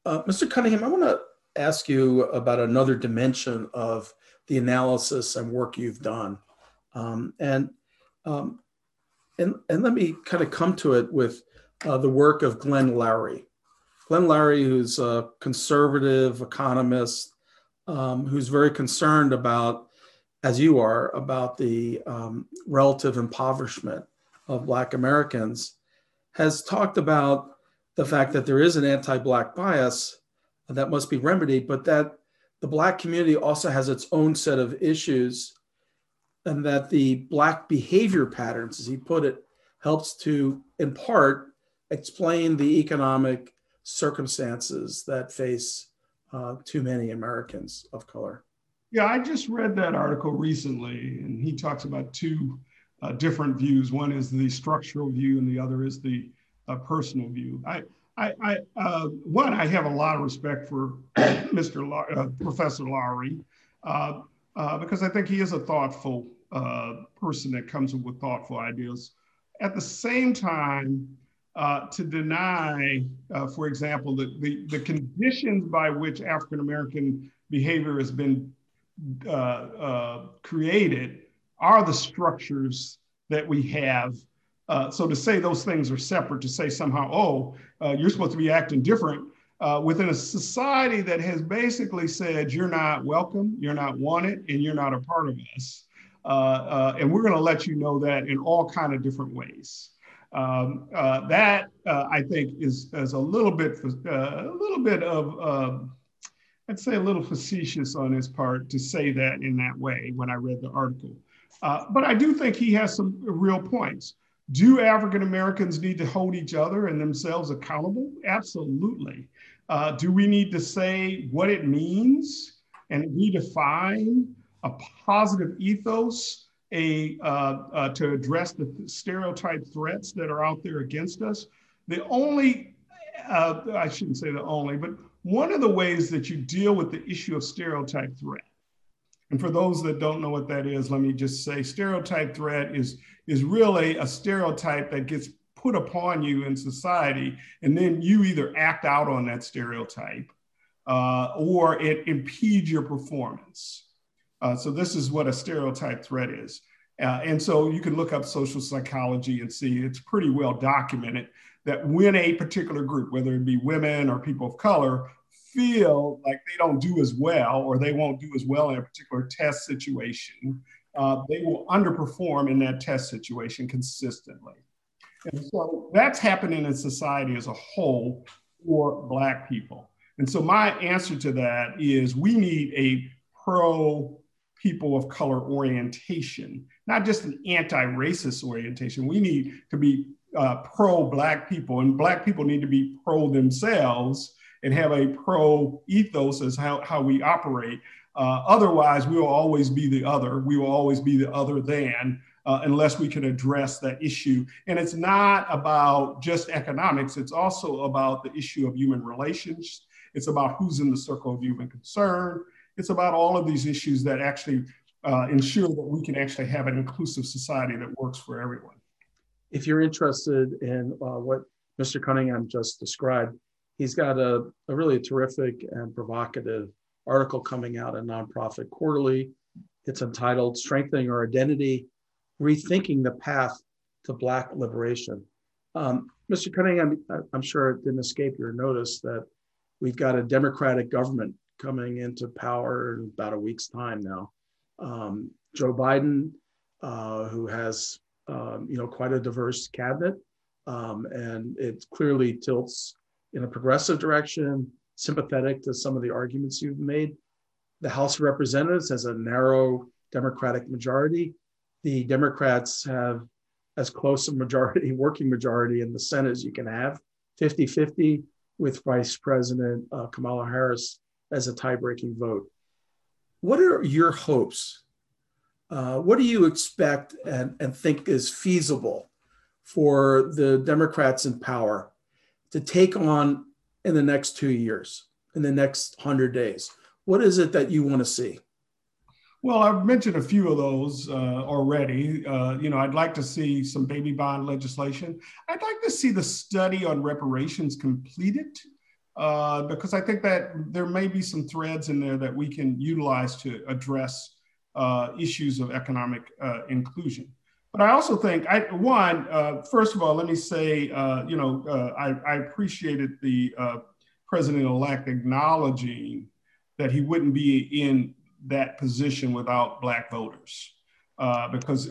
Uh, 0.07 0.23
Mr. 0.23 0.49
Cunningham, 0.49 0.83
I 0.83 0.87
want 0.87 1.03
to 1.03 1.19
ask 1.55 1.87
you 1.87 2.23
about 2.23 2.57
another 2.57 2.95
dimension 2.95 3.69
of 3.75 4.11
the 4.47 4.57
analysis 4.57 5.35
and 5.35 5.51
work 5.51 5.77
you've 5.77 6.01
done. 6.01 6.39
Um, 6.95 7.35
and, 7.39 7.69
um, 8.25 8.57
and, 9.37 9.53
and 9.69 9.83
let 9.83 9.93
me 9.93 10.15
kind 10.25 10.41
of 10.41 10.49
come 10.49 10.75
to 10.77 10.93
it 10.93 11.13
with 11.13 11.43
uh, 11.85 11.99
the 11.99 12.09
work 12.09 12.41
of 12.41 12.57
Glenn 12.57 12.93
Loury. 12.93 13.45
Glenn 14.07 14.23
Loury, 14.23 14.63
who's 14.63 14.97
a 14.97 15.29
conservative 15.39 16.41
economist, 16.41 17.35
um, 17.85 18.25
who's 18.25 18.47
very 18.47 18.71
concerned 18.71 19.31
about, 19.31 19.89
as 20.41 20.59
you 20.59 20.79
are, 20.79 21.15
about 21.15 21.55
the 21.55 22.01
um, 22.07 22.47
relative 22.65 23.17
impoverishment 23.17 24.03
of 24.47 24.65
Black 24.65 24.95
Americans 24.95 25.75
has 26.33 26.63
talked 26.63 26.97
about 26.97 27.51
the 27.95 28.05
fact 28.05 28.33
that 28.33 28.45
there 28.45 28.59
is 28.59 28.75
an 28.75 28.85
anti-black 28.85 29.55
bias 29.55 30.17
that 30.69 30.89
must 30.89 31.09
be 31.09 31.17
remedied, 31.17 31.67
but 31.67 31.83
that 31.85 32.19
the 32.61 32.67
black 32.67 32.97
community 32.99 33.35
also 33.35 33.69
has 33.69 33.89
its 33.89 34.07
own 34.11 34.35
set 34.35 34.59
of 34.59 34.81
issues 34.81 35.59
and 36.45 36.65
that 36.65 36.89
the 36.89 37.15
Black 37.29 37.67
behavior 37.69 38.25
patterns, 38.25 38.79
as 38.79 38.87
he 38.87 38.97
put 38.97 39.25
it, 39.25 39.43
helps 39.79 40.15
to, 40.17 40.61
in 40.79 40.93
part, 40.93 41.53
explain 41.91 42.57
the 42.57 42.79
economic 42.79 43.53
circumstances 43.83 45.03
that 45.05 45.31
face 45.31 45.87
uh, 46.33 46.55
too 46.65 46.83
many 46.83 47.11
Americans 47.11 47.87
of 47.93 48.05
color. 48.07 48.43
Yeah, 48.91 49.05
I 49.05 49.19
just 49.19 49.47
read 49.49 49.75
that 49.75 49.95
article 49.95 50.31
recently, 50.31 51.19
and 51.19 51.41
he 51.41 51.53
talks 51.53 51.85
about 51.85 52.13
two 52.13 52.59
uh, 53.01 53.13
different 53.13 53.57
views. 53.57 53.91
One 53.91 54.11
is 54.11 54.29
the 54.29 54.49
structural 54.49 55.09
view, 55.09 55.37
and 55.37 55.47
the 55.47 55.59
other 55.59 55.83
is 55.83 56.01
the 56.01 56.29
uh, 56.67 56.75
personal 56.75 57.29
view. 57.29 57.61
I, 57.65 57.83
I, 58.17 58.33
I 58.43 58.57
uh, 58.75 59.07
one, 59.23 59.53
I 59.53 59.65
have 59.65 59.85
a 59.85 59.89
lot 59.89 60.15
of 60.15 60.21
respect 60.21 60.67
for 60.67 60.97
Mr. 61.17 61.87
La- 61.87 62.21
uh, 62.21 62.27
Professor 62.41 62.83
Loury 62.83 63.39
uh, 63.83 64.21
uh, 64.55 64.77
because 64.77 65.03
I 65.03 65.09
think 65.09 65.27
he 65.27 65.39
is 65.39 65.53
a 65.53 65.59
thoughtful 65.59 66.27
person 67.19 67.51
that 67.51 67.67
comes 67.67 67.93
up 67.93 68.01
with 68.01 68.19
thoughtful 68.19 68.57
ideas. 68.57 69.11
At 69.61 69.75
the 69.75 69.81
same 69.81 70.33
time, 70.33 71.07
to 71.55 72.03
deny, 72.03 73.03
for 73.53 73.67
example, 73.67 74.15
the, 74.15 74.35
the, 74.39 74.65
the 74.67 74.79
conditions 74.79 75.69
by 75.69 75.89
which 75.89 76.21
African 76.21 76.59
American 76.59 77.31
behavior 77.49 77.99
has 77.99 78.11
been 78.11 78.51
created 80.41 81.19
are 81.59 81.83
the 81.83 81.93
structures 81.93 82.97
that 83.29 83.47
we 83.47 83.61
have. 83.63 84.15
Uh, 84.67 84.91
so 84.91 85.07
to 85.07 85.15
say 85.15 85.39
those 85.39 85.63
things 85.63 85.89
are 85.91 85.97
separate, 85.97 86.41
to 86.41 86.49
say 86.49 86.69
somehow, 86.69 87.09
oh, 87.11 87.55
uh, 87.81 87.95
you're 87.97 88.09
supposed 88.09 88.31
to 88.31 88.37
be 88.37 88.51
acting 88.51 88.81
different 88.81 89.27
uh, 89.61 89.81
within 89.83 90.09
a 90.09 90.13
society 90.13 91.01
that 91.01 91.19
has 91.19 91.41
basically 91.41 92.07
said 92.07 92.53
you're 92.53 92.67
not 92.67 93.03
welcome, 93.03 93.55
you're 93.59 93.73
not 93.73 93.97
wanted, 93.97 94.45
and 94.49 94.61
you're 94.61 94.75
not 94.75 94.93
a 94.93 94.99
part 94.99 95.27
of 95.27 95.37
us. 95.55 95.85
Uh, 96.23 96.93
and 96.99 97.11
we're 97.11 97.21
going 97.21 97.33
to 97.33 97.39
let 97.39 97.65
you 97.65 97.75
know 97.75 97.97
that 97.97 98.27
in 98.27 98.37
all 98.37 98.69
kind 98.69 98.93
of 98.93 99.01
different 99.01 99.33
ways. 99.33 99.91
Um, 100.31 100.87
that 100.91 101.69
I 101.87 102.21
think 102.21 102.53
is, 102.59 102.89
is 102.93 103.13
a 103.13 103.17
little 103.17 103.51
bit 103.51 103.79
a 103.83 104.51
little 104.53 104.83
bit 104.83 105.01
of 105.01 105.89
I'd 106.69 106.79
say 106.79 106.95
a 106.95 106.99
little 106.99 107.23
facetious 107.23 107.95
on 107.95 108.11
his 108.11 108.27
part 108.27 108.69
to 108.69 108.77
say 108.77 109.11
that 109.11 109.41
in 109.41 109.57
that 109.57 109.75
way 109.75 110.13
when 110.15 110.29
I 110.29 110.35
read 110.35 110.61
the 110.61 110.69
article. 110.69 111.15
Uh, 111.61 111.85
but 111.91 112.03
I 112.03 112.13
do 112.13 112.33
think 112.33 112.55
he 112.55 112.73
has 112.73 112.95
some 112.95 113.17
real 113.21 113.61
points. 113.61 114.15
Do 114.51 114.79
African 114.79 115.21
Americans 115.21 115.79
need 115.79 115.97
to 115.99 116.05
hold 116.05 116.35
each 116.35 116.53
other 116.53 116.87
and 116.87 116.99
themselves 116.99 117.51
accountable? 117.51 118.11
Absolutely. 118.25 119.27
Uh, 119.67 119.91
do 119.91 120.11
we 120.11 120.25
need 120.25 120.51
to 120.51 120.59
say 120.59 121.27
what 121.31 121.49
it 121.49 121.67
means 121.67 122.59
and 122.89 123.05
redefine 123.11 124.25
a 124.63 124.71
positive 125.05 125.55
ethos 125.59 126.47
a, 126.71 127.17
uh, 127.23 127.57
uh 127.73 127.89
to 127.89 128.13
address 128.13 128.51
the 128.53 128.71
stereotype 128.87 129.65
threats 129.71 130.11
that 130.13 130.31
are 130.31 130.43
out 130.43 130.63
there 130.63 130.79
against 130.79 131.21
us? 131.21 131.45
The 131.87 132.03
only, 132.05 132.75
uh, 133.27 133.61
I 133.75 133.89
shouldn't 133.89 134.17
say 134.17 134.31
the 134.31 134.43
only, 134.43 134.77
but 134.77 134.91
one 135.23 135.51
of 135.51 135.61
the 135.61 135.69
ways 135.69 136.09
that 136.09 136.29
you 136.29 136.37
deal 136.37 136.75
with 136.75 136.91
the 136.91 137.03
issue 137.09 137.35
of 137.35 137.43
stereotype 137.43 138.17
threat, 138.17 138.43
and 139.31 139.39
for 139.39 139.49
those 139.49 139.83
that 139.83 139.99
don't 139.99 140.21
know 140.21 140.29
what 140.29 140.47
that 140.47 140.65
is, 140.65 140.89
let 140.89 141.01
me 141.01 141.13
just 141.13 141.43
say 141.43 141.61
stereotype 141.61 142.35
threat 142.35 142.75
is, 142.75 142.97
is 143.27 143.43
really 143.43 143.97
a 143.97 144.07
stereotype 144.07 144.89
that 144.91 145.05
gets 145.05 145.29
put 145.55 145.75
upon 145.75 146.23
you 146.23 146.45
in 146.45 146.55
society, 146.55 147.37
and 147.61 147.77
then 147.77 148.01
you 148.01 148.23
either 148.23 148.55
act 148.57 148.85
out 148.85 149.07
on 149.07 149.25
that 149.25 149.43
stereotype 149.43 150.31
uh, 150.87 151.33
or 151.35 151.79
it 151.81 152.07
impedes 152.07 152.71
your 152.71 152.81
performance. 152.83 153.85
Uh, 154.41 154.55
so, 154.55 154.71
this 154.71 154.95
is 154.95 155.11
what 155.11 155.27
a 155.27 155.33
stereotype 155.33 156.03
threat 156.03 156.29
is. 156.29 156.61
Uh, 157.01 157.21
and 157.23 157.41
so 157.41 157.69
you 157.69 157.79
can 157.79 157.95
look 157.95 158.11
up 158.11 158.25
social 158.25 158.59
psychology 158.59 159.39
and 159.39 159.51
see 159.51 159.79
it's 159.79 159.99
pretty 159.99 160.29
well 160.29 160.53
documented 160.53 161.29
that 161.65 161.87
when 161.87 162.15
a 162.15 162.33
particular 162.33 162.83
group, 162.83 163.11
whether 163.11 163.35
it 163.35 163.45
be 163.45 163.57
women 163.57 164.09
or 164.09 164.19
people 164.19 164.47
of 164.47 164.57
color, 164.57 165.09
feel 165.53 166.21
like 166.25 166.39
they 166.47 166.57
don't 166.57 166.79
do 166.79 167.01
as 167.01 167.13
well 167.13 167.61
or 167.61 167.77
they 167.77 167.93
won't 167.93 168.19
do 168.19 168.31
as 168.35 168.45
well 168.45 168.69
in 168.69 168.77
a 168.77 168.81
particular 168.81 169.27
test 169.29 169.65
situation, 169.65 170.61
uh, 170.95 171.21
they 171.29 171.41
will 171.43 171.65
underperform 171.69 172.49
in 172.49 172.59
that 172.59 172.81
test 172.81 173.09
situation 173.09 173.67
consistently. 173.67 174.53
And 175.31 175.45
so 175.51 175.91
that's 175.93 176.19
happening 176.19 176.65
in 176.65 176.73
society 176.73 177.35
as 177.35 177.47
a 177.47 177.53
whole 177.53 178.25
for 178.65 179.07
Black 179.07 179.49
people. 179.49 179.89
And 180.17 180.29
so 180.29 180.41
my 180.41 180.71
answer 180.79 181.15
to 181.15 181.31
that 181.33 181.79
is 181.79 182.15
we 182.15 182.35
need 182.35 182.73
a 182.75 183.09
pro 183.43 184.19
people 184.61 184.97
of 184.97 185.07
color 185.07 185.41
orientation, 185.41 186.65
not 186.87 187.05
just 187.05 187.23
an 187.23 187.39
anti 187.47 187.85
racist 187.85 188.43
orientation. 188.43 189.07
We 189.07 189.19
need 189.19 189.53
to 189.71 189.77
be 189.77 190.05
uh, 190.35 190.63
pro 190.75 191.09
Black 191.09 191.49
people, 191.49 191.79
and 191.79 191.97
Black 191.97 192.25
people 192.25 192.43
need 192.43 192.61
to 192.61 192.67
be 192.67 192.97
pro 193.03 193.29
themselves 193.29 194.35
and 194.63 194.73
have 194.73 194.91
a 194.91 195.07
pro 195.07 195.81
ethos 195.87 196.41
as 196.41 196.55
how, 196.55 196.81
how 196.81 197.01
we 197.01 197.21
operate. 197.21 197.79
Uh, 198.15 198.43
otherwise, 198.47 199.07
we 199.07 199.15
will 199.15 199.27
always 199.27 199.69
be 199.69 199.87
the 199.87 200.03
other. 200.03 200.39
We 200.39 200.57
will 200.57 200.71
always 200.71 200.99
be 200.99 201.17
the 201.17 201.31
other 201.31 201.61
than. 201.61 202.21
Uh, 202.45 202.61
unless 202.63 202.97
we 202.97 203.07
can 203.07 203.25
address 203.25 203.77
that 203.77 204.01
issue. 204.01 204.43
And 204.65 204.79
it's 204.79 204.95
not 204.95 205.45
about 205.51 206.19
just 206.23 206.49
economics, 206.49 207.15
it's 207.15 207.31
also 207.31 207.81
about 207.81 208.23
the 208.23 208.33
issue 208.33 208.67
of 208.67 208.75
human 208.75 209.03
relations. 209.03 209.85
It's 210.15 210.27
about 210.27 210.55
who's 210.57 210.79
in 210.79 210.89
the 210.89 210.97
circle 210.97 211.35
of 211.35 211.41
human 211.41 211.69
concern. 211.69 212.43
It's 212.77 212.89
about 212.89 213.13
all 213.13 213.37
of 213.37 213.45
these 213.45 213.67
issues 213.67 214.03
that 214.05 214.19
actually 214.19 214.65
uh, 215.03 215.27
ensure 215.29 215.67
that 215.67 215.75
we 215.75 216.03
can 216.03 216.15
actually 216.15 216.47
have 216.47 216.65
an 216.65 216.77
inclusive 216.77 217.25
society 217.25 217.75
that 217.75 217.93
works 217.99 218.17
for 218.17 218.41
everyone 218.41 218.79
if 219.51 219.65
you're 219.65 219.81
interested 219.81 220.53
in 220.61 220.97
uh, 221.01 221.19
what 221.19 221.41
Mr. 221.81 222.01
Cunningham 222.01 222.47
just 222.47 222.79
described, 222.79 223.37
he's 223.79 223.95
got 223.95 224.19
a, 224.19 224.43
a 224.67 224.75
really 224.75 224.99
terrific 224.99 225.65
and 225.71 225.95
provocative 225.95 226.69
article 227.07 227.39
coming 227.39 227.79
out 227.79 227.95
in 227.95 228.05
Nonprofit 228.05 228.69
Quarterly. 228.69 229.31
It's 229.85 230.03
entitled 230.03 230.57
Strengthening 230.57 231.09
Our 231.09 231.25
Identity 231.25 231.87
Rethinking 232.39 233.03
the 233.03 233.11
Path 233.11 233.59
to 234.05 234.13
Black 234.13 234.51
Liberation. 234.53 235.23
Um, 235.73 236.07
Mr. 236.31 236.53
Cunningham, 236.53 237.03
I'm 237.33 237.41
sure 237.41 237.71
it 237.71 237.83
didn't 237.83 237.99
escape 237.99 238.35
your 238.37 238.51
notice 238.51 238.99
that 239.01 239.25
we've 239.81 239.95
got 239.95 240.17
a 240.17 240.23
Democratic 240.23 240.91
government 240.91 241.33
coming 241.59 241.97
into 241.97 242.27
power 242.27 242.95
in 242.95 243.11
about 243.13 243.33
a 243.33 243.39
week's 243.39 243.67
time 243.67 244.01
now. 244.01 244.31
Um, 244.77 245.31
Joe 245.55 245.73
Biden, 245.73 246.31
uh, 246.81 247.25
who 247.25 247.47
has 247.47 247.99
um, 248.29 248.67
you 248.69 248.77
know, 248.77 248.87
quite 248.87 249.11
a 249.11 249.19
diverse 249.19 249.67
cabinet. 249.67 250.15
Um, 250.67 251.07
and 251.11 251.57
it 251.57 251.83
clearly 251.91 252.33
tilts 252.33 252.95
in 253.33 253.43
a 253.43 253.47
progressive 253.47 253.99
direction, 253.99 254.71
sympathetic 254.95 255.61
to 255.63 255.73
some 255.73 255.95
of 255.95 256.01
the 256.01 256.11
arguments 256.11 256.61
you've 256.61 256.79
made. 256.79 257.15
The 257.81 257.89
House 257.89 258.15
of 258.15 258.21
Representatives 258.21 258.89
has 258.89 259.05
a 259.05 259.13
narrow 259.13 259.87
Democratic 260.11 260.69
majority. 260.69 261.33
The 261.83 262.03
Democrats 262.03 262.83
have 262.85 263.21
as 263.77 263.89
close 263.89 264.27
a 264.27 264.33
majority, 264.33 264.91
working 265.05 265.29
majority 265.29 265.81
in 265.81 265.93
the 265.93 265.99
Senate 265.99 266.31
as 266.31 266.43
you 266.43 266.51
can 266.51 266.67
have, 266.67 266.99
50 267.37 267.67
50 267.67 268.23
with 268.57 268.83
Vice 268.83 269.15
President 269.15 269.85
uh, 269.91 270.07
Kamala 270.07 270.45
Harris 270.45 270.99
as 271.31 271.47
a 271.47 271.55
tie 271.55 271.75
breaking 271.75 272.15
vote. 272.19 272.51
What 273.39 273.61
are 273.61 273.81
your 273.83 274.11
hopes 274.11 274.83
uh, 275.69 275.99
what 275.99 276.17
do 276.17 276.23
you 276.23 276.45
expect 276.45 277.15
and, 277.25 277.55
and 277.59 277.75
think 277.75 278.07
is 278.07 278.29
feasible 278.29 279.09
for 279.63 280.31
the 280.33 280.57
Democrats 280.57 281.25
in 281.25 281.39
power 281.39 281.88
to 282.51 282.59
take 282.59 282.95
on 282.95 283.45
in 283.85 283.95
the 283.95 284.03
next 284.03 284.37
two 284.37 284.51
years, 284.51 285.05
in 285.35 285.41
the 285.41 285.51
next 285.51 285.95
100 285.99 286.33
days? 286.33 286.71
What 287.05 287.21
is 287.21 287.37
it 287.37 287.51
that 287.53 287.71
you 287.71 287.83
want 287.83 287.99
to 287.99 288.05
see? 288.05 288.39
Well, 289.41 289.59
I've 289.59 289.85
mentioned 289.85 290.17
a 290.17 290.21
few 290.21 290.49
of 290.49 290.57
those 290.57 291.09
uh, 291.09 291.13
already. 291.13 292.25
Uh, 292.25 292.57
you 292.59 292.69
know, 292.69 292.77
I'd 292.77 292.93
like 292.93 293.13
to 293.13 293.23
see 293.23 293.63
some 293.63 293.85
baby 293.85 294.11
bond 294.11 294.45
legislation. 294.45 295.17
I'd 295.47 295.61
like 295.61 295.81
to 295.83 295.91
see 295.91 296.11
the 296.11 296.23
study 296.23 296.85
on 296.85 297.01
reparations 297.01 297.77
completed 297.77 298.59
uh, 299.15 299.63
because 299.63 299.93
I 299.93 300.01
think 300.01 300.21
that 300.23 300.51
there 300.73 300.85
may 300.85 301.07
be 301.07 301.21
some 301.21 301.47
threads 301.47 301.87
in 301.87 302.01
there 302.01 302.17
that 302.17 302.35
we 302.35 302.49
can 302.49 302.79
utilize 302.81 303.37
to 303.37 303.63
address 303.67 304.35
uh, 304.75 305.09
issues 305.17 305.61
of 305.61 305.71
economic 305.71 306.23
uh, 306.41 306.65
inclusion. 306.67 307.29
But 307.71 307.81
I 307.81 307.91
also 307.91 308.15
think, 308.17 308.47
I, 308.47 308.61
one, 308.73 309.27
uh, 309.29 309.61
first 309.63 309.95
of 309.95 310.01
all, 310.01 310.15
let 310.15 310.25
me 310.25 310.35
say, 310.35 310.91
uh, 310.91 311.25
you 311.27 311.37
know, 311.37 311.63
uh, 311.67 311.93
I, 311.97 312.33
I, 312.33 312.35
appreciated 312.37 313.11
the 313.21 313.53
uh, 313.57 313.77
president-elect 314.27 315.07
acknowledging 315.07 316.27
that 316.79 316.91
he 316.91 317.01
wouldn't 317.01 317.33
be 317.33 317.69
in 317.81 318.15
that 318.47 318.79
position 318.79 319.33
without 319.33 319.81
Black 319.81 320.09
voters. 320.09 320.73
because, 321.51 321.87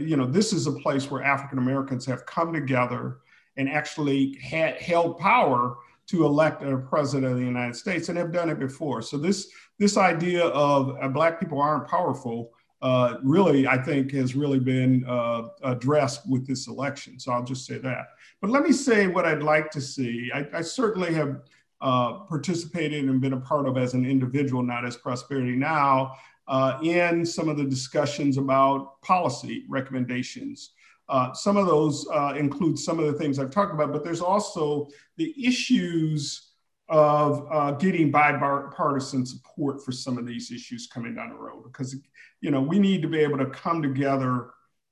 you 0.00 0.16
know, 0.16 0.26
this 0.26 0.52
is 0.52 0.66
a 0.66 0.72
place 0.72 1.10
where 1.10 1.22
African 1.22 1.58
Americans 1.58 2.04
have 2.06 2.26
come 2.26 2.52
together 2.52 3.18
and 3.56 3.68
actually 3.68 4.36
had 4.42 4.76
held 4.76 5.18
power 5.18 5.76
to 6.10 6.24
elect 6.24 6.62
a 6.62 6.76
president 6.76 7.30
of 7.30 7.38
the 7.38 7.44
United 7.44 7.76
States 7.76 8.08
and 8.08 8.18
have 8.18 8.32
done 8.32 8.50
it 8.50 8.58
before. 8.58 9.00
So 9.00 9.16
this 9.16 9.48
this 9.78 9.96
idea 9.96 10.46
of 10.46 10.96
uh, 11.00 11.08
black 11.08 11.38
people 11.38 11.60
aren't 11.60 11.86
powerful 11.88 12.52
uh, 12.82 13.18
really, 13.22 13.66
I 13.66 13.76
think, 13.76 14.12
has 14.12 14.34
really 14.34 14.58
been 14.58 15.04
uh, 15.06 15.48
addressed 15.62 16.28
with 16.28 16.46
this 16.46 16.66
election. 16.66 17.18
So 17.18 17.32
I'll 17.32 17.44
just 17.44 17.66
say 17.66 17.78
that. 17.78 18.06
But 18.40 18.50
let 18.50 18.62
me 18.62 18.72
say 18.72 19.06
what 19.06 19.26
I'd 19.26 19.42
like 19.42 19.70
to 19.72 19.80
see. 19.80 20.30
I, 20.34 20.46
I 20.54 20.62
certainly 20.62 21.12
have 21.12 21.42
uh, 21.82 22.20
participated 22.20 23.04
and 23.04 23.20
been 23.20 23.34
a 23.34 23.40
part 23.40 23.66
of 23.66 23.76
as 23.76 23.94
an 23.94 24.06
individual, 24.06 24.62
not 24.62 24.86
as 24.86 24.96
Prosperity 24.96 25.56
Now, 25.56 26.16
uh, 26.48 26.78
in 26.82 27.24
some 27.24 27.48
of 27.48 27.56
the 27.56 27.64
discussions 27.64 28.38
about 28.38 29.00
policy 29.02 29.64
recommendations. 29.68 30.70
Uh, 31.08 31.32
some 31.32 31.56
of 31.56 31.66
those 31.66 32.06
include 32.36 32.78
some 32.78 32.98
of 32.98 33.06
the 33.06 33.12
things 33.12 33.38
I've 33.38 33.50
talked 33.50 33.74
about, 33.74 33.92
but 33.92 34.04
there's 34.04 34.20
also 34.20 34.88
the 35.16 35.34
issues 35.44 36.49
of 36.90 37.46
uh, 37.52 37.70
getting 37.72 38.10
bipartisan 38.10 39.24
support 39.24 39.82
for 39.84 39.92
some 39.92 40.18
of 40.18 40.26
these 40.26 40.50
issues 40.50 40.88
coming 40.88 41.14
down 41.14 41.28
the 41.30 41.36
road 41.36 41.62
because 41.62 41.94
you 42.40 42.50
know 42.50 42.60
we 42.60 42.80
need 42.80 43.00
to 43.00 43.08
be 43.08 43.20
able 43.20 43.38
to 43.38 43.46
come 43.46 43.80
together 43.80 44.50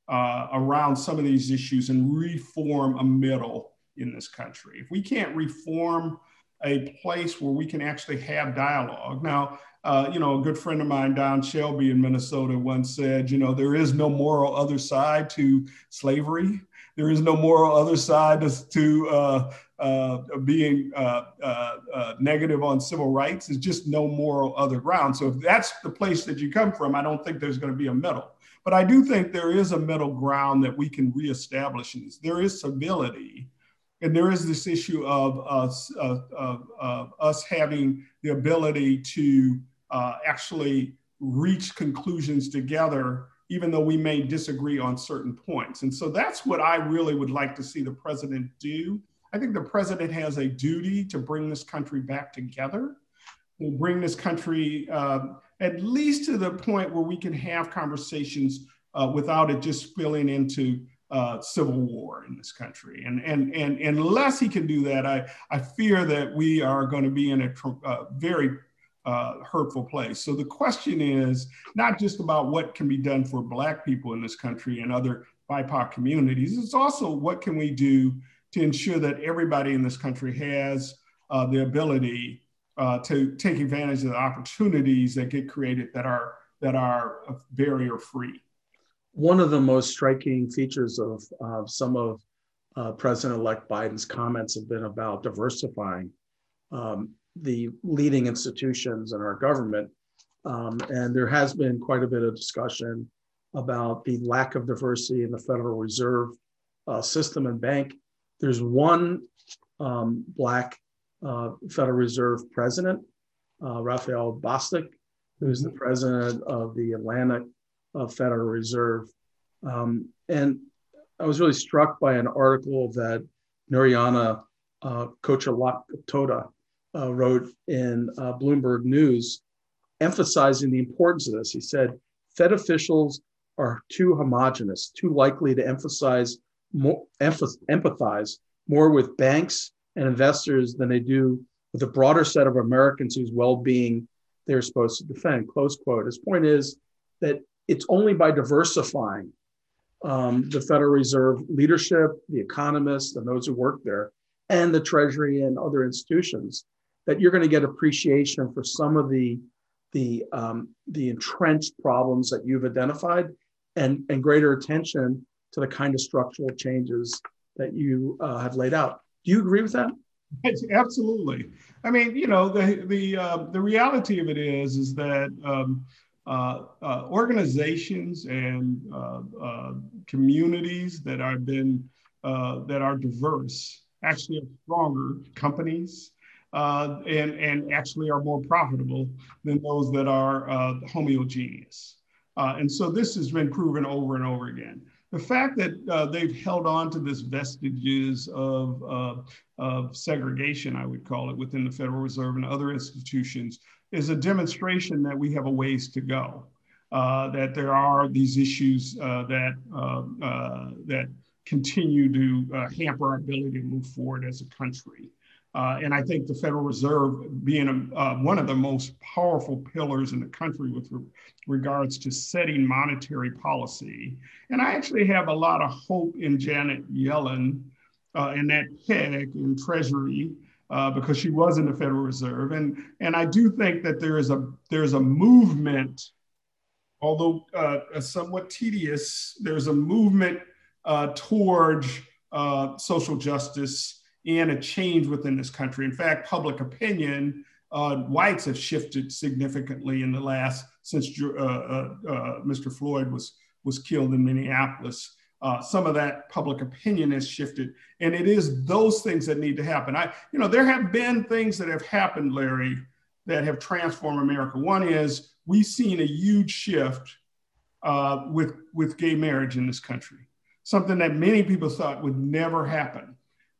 uh, 0.08 0.46
around 0.52 0.94
some 0.94 1.18
of 1.18 1.24
these 1.24 1.50
issues 1.50 1.90
and 1.90 2.16
reform 2.16 2.96
a 2.98 3.04
middle 3.04 3.72
in 3.96 4.14
this 4.14 4.28
country. 4.28 4.78
If 4.78 4.90
we 4.90 5.02
can't 5.02 5.34
reform 5.34 6.20
a 6.64 6.96
place 7.02 7.40
where 7.40 7.52
we 7.52 7.66
can 7.66 7.80
actually 7.80 8.20
have 8.20 8.54
dialogue. 8.54 9.22
Now 9.22 9.58
uh, 9.82 10.10
you 10.12 10.20
know 10.20 10.40
a 10.40 10.42
good 10.42 10.56
friend 10.56 10.80
of 10.80 10.86
mine 10.86 11.14
don 11.14 11.42
shelby 11.42 11.90
in 11.90 12.00
minnesota 12.00 12.58
once 12.58 12.94
said 12.94 13.30
you 13.30 13.38
know 13.38 13.54
there 13.54 13.74
is 13.74 13.92
no 13.92 14.08
moral 14.08 14.54
other 14.54 14.78
side 14.78 15.28
to 15.30 15.66
slavery. 15.90 16.60
There 16.96 17.10
is 17.10 17.20
no 17.20 17.36
moral 17.36 17.76
other 17.76 17.96
side 17.96 18.40
to, 18.40 18.68
to 18.70 19.08
uh, 19.08 19.52
uh, 19.78 20.18
being 20.44 20.90
uh, 20.96 21.26
uh, 21.42 21.76
uh, 21.94 22.14
negative 22.18 22.64
on 22.64 22.80
civil 22.80 23.12
rights. 23.12 23.48
Is 23.48 23.58
just 23.58 23.86
no 23.86 24.08
moral 24.08 24.54
other 24.56 24.80
ground. 24.80 25.16
So 25.16 25.28
if 25.28 25.40
that's 25.40 25.72
the 25.80 25.90
place 25.90 26.24
that 26.24 26.38
you 26.38 26.50
come 26.50 26.72
from, 26.72 26.94
I 26.94 27.02
don't 27.02 27.24
think 27.24 27.38
there's 27.38 27.58
going 27.58 27.72
to 27.72 27.76
be 27.76 27.86
a 27.86 27.94
middle. 27.94 28.32
But 28.64 28.74
I 28.74 28.84
do 28.84 29.04
think 29.04 29.32
there 29.32 29.52
is 29.52 29.72
a 29.72 29.78
middle 29.78 30.12
ground 30.12 30.64
that 30.64 30.76
we 30.76 30.88
can 30.88 31.12
reestablish. 31.12 31.94
In 31.94 32.04
this. 32.04 32.18
There 32.18 32.40
is 32.42 32.60
civility, 32.60 33.48
and 34.02 34.14
there 34.14 34.32
is 34.32 34.46
this 34.46 34.66
issue 34.66 35.06
of 35.06 35.46
us, 35.46 35.90
of 35.96 37.12
us 37.20 37.44
having 37.44 38.04
the 38.22 38.30
ability 38.30 38.98
to 38.98 39.60
actually 40.26 40.94
reach 41.20 41.74
conclusions 41.76 42.48
together 42.48 43.28
even 43.50 43.70
though 43.70 43.80
we 43.80 43.96
may 43.96 44.20
disagree 44.22 44.78
on 44.78 44.96
certain 44.96 45.34
points. 45.34 45.82
And 45.82 45.92
so 45.92 46.10
that's 46.10 46.44
what 46.44 46.60
I 46.60 46.76
really 46.76 47.14
would 47.14 47.30
like 47.30 47.54
to 47.56 47.62
see 47.62 47.82
the 47.82 47.90
president 47.90 48.50
do. 48.58 49.00
I 49.32 49.38
think 49.38 49.54
the 49.54 49.60
president 49.60 50.12
has 50.12 50.38
a 50.38 50.46
duty 50.46 51.04
to 51.06 51.18
bring 51.18 51.48
this 51.48 51.62
country 51.62 52.00
back 52.00 52.32
together, 52.32 52.96
to 53.60 53.70
bring 53.70 54.00
this 54.00 54.14
country 54.14 54.88
uh, 54.90 55.20
at 55.60 55.82
least 55.82 56.24
to 56.26 56.38
the 56.38 56.50
point 56.50 56.92
where 56.92 57.02
we 57.02 57.16
can 57.16 57.32
have 57.32 57.70
conversations 57.70 58.66
uh, 58.94 59.10
without 59.12 59.50
it 59.50 59.60
just 59.60 59.90
spilling 59.90 60.28
into 60.28 60.86
uh, 61.10 61.40
civil 61.40 61.80
war 61.80 62.24
in 62.26 62.36
this 62.36 62.52
country. 62.52 63.04
And, 63.04 63.20
and, 63.22 63.54
and, 63.54 63.80
unless 63.80 64.38
he 64.38 64.48
can 64.48 64.66
do 64.66 64.82
that, 64.84 65.06
I, 65.06 65.26
I 65.50 65.58
fear 65.58 66.04
that 66.04 66.34
we 66.34 66.60
are 66.60 66.86
going 66.86 67.04
to 67.04 67.10
be 67.10 67.30
in 67.30 67.40
a 67.42 67.54
uh, 67.86 68.04
very 68.12 68.50
uh, 69.06 69.42
hurtful 69.42 69.84
place. 69.84 70.20
So 70.20 70.34
the 70.34 70.44
question 70.44 71.00
is 71.00 71.48
not 71.74 71.98
just 71.98 72.20
about 72.20 72.48
what 72.48 72.74
can 72.74 72.88
be 72.88 72.98
done 72.98 73.24
for 73.24 73.42
Black 73.42 73.84
people 73.84 74.12
in 74.12 74.20
this 74.20 74.36
country 74.36 74.80
and 74.80 74.92
other 74.92 75.24
BIPOC 75.50 75.92
communities, 75.92 76.58
it's 76.58 76.74
also 76.74 77.10
what 77.10 77.40
can 77.40 77.56
we 77.56 77.70
do 77.70 78.14
to 78.58 78.64
ensure 78.64 78.98
that 78.98 79.20
everybody 79.20 79.74
in 79.74 79.82
this 79.82 79.96
country 79.96 80.36
has 80.36 80.94
uh, 81.30 81.46
the 81.46 81.62
ability 81.62 82.42
uh, 82.76 82.98
to 83.00 83.34
take 83.36 83.58
advantage 83.58 84.02
of 84.04 84.10
the 84.10 84.16
opportunities 84.16 85.14
that 85.14 85.28
get 85.28 85.48
created 85.48 85.88
that 85.94 86.06
are 86.06 86.34
that 86.60 86.74
are 86.74 87.18
barrier 87.52 87.98
free. 87.98 88.42
One 89.12 89.40
of 89.40 89.50
the 89.50 89.60
most 89.60 89.90
striking 89.90 90.50
features 90.50 90.98
of 90.98 91.22
uh, 91.44 91.66
some 91.66 91.96
of 91.96 92.20
uh, 92.76 92.92
President-elect 92.92 93.68
Biden's 93.68 94.04
comments 94.04 94.54
have 94.54 94.68
been 94.68 94.84
about 94.84 95.22
diversifying 95.22 96.10
um, 96.72 97.10
the 97.40 97.68
leading 97.82 98.26
institutions 98.26 99.12
in 99.12 99.20
our 99.20 99.34
government. 99.34 99.90
Um, 100.44 100.80
and 100.88 101.14
there 101.14 101.26
has 101.26 101.54
been 101.54 101.80
quite 101.80 102.02
a 102.02 102.08
bit 102.08 102.22
of 102.22 102.34
discussion 102.36 103.08
about 103.54 104.04
the 104.04 104.18
lack 104.18 104.54
of 104.54 104.66
diversity 104.66 105.22
in 105.22 105.30
the 105.30 105.38
Federal 105.38 105.78
Reserve 105.78 106.30
uh, 106.86 107.02
system 107.02 107.46
and 107.46 107.60
bank. 107.60 107.94
There's 108.40 108.62
one 108.62 109.22
um, 109.80 110.24
Black 110.36 110.76
uh, 111.26 111.50
Federal 111.70 111.96
Reserve 111.96 112.50
president, 112.50 113.00
uh, 113.62 113.82
Raphael 113.82 114.38
Bostic, 114.40 114.86
who's 115.40 115.62
the 115.62 115.70
president 115.70 116.42
of 116.44 116.74
the 116.74 116.92
Atlanta 116.92 117.44
uh, 117.94 118.06
Federal 118.06 118.46
Reserve. 118.46 119.08
Um, 119.66 120.08
and 120.28 120.60
I 121.18 121.26
was 121.26 121.40
really 121.40 121.52
struck 121.52 121.98
by 121.98 122.14
an 122.14 122.28
article 122.28 122.92
that 122.92 123.26
Narayana 123.68 124.42
uh, 124.82 125.06
Kocherlakota 125.22 126.48
uh, 126.94 127.12
wrote 127.12 127.48
in 127.66 128.08
uh, 128.18 128.32
Bloomberg 128.34 128.84
News, 128.84 129.42
emphasizing 130.00 130.70
the 130.70 130.78
importance 130.78 131.28
of 131.28 131.34
this. 131.34 131.50
He 131.50 131.60
said, 131.60 131.98
Fed 132.36 132.52
officials 132.52 133.20
are 133.58 133.82
too 133.88 134.14
homogenous, 134.14 134.90
too 134.90 135.12
likely 135.12 135.54
to 135.54 135.66
emphasize 135.66 136.38
more, 136.72 137.04
empathize 137.20 138.38
more 138.66 138.90
with 138.90 139.16
banks 139.16 139.72
and 139.96 140.06
investors 140.06 140.74
than 140.74 140.88
they 140.88 141.00
do 141.00 141.42
with 141.72 141.82
a 141.82 141.86
broader 141.86 142.24
set 142.24 142.46
of 142.46 142.56
Americans 142.56 143.14
whose 143.14 143.32
well-being 143.32 144.06
they're 144.46 144.62
supposed 144.62 144.98
to 144.98 145.04
defend. 145.04 145.48
Close 145.48 145.76
quote. 145.76 146.06
His 146.06 146.18
point 146.18 146.46
is 146.46 146.76
that 147.20 147.40
it's 147.68 147.86
only 147.88 148.14
by 148.14 148.30
diversifying 148.30 149.30
um, 150.04 150.48
the 150.48 150.60
Federal 150.60 150.90
Reserve 150.90 151.42
leadership, 151.48 152.12
the 152.28 152.40
economists, 152.40 153.16
and 153.16 153.26
those 153.26 153.46
who 153.46 153.54
work 153.54 153.80
there, 153.84 154.10
and 154.48 154.74
the 154.74 154.80
Treasury 154.80 155.42
and 155.42 155.58
other 155.58 155.84
institutions 155.84 156.64
that 157.06 157.20
you're 157.20 157.30
going 157.30 157.42
to 157.42 157.48
get 157.48 157.64
appreciation 157.64 158.52
for 158.52 158.64
some 158.64 158.96
of 158.96 159.10
the 159.10 159.38
the 159.92 160.24
um, 160.32 160.68
the 160.86 161.08
entrenched 161.08 161.72
problems 161.82 162.30
that 162.30 162.44
you've 162.44 162.64
identified 162.64 163.28
and 163.76 164.04
and 164.08 164.22
greater 164.22 164.52
attention 164.52 165.26
to 165.52 165.60
the 165.60 165.66
kind 165.66 165.94
of 165.94 166.00
structural 166.00 166.50
changes 166.50 167.20
that 167.56 167.74
you 167.74 168.16
uh, 168.20 168.38
have 168.38 168.54
laid 168.54 168.74
out 168.74 169.00
do 169.24 169.32
you 169.32 169.40
agree 169.40 169.62
with 169.62 169.72
that 169.72 169.90
absolutely 170.72 171.50
i 171.84 171.90
mean 171.90 172.14
you 172.14 172.26
know 172.26 172.48
the 172.48 172.84
the 172.86 173.16
uh, 173.16 173.38
the 173.50 173.60
reality 173.60 174.20
of 174.20 174.28
it 174.28 174.38
is 174.38 174.76
is 174.76 174.94
that 174.94 175.30
um, 175.44 175.84
uh, 176.26 176.64
uh 176.82 177.06
organizations 177.08 178.26
and 178.26 178.80
uh, 178.92 179.20
uh, 179.42 179.72
communities 180.06 181.00
that 181.00 181.20
have 181.20 181.46
been 181.46 181.88
that 182.22 182.82
are 182.82 182.96
diverse 182.96 183.82
actually 184.04 184.38
are 184.38 184.48
stronger 184.64 185.16
companies 185.34 186.12
and, 186.52 187.06
and 187.06 187.72
actually 187.72 188.10
are 188.10 188.22
more 188.22 188.42
profitable 188.42 189.08
than 189.44 189.62
those 189.62 189.90
that 189.92 190.06
are 190.06 190.46
homogeneous. 190.92 191.96
And 192.36 192.70
so 192.70 192.90
this 192.90 193.14
has 193.14 193.30
been 193.30 193.50
proven 193.50 193.86
over 193.86 194.16
and 194.16 194.26
over 194.26 194.48
again. 194.48 194.82
The 195.10 195.18
fact 195.18 195.56
that 195.56 195.72
uh, 195.88 196.06
they've 196.06 196.36
held 196.44 196.66
on 196.66 196.90
to 196.90 196.98
this 196.98 197.20
vestiges 197.20 198.28
of, 198.34 198.82
uh, 198.82 199.14
of 199.58 199.96
segregation, 199.96 200.76
I 200.76 200.84
would 200.84 201.04
call 201.04 201.30
it, 201.30 201.36
within 201.36 201.64
the 201.64 201.70
Federal 201.70 202.00
Reserve 202.00 202.36
and 202.36 202.44
other 202.44 202.72
institutions 202.72 203.60
is 203.90 204.10
a 204.10 204.16
demonstration 204.16 205.02
that 205.04 205.18
we 205.18 205.32
have 205.32 205.46
a 205.46 205.50
ways 205.50 205.88
to 205.92 206.02
go. 206.02 206.44
Uh, 206.92 207.28
that 207.30 207.54
there 207.54 207.74
are 207.74 208.08
these 208.08 208.38
issues 208.38 208.94
that, 208.94 209.56
that 210.86 211.08
continue 211.46 212.12
to 212.12 212.68
hamper 212.78 213.08
our 213.08 213.16
ability 213.16 213.60
to 213.60 213.64
move 213.64 213.86
forward 213.86 214.24
as 214.24 214.42
a 214.42 214.46
country. 214.46 215.10
Uh, 215.54 215.78
and 215.82 215.94
I 215.94 216.02
think 216.02 216.26
the 216.26 216.34
Federal 216.34 216.62
Reserve 216.62 217.44
being 217.44 217.90
a, 217.92 217.96
uh, 217.96 218.14
one 218.16 218.38
of 218.38 218.46
the 218.46 218.54
most 218.54 218.98
powerful 219.00 219.64
pillars 219.72 220.12
in 220.12 220.20
the 220.20 220.26
country 220.26 220.70
with 220.70 220.88
re- 220.90 221.04
regards 221.46 221.96
to 221.98 222.10
setting 222.10 222.66
monetary 222.66 223.30
policy. 223.30 224.16
And 224.50 224.60
I 224.60 224.72
actually 224.72 225.06
have 225.06 225.28
a 225.28 225.32
lot 225.32 225.62
of 225.62 225.70
hope 225.70 226.14
in 226.16 226.38
Janet 226.38 226.92
Yellen 226.92 227.62
uh, 228.14 228.34
and 228.36 228.50
that 228.50 228.66
peg 228.86 229.34
in 229.34 229.56
Treasury 229.56 230.32
uh, 230.70 230.90
because 230.90 231.16
she 231.16 231.30
was 231.30 231.56
in 231.56 231.64
the 231.64 231.72
Federal 231.72 232.02
Reserve. 232.02 232.52
And, 232.52 232.76
and 233.00 233.16
I 233.16 233.24
do 233.24 233.50
think 233.50 233.82
that 233.84 234.00
there 234.00 234.18
is 234.18 234.28
a, 234.28 234.46
there's 234.70 234.92
a 234.92 235.00
movement, 235.00 236.10
although 237.00 237.46
uh, 237.54 238.00
somewhat 238.00 238.50
tedious, 238.50 239.38
there's 239.40 239.66
a 239.66 239.72
movement 239.72 240.40
uh, 240.84 241.08
towards 241.14 241.88
social 242.76 243.16
justice 243.16 244.02
and 244.28 244.50
a 244.50 244.60
change 244.60 245.06
within 245.06 245.36
this 245.36 245.50
country. 245.50 245.84
In 245.84 245.92
fact, 245.92 246.28
public 246.28 246.60
opinion, 246.60 247.44
uh, 247.72 247.96
whites 247.96 248.44
have 248.44 248.58
shifted 248.58 249.10
significantly 249.10 250.02
in 250.02 250.12
the 250.12 250.20
last 250.20 250.66
since 250.82 251.08
uh, 251.20 251.34
uh, 251.36 251.94
uh 252.08 252.40
Mr. 252.44 252.72
Floyd 252.72 253.10
was 253.10 253.34
was 253.64 253.78
killed 253.78 254.14
in 254.14 254.24
Minneapolis. 254.24 255.14
Uh, 255.40 255.60
some 255.60 255.86
of 255.86 255.94
that 255.94 256.28
public 256.30 256.62
opinion 256.62 257.12
has 257.12 257.28
shifted, 257.28 257.72
and 258.00 258.14
it 258.14 258.26
is 258.26 258.64
those 258.64 259.02
things 259.02 259.24
that 259.26 259.38
need 259.38 259.56
to 259.56 259.64
happen. 259.64 259.94
I, 259.94 260.12
you 260.32 260.38
know, 260.38 260.48
there 260.48 260.64
have 260.64 260.90
been 260.90 261.24
things 261.24 261.58
that 261.58 261.68
have 261.68 261.82
happened, 261.82 262.34
Larry, 262.34 262.76
that 263.26 263.44
have 263.44 263.58
transformed 263.58 264.20
America. 264.20 264.58
One 264.58 264.82
is 264.82 265.34
we've 265.46 265.66
seen 265.66 266.00
a 266.00 266.06
huge 266.06 266.50
shift 266.50 267.16
uh, 267.82 268.24
with, 268.32 268.54
with 268.74 268.96
gay 268.96 269.14
marriage 269.14 269.56
in 269.56 269.66
this 269.66 269.78
country, 269.78 270.26
something 270.64 270.98
that 270.98 271.14
many 271.14 271.44
people 271.44 271.68
thought 271.68 272.02
would 272.02 272.16
never 272.16 272.66
happen. 272.66 273.14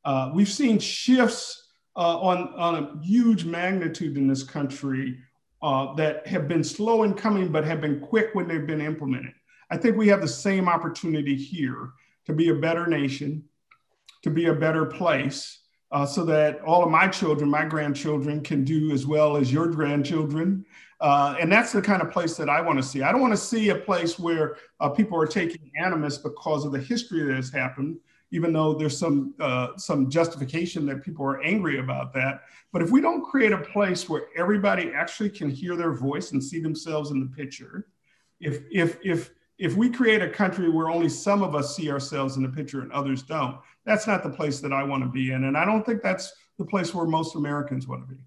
Uh, 0.08 0.30
we've 0.32 0.48
seen 0.48 0.78
shifts 0.78 1.68
uh, 1.94 2.18
on, 2.18 2.54
on 2.54 2.74
a 2.76 3.04
huge 3.04 3.44
magnitude 3.44 4.16
in 4.16 4.26
this 4.26 4.42
country 4.42 5.18
uh, 5.60 5.92
that 5.96 6.26
have 6.26 6.48
been 6.48 6.64
slow 6.64 7.02
in 7.02 7.12
coming, 7.12 7.52
but 7.52 7.62
have 7.62 7.82
been 7.82 8.00
quick 8.00 8.30
when 8.32 8.48
they've 8.48 8.66
been 8.66 8.80
implemented. 8.80 9.34
I 9.70 9.76
think 9.76 9.98
we 9.98 10.08
have 10.08 10.22
the 10.22 10.28
same 10.28 10.66
opportunity 10.66 11.36
here 11.36 11.90
to 12.24 12.32
be 12.32 12.48
a 12.48 12.54
better 12.54 12.86
nation, 12.86 13.44
to 14.22 14.30
be 14.30 14.46
a 14.46 14.54
better 14.54 14.86
place, 14.86 15.58
uh, 15.92 16.06
so 16.06 16.24
that 16.24 16.62
all 16.62 16.82
of 16.82 16.90
my 16.90 17.06
children, 17.06 17.50
my 17.50 17.66
grandchildren, 17.66 18.42
can 18.42 18.64
do 18.64 18.92
as 18.92 19.06
well 19.06 19.36
as 19.36 19.52
your 19.52 19.66
grandchildren. 19.66 20.64
Uh, 21.02 21.36
and 21.38 21.52
that's 21.52 21.72
the 21.72 21.82
kind 21.82 22.00
of 22.00 22.10
place 22.10 22.34
that 22.38 22.48
I 22.48 22.62
want 22.62 22.78
to 22.78 22.82
see. 22.82 23.02
I 23.02 23.12
don't 23.12 23.20
want 23.20 23.34
to 23.34 23.36
see 23.36 23.68
a 23.68 23.74
place 23.74 24.18
where 24.18 24.56
uh, 24.80 24.88
people 24.88 25.20
are 25.20 25.26
taking 25.26 25.70
animus 25.78 26.16
because 26.16 26.64
of 26.64 26.72
the 26.72 26.80
history 26.80 27.24
that 27.24 27.36
has 27.36 27.50
happened, 27.50 27.98
even 28.30 28.52
though 28.52 28.74
there's 28.74 28.98
some 28.98 29.34
uh, 29.40 29.68
some 29.76 30.10
justification 30.10 30.86
that 30.86 31.02
people 31.02 31.24
are 31.24 31.42
angry 31.42 31.78
about 31.80 32.12
that. 32.14 32.42
But 32.72 32.82
if 32.82 32.90
we 32.90 33.00
don't 33.00 33.22
create 33.22 33.52
a 33.52 33.58
place 33.58 34.08
where 34.08 34.26
everybody 34.36 34.92
actually 34.94 35.30
can 35.30 35.50
hear 35.50 35.76
their 35.76 35.92
voice 35.92 36.32
and 36.32 36.42
see 36.42 36.60
themselves 36.60 37.10
in 37.10 37.20
the 37.20 37.26
picture, 37.26 37.88
if 38.40 38.62
if 38.70 38.98
if 39.02 39.30
if 39.58 39.76
we 39.76 39.90
create 39.90 40.22
a 40.22 40.28
country 40.28 40.68
where 40.68 40.88
only 40.88 41.08
some 41.08 41.42
of 41.42 41.54
us 41.54 41.74
see 41.74 41.90
ourselves 41.90 42.36
in 42.36 42.42
the 42.42 42.48
picture 42.48 42.80
and 42.80 42.92
others 42.92 43.22
don't, 43.22 43.58
that's 43.84 44.06
not 44.06 44.22
the 44.22 44.30
place 44.30 44.60
that 44.60 44.72
I 44.72 44.84
want 44.84 45.02
to 45.02 45.08
be 45.08 45.32
in. 45.32 45.44
And 45.44 45.56
I 45.56 45.64
don't 45.64 45.84
think 45.84 46.02
that's 46.02 46.32
the 46.58 46.64
place 46.64 46.94
where 46.94 47.06
most 47.06 47.34
Americans 47.34 47.88
want 47.88 48.08
to 48.08 48.14
be. 48.14 48.20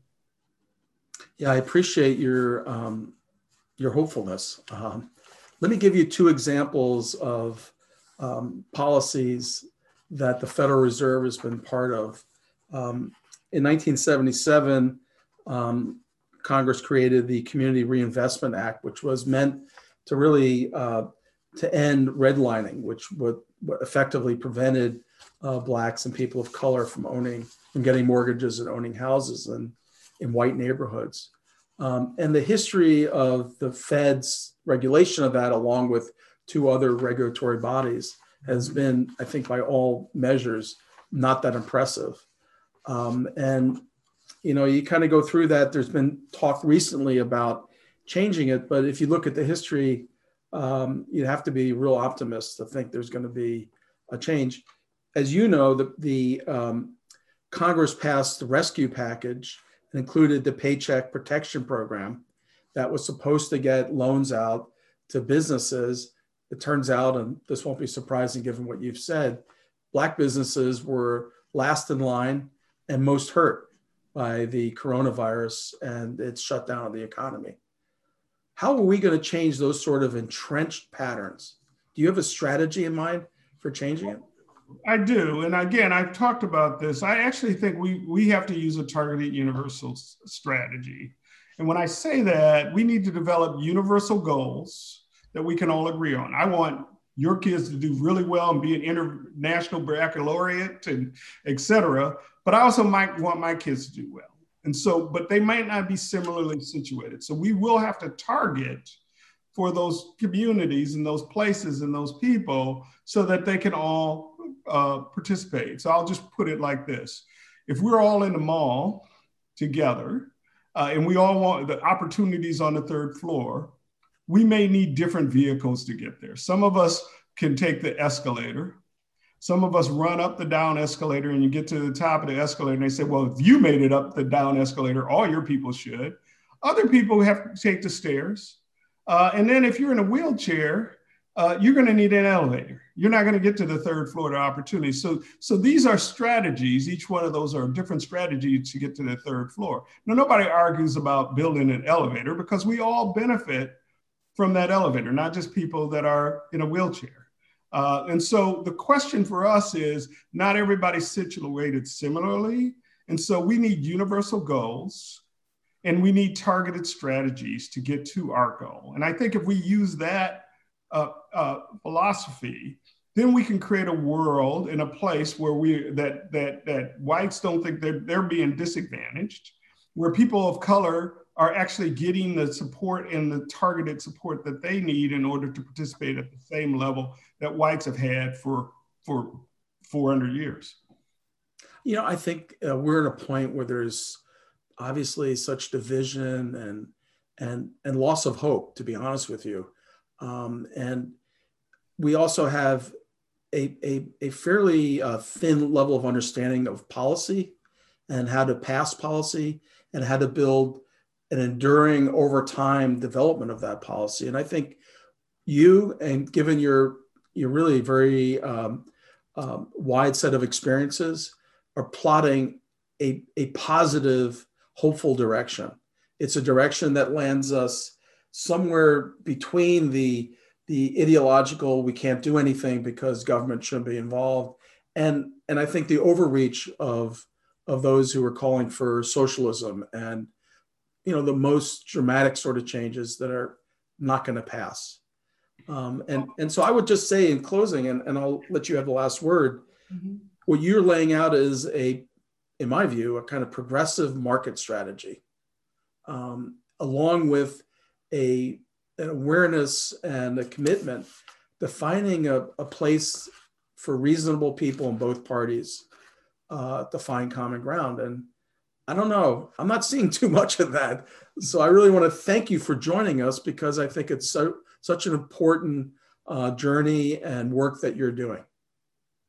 Yeah, 1.37 1.51
I 1.51 1.55
appreciate 1.57 2.17
your 2.17 2.67
um, 2.67 3.13
your 3.77 3.91
hopefulness. 3.91 4.61
Um, 4.71 5.11
let 5.59 5.69
me 5.69 5.77
give 5.77 5.95
you 5.95 6.05
two 6.05 6.27
examples 6.27 7.13
of 7.15 7.71
um, 8.19 8.65
policies 8.73 9.65
that 10.11 10.39
the 10.39 10.47
Federal 10.47 10.81
Reserve 10.81 11.23
has 11.23 11.37
been 11.37 11.59
part 11.59 11.93
of. 11.93 12.23
Um, 12.73 13.13
in 13.51 13.63
1977, 13.63 14.99
um, 15.47 16.01
Congress 16.43 16.81
created 16.81 17.27
the 17.27 17.41
Community 17.43 17.83
Reinvestment 17.83 18.55
Act, 18.55 18.83
which 18.83 19.03
was 19.03 19.25
meant 19.25 19.61
to 20.07 20.15
really 20.15 20.73
uh, 20.73 21.03
to 21.57 21.73
end 21.73 22.09
redlining, 22.09 22.81
which 22.81 23.11
would 23.11 23.37
effectively 23.81 24.35
prevented 24.35 25.01
uh, 25.43 25.59
blacks 25.59 26.05
and 26.05 26.15
people 26.15 26.41
of 26.41 26.51
color 26.51 26.85
from 26.85 27.05
owning 27.05 27.45
from 27.73 27.83
getting 27.83 28.05
mortgages 28.05 28.59
and 28.59 28.69
owning 28.69 28.93
houses 28.93 29.47
in, 29.47 29.71
in 30.19 30.33
white 30.33 30.55
neighborhoods. 30.55 31.29
Um, 31.79 32.15
and 32.19 32.33
the 32.33 32.41
history 32.41 33.07
of 33.07 33.57
the 33.59 33.71
Fed's 33.71 34.55
regulation 34.65 35.23
of 35.23 35.33
that, 35.33 35.51
along 35.51 35.89
with 35.89 36.11
two 36.47 36.69
other 36.69 36.95
regulatory 36.95 37.57
bodies, 37.57 38.17
has 38.45 38.69
been, 38.69 39.09
I 39.19 39.23
think, 39.23 39.47
by 39.47 39.61
all 39.61 40.09
measures, 40.13 40.77
not 41.11 41.41
that 41.43 41.55
impressive. 41.55 42.23
Um, 42.85 43.27
and 43.37 43.81
you 44.43 44.53
know, 44.53 44.65
you 44.65 44.83
kind 44.83 45.03
of 45.03 45.09
go 45.09 45.21
through 45.21 45.47
that. 45.47 45.71
There's 45.71 45.89
been 45.89 46.19
talk 46.31 46.63
recently 46.63 47.19
about 47.19 47.69
changing 48.05 48.47
it, 48.47 48.67
but 48.67 48.85
if 48.85 48.99
you 48.99 49.07
look 49.07 49.27
at 49.27 49.35
the 49.35 49.43
history 49.43 50.07
um, 50.53 51.05
you 51.11 51.25
have 51.25 51.43
to 51.43 51.51
be 51.51 51.73
real 51.73 51.95
optimist 51.95 52.57
to 52.57 52.65
think 52.65 52.91
there's 52.91 53.09
going 53.09 53.23
to 53.23 53.29
be 53.29 53.69
a 54.11 54.17
change. 54.17 54.63
As 55.15 55.33
you 55.33 55.47
know, 55.47 55.73
the, 55.73 55.93
the 55.97 56.41
um, 56.47 56.95
Congress 57.51 57.93
passed 57.93 58.39
the 58.39 58.45
rescue 58.45 58.87
package 58.87 59.59
and 59.91 59.99
included 59.99 60.43
the 60.43 60.51
Paycheck 60.51 61.11
Protection 61.11 61.63
Program 61.63 62.25
that 62.75 62.91
was 62.91 63.05
supposed 63.05 63.49
to 63.49 63.57
get 63.57 63.93
loans 63.93 64.31
out 64.31 64.71
to 65.09 65.21
businesses. 65.21 66.11
It 66.51 66.59
turns 66.59 66.89
out, 66.89 67.15
and 67.15 67.37
this 67.47 67.65
won't 67.65 67.79
be 67.79 67.87
surprising 67.87 68.43
given 68.43 68.65
what 68.65 68.81
you've 68.81 68.97
said, 68.97 69.39
Black 69.93 70.17
businesses 70.17 70.83
were 70.83 71.33
last 71.53 71.89
in 71.89 71.99
line 71.99 72.49
and 72.87 73.03
most 73.03 73.31
hurt 73.31 73.67
by 74.13 74.45
the 74.45 74.71
coronavirus 74.71 75.73
and 75.81 76.19
its 76.19 76.41
shutdown 76.41 76.87
of 76.87 76.93
the 76.93 77.03
economy. 77.03 77.57
How 78.55 78.75
are 78.75 78.81
we 78.81 78.99
going 78.99 79.17
to 79.17 79.23
change 79.23 79.57
those 79.57 79.83
sort 79.83 80.03
of 80.03 80.15
entrenched 80.15 80.91
patterns? 80.91 81.55
Do 81.95 82.01
you 82.01 82.07
have 82.07 82.17
a 82.17 82.23
strategy 82.23 82.85
in 82.85 82.95
mind 82.95 83.25
for 83.59 83.71
changing 83.71 84.09
it? 84.09 84.19
I 84.87 84.97
do. 84.97 85.41
And 85.41 85.53
again, 85.53 85.91
I've 85.91 86.13
talked 86.13 86.43
about 86.43 86.79
this. 86.79 87.03
I 87.03 87.17
actually 87.17 87.53
think 87.53 87.77
we, 87.77 88.05
we 88.07 88.29
have 88.29 88.45
to 88.45 88.57
use 88.57 88.77
a 88.77 88.83
targeted 88.83 89.33
universal 89.33 89.95
strategy. 90.25 91.13
And 91.59 91.67
when 91.67 91.77
I 91.77 91.85
say 91.85 92.21
that, 92.21 92.73
we 92.73 92.85
need 92.85 93.03
to 93.05 93.11
develop 93.11 93.61
universal 93.61 94.19
goals 94.19 95.00
that 95.33 95.43
we 95.43 95.55
can 95.55 95.69
all 95.69 95.87
agree 95.87 96.15
on. 96.15 96.33
I 96.33 96.45
want 96.45 96.85
your 97.15 97.37
kids 97.37 97.69
to 97.69 97.75
do 97.75 97.93
really 97.99 98.23
well 98.23 98.51
and 98.51 98.61
be 98.61 98.73
an 98.75 98.81
international 98.81 99.81
baccalaureate 99.81 100.87
and 100.87 101.13
et 101.45 101.59
cetera. 101.59 102.15
But 102.45 102.55
I 102.55 102.61
also 102.61 102.83
might 102.83 103.19
want 103.19 103.39
my 103.39 103.53
kids 103.53 103.89
to 103.89 104.01
do 104.01 104.09
well. 104.11 104.25
And 104.63 104.75
so, 104.75 105.07
but 105.07 105.29
they 105.29 105.39
might 105.39 105.67
not 105.67 105.87
be 105.87 105.95
similarly 105.95 106.59
situated. 106.61 107.23
So 107.23 107.33
we 107.33 107.53
will 107.53 107.77
have 107.77 107.97
to 107.99 108.09
target 108.09 108.89
for 109.53 109.71
those 109.71 110.11
communities 110.19 110.95
and 110.95 111.05
those 111.05 111.23
places 111.23 111.81
and 111.81 111.93
those 111.93 112.17
people 112.19 112.85
so 113.05 113.23
that 113.23 113.43
they 113.43 113.57
can 113.57 113.73
all 113.73 114.35
uh, 114.69 114.99
participate. 114.99 115.81
So 115.81 115.89
I'll 115.89 116.05
just 116.05 116.29
put 116.31 116.47
it 116.47 116.61
like 116.61 116.87
this. 116.87 117.25
If 117.67 117.81
we're 117.81 117.99
all 117.99 118.23
in 118.23 118.33
the 118.33 118.39
mall 118.39 119.07
together 119.57 120.27
uh, 120.75 120.91
and 120.93 121.05
we 121.05 121.17
all 121.17 121.39
want 121.39 121.67
the 121.67 121.81
opportunities 121.81 122.61
on 122.61 122.75
the 122.75 122.81
third 122.81 123.17
floor, 123.17 123.73
we 124.31 124.45
may 124.45 124.65
need 124.65 124.95
different 124.95 125.29
vehicles 125.29 125.83
to 125.83 125.93
get 125.93 126.21
there. 126.21 126.37
Some 126.37 126.63
of 126.63 126.77
us 126.77 127.05
can 127.35 127.53
take 127.53 127.81
the 127.81 127.99
escalator. 127.99 128.77
Some 129.39 129.65
of 129.65 129.75
us 129.75 129.89
run 129.89 130.21
up 130.21 130.37
the 130.37 130.45
down 130.45 130.77
escalator 130.77 131.31
and 131.31 131.43
you 131.43 131.49
get 131.49 131.67
to 131.67 131.79
the 131.79 131.93
top 131.93 132.21
of 132.21 132.29
the 132.29 132.39
escalator 132.39 132.75
and 132.75 132.83
they 132.83 132.87
say, 132.87 133.03
well, 133.03 133.29
if 133.29 133.45
you 133.45 133.59
made 133.59 133.81
it 133.81 133.91
up 133.91 134.15
the 134.15 134.23
down 134.23 134.57
escalator, 134.57 135.09
all 135.09 135.29
your 135.29 135.41
people 135.41 135.73
should. 135.73 136.15
Other 136.63 136.87
people 136.87 137.21
have 137.21 137.53
to 137.53 137.61
take 137.61 137.81
the 137.81 137.89
stairs. 137.89 138.59
Uh, 139.05 139.31
and 139.33 139.49
then 139.49 139.65
if 139.65 139.81
you're 139.81 139.91
in 139.91 139.99
a 139.99 140.03
wheelchair, 140.03 140.95
uh, 141.35 141.57
you're 141.59 141.73
going 141.73 141.87
to 141.87 141.93
need 141.93 142.13
an 142.13 142.25
elevator. 142.25 142.81
You're 142.95 143.11
not 143.11 143.23
going 143.23 143.33
to 143.33 143.39
get 143.39 143.57
to 143.57 143.65
the 143.65 143.79
third 143.79 144.11
floor 144.11 144.29
to 144.29 144.37
opportunity. 144.37 144.93
So, 144.93 145.23
so 145.39 145.57
these 145.57 145.85
are 145.85 145.97
strategies. 145.97 146.87
Each 146.87 147.09
one 147.09 147.25
of 147.25 147.33
those 147.33 147.53
are 147.53 147.67
different 147.67 148.01
strategies 148.01 148.71
to 148.71 148.79
get 148.79 148.95
to 148.95 149.03
the 149.03 149.17
third 149.17 149.51
floor. 149.51 149.83
Now, 150.05 150.13
nobody 150.13 150.47
argues 150.47 150.95
about 150.95 151.35
building 151.35 151.69
an 151.71 151.85
elevator 151.85 152.33
because 152.33 152.65
we 152.65 152.79
all 152.79 153.11
benefit 153.11 153.80
from 154.41 154.53
that 154.53 154.71
elevator, 154.71 155.11
not 155.11 155.33
just 155.33 155.53
people 155.53 155.87
that 155.87 156.03
are 156.03 156.41
in 156.51 156.61
a 156.61 156.65
wheelchair. 156.65 157.27
Uh, 157.71 158.05
and 158.09 158.19
so 158.19 158.63
the 158.65 158.71
question 158.71 159.23
for 159.23 159.45
us 159.45 159.75
is 159.75 160.09
not 160.33 160.55
everybody's 160.55 161.11
situated 161.11 161.87
similarly. 161.87 162.73
And 163.07 163.21
so 163.21 163.39
we 163.39 163.59
need 163.59 163.85
universal 163.85 164.39
goals 164.39 165.21
and 165.83 166.01
we 166.01 166.11
need 166.11 166.35
targeted 166.35 166.87
strategies 166.87 167.69
to 167.69 167.81
get 167.81 168.03
to 168.13 168.31
our 168.31 168.57
goal. 168.59 168.93
And 168.95 169.05
I 169.05 169.13
think 169.13 169.35
if 169.35 169.43
we 169.43 169.53
use 169.57 169.95
that 169.97 170.45
uh, 170.89 171.09
uh, 171.35 171.59
philosophy, 171.83 172.79
then 173.15 173.33
we 173.33 173.43
can 173.43 173.59
create 173.59 173.89
a 173.89 173.93
world 173.93 174.69
in 174.69 174.79
a 174.79 174.87
place 174.87 175.37
where 175.37 175.53
we 175.53 175.91
that 175.91 176.31
that 176.31 176.65
that 176.65 176.99
whites 176.99 177.39
don't 177.39 177.61
think 177.61 177.79
they're, 177.79 177.99
they're 177.99 178.23
being 178.23 178.55
disadvantaged, 178.55 179.51
where 179.93 180.11
people 180.11 180.49
of 180.49 180.59
color 180.61 181.20
are 181.41 181.55
actually 181.55 181.89
getting 181.89 182.35
the 182.35 182.53
support 182.53 183.11
and 183.11 183.31
the 183.31 183.43
targeted 183.47 183.99
support 183.99 184.45
that 184.45 184.61
they 184.61 184.79
need 184.79 185.11
in 185.11 185.25
order 185.25 185.51
to 185.51 185.59
participate 185.59 186.15
at 186.15 186.29
the 186.31 186.37
same 186.37 186.77
level 186.77 187.15
that 187.39 187.51
whites 187.51 187.83
have 187.83 187.97
had 187.97 188.37
for 188.37 188.69
for 189.03 189.41
400 189.89 190.35
years. 190.35 190.75
You 191.83 191.95
know, 191.95 192.05
I 192.05 192.15
think 192.15 192.53
uh, 192.63 192.77
we're 192.77 193.07
at 193.07 193.19
a 193.19 193.25
point 193.25 193.55
where 193.55 193.65
there's 193.65 194.19
obviously 194.77 195.35
such 195.35 195.71
division 195.71 196.53
and 196.53 196.87
and 197.39 197.71
and 197.85 197.99
loss 197.99 198.27
of 198.27 198.35
hope. 198.35 198.75
To 198.75 198.83
be 198.83 198.93
honest 198.93 199.27
with 199.27 199.43
you, 199.43 199.65
um, 200.19 200.67
and 200.75 201.13
we 201.97 202.13
also 202.13 202.49
have 202.49 202.93
a 203.51 203.75
a, 203.83 204.05
a 204.21 204.29
fairly 204.29 205.01
uh, 205.01 205.17
thin 205.17 205.73
level 205.73 205.95
of 205.95 206.05
understanding 206.05 206.67
of 206.67 206.87
policy 206.87 207.55
and 208.09 208.29
how 208.29 208.45
to 208.45 208.53
pass 208.53 208.93
policy 208.93 209.61
and 209.91 210.03
how 210.03 210.17
to 210.17 210.27
build 210.27 210.81
an 211.31 211.39
enduring 211.39 212.09
over 212.09 212.43
time 212.43 212.99
development 212.99 213.51
of 213.51 213.61
that 213.61 213.81
policy. 213.81 214.27
And 214.27 214.37
I 214.37 214.43
think 214.43 214.75
you 215.45 215.97
and 215.99 216.31
given 216.31 216.59
your 216.59 216.97
your 217.33 217.49
really 217.49 217.79
very 217.79 218.41
um, 218.41 218.85
um, 219.35 219.69
wide 219.73 220.15
set 220.15 220.33
of 220.33 220.43
experiences 220.43 221.33
are 221.77 221.85
plotting 221.85 222.59
a, 223.01 223.23
a 223.37 223.47
positive, 223.47 224.45
hopeful 224.73 225.15
direction. 225.15 225.71
It's 226.19 226.35
a 226.35 226.41
direction 226.41 226.93
that 226.95 227.13
lands 227.13 227.51
us 227.53 227.97
somewhere 228.31 229.13
between 229.23 229.91
the 229.91 230.31
the 230.67 231.01
ideological 231.01 231.83
we 231.83 231.91
can't 231.91 232.21
do 232.21 232.37
anything 232.37 232.81
because 232.81 233.25
government 233.25 233.63
shouldn't 233.63 233.87
be 233.87 233.97
involved 233.97 234.55
and 234.95 235.25
and 235.49 235.59
i 235.59 235.65
think 235.65 235.87
the 235.87 235.99
overreach 235.99 236.69
of 236.79 237.25
of 237.67 237.81
those 237.81 238.13
who 238.13 238.23
are 238.23 238.31
calling 238.31 238.69
for 238.69 239.03
socialism 239.03 239.83
and 239.91 240.27
you 241.05 241.13
know 241.13 241.21
the 241.21 241.33
most 241.33 241.87
dramatic 241.87 242.37
sort 242.37 242.57
of 242.57 242.65
changes 242.65 243.17
that 243.17 243.31
are 243.31 243.57
not 243.99 244.25
going 244.25 244.35
to 244.35 244.41
pass 244.41 244.99
Um, 245.67 246.03
and, 246.07 246.27
and 246.39 246.51
so 246.51 246.63
I 246.63 246.71
would 246.71 246.87
just 246.87 247.07
say 247.07 247.31
in 247.31 247.41
closing, 247.41 247.87
and, 247.87 248.01
and 248.07 248.17
I'll 248.17 248.41
let 248.49 248.69
you 248.69 248.75
have 248.77 248.85
the 248.85 248.91
last 248.91 249.21
word, 249.21 249.61
mm-hmm. 249.93 250.15
what 250.45 250.61
you're 250.61 250.81
laying 250.81 251.13
out 251.13 251.33
is 251.33 251.67
a, 251.69 252.03
in 252.59 252.69
my 252.69 252.85
view, 252.85 253.17
a 253.17 253.23
kind 253.23 253.43
of 253.43 253.51
progressive 253.51 254.15
market 254.15 254.57
strategy, 254.57 255.23
um, 256.07 256.57
along 256.79 257.29
with 257.29 257.61
a, 258.13 258.59
an 258.97 259.09
awareness 259.09 259.93
and 260.03 260.39
a 260.39 260.45
commitment 260.45 261.05
defining 261.59 262.27
a, 262.27 262.47
a 262.57 262.65
place 262.65 263.29
for 263.75 263.95
reasonable 263.97 264.53
people 264.53 264.89
in 264.89 264.97
both 264.97 265.23
parties 265.23 265.85
uh, 266.49 266.85
to 266.85 266.99
find 266.99 267.31
common 267.31 267.61
ground. 267.61 267.99
And 267.99 268.23
I 268.87 268.93
don't 268.93 269.09
know, 269.09 269.51
I'm 269.57 269.67
not 269.67 269.85
seeing 269.85 270.09
too 270.09 270.29
much 270.29 270.59
of 270.59 270.71
that. 270.73 271.07
So 271.39 271.61
I 271.61 271.67
really 271.67 271.91
want 271.91 272.05
to 272.05 272.11
thank 272.11 272.49
you 272.49 272.59
for 272.59 272.75
joining 272.75 273.21
us 273.21 273.39
because 273.39 273.79
I 273.79 273.87
think 273.87 274.11
it's 274.11 274.29
so 274.29 274.55
such 274.81 275.05
an 275.05 275.13
important 275.13 275.91
uh, 276.27 276.51
journey 276.51 277.21
and 277.21 277.51
work 277.51 277.81
that 277.81 277.95
you're 277.95 278.11
doing. 278.11 278.43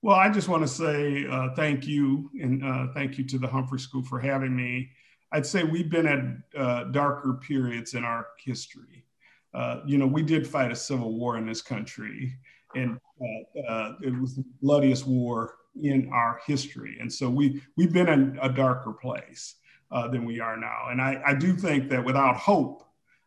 Well, 0.01 0.17
I 0.17 0.31
just 0.31 0.49
want 0.49 0.63
to 0.63 0.69
say 0.69 1.27
uh, 1.31 1.51
thank 1.55 1.87
you 1.87 2.31
and 2.41 2.65
uh, 2.65 2.87
thank 2.93 3.19
you 3.19 3.25
to 3.25 3.39
the 3.39 3.47
Humphrey 3.47 3.79
School 3.79 4.03
for 4.03 4.19
having 4.19 4.57
me. 4.57 4.91
I'd 5.31 5.47
say 5.47 5.63
we've 5.63 5.91
been 5.91 6.07
at 6.07 6.61
uh, 6.61 6.85
darker 6.85 7.35
periods 7.35 7.95
in 7.95 8.05
our 8.05 8.27
history. 8.45 9.07
Uh, 9.55 9.81
you 9.87 9.99
know, 9.99 10.07
we 10.07 10.23
did 10.23 10.47
fight 10.47 10.73
a 10.73 10.77
civil 10.77 11.17
war 11.17 11.37
in 11.37 11.47
this 11.47 11.63
country, 11.63 12.35
and 12.75 12.99
uh, 13.69 13.93
it 14.03 14.19
was 14.19 14.35
the 14.35 14.45
bloodiest 14.61 15.07
war 15.07 15.55
in 15.81 16.11
our 16.13 16.41
history. 16.47 16.99
And 17.01 17.13
so 17.13 17.31
we 17.31 17.63
we've 17.77 17.93
been 17.93 18.09
in 18.09 18.39
a 18.43 18.49
darker 18.49 18.93
place 18.93 19.57
than 19.91 20.25
we 20.25 20.41
are 20.41 20.57
now. 20.57 20.89
And 20.91 21.03
I, 21.03 21.23
I 21.27 21.35
do 21.35 21.55
think 21.55 21.91
that 21.91 22.03
without 22.03 22.37
hope, 22.37 22.83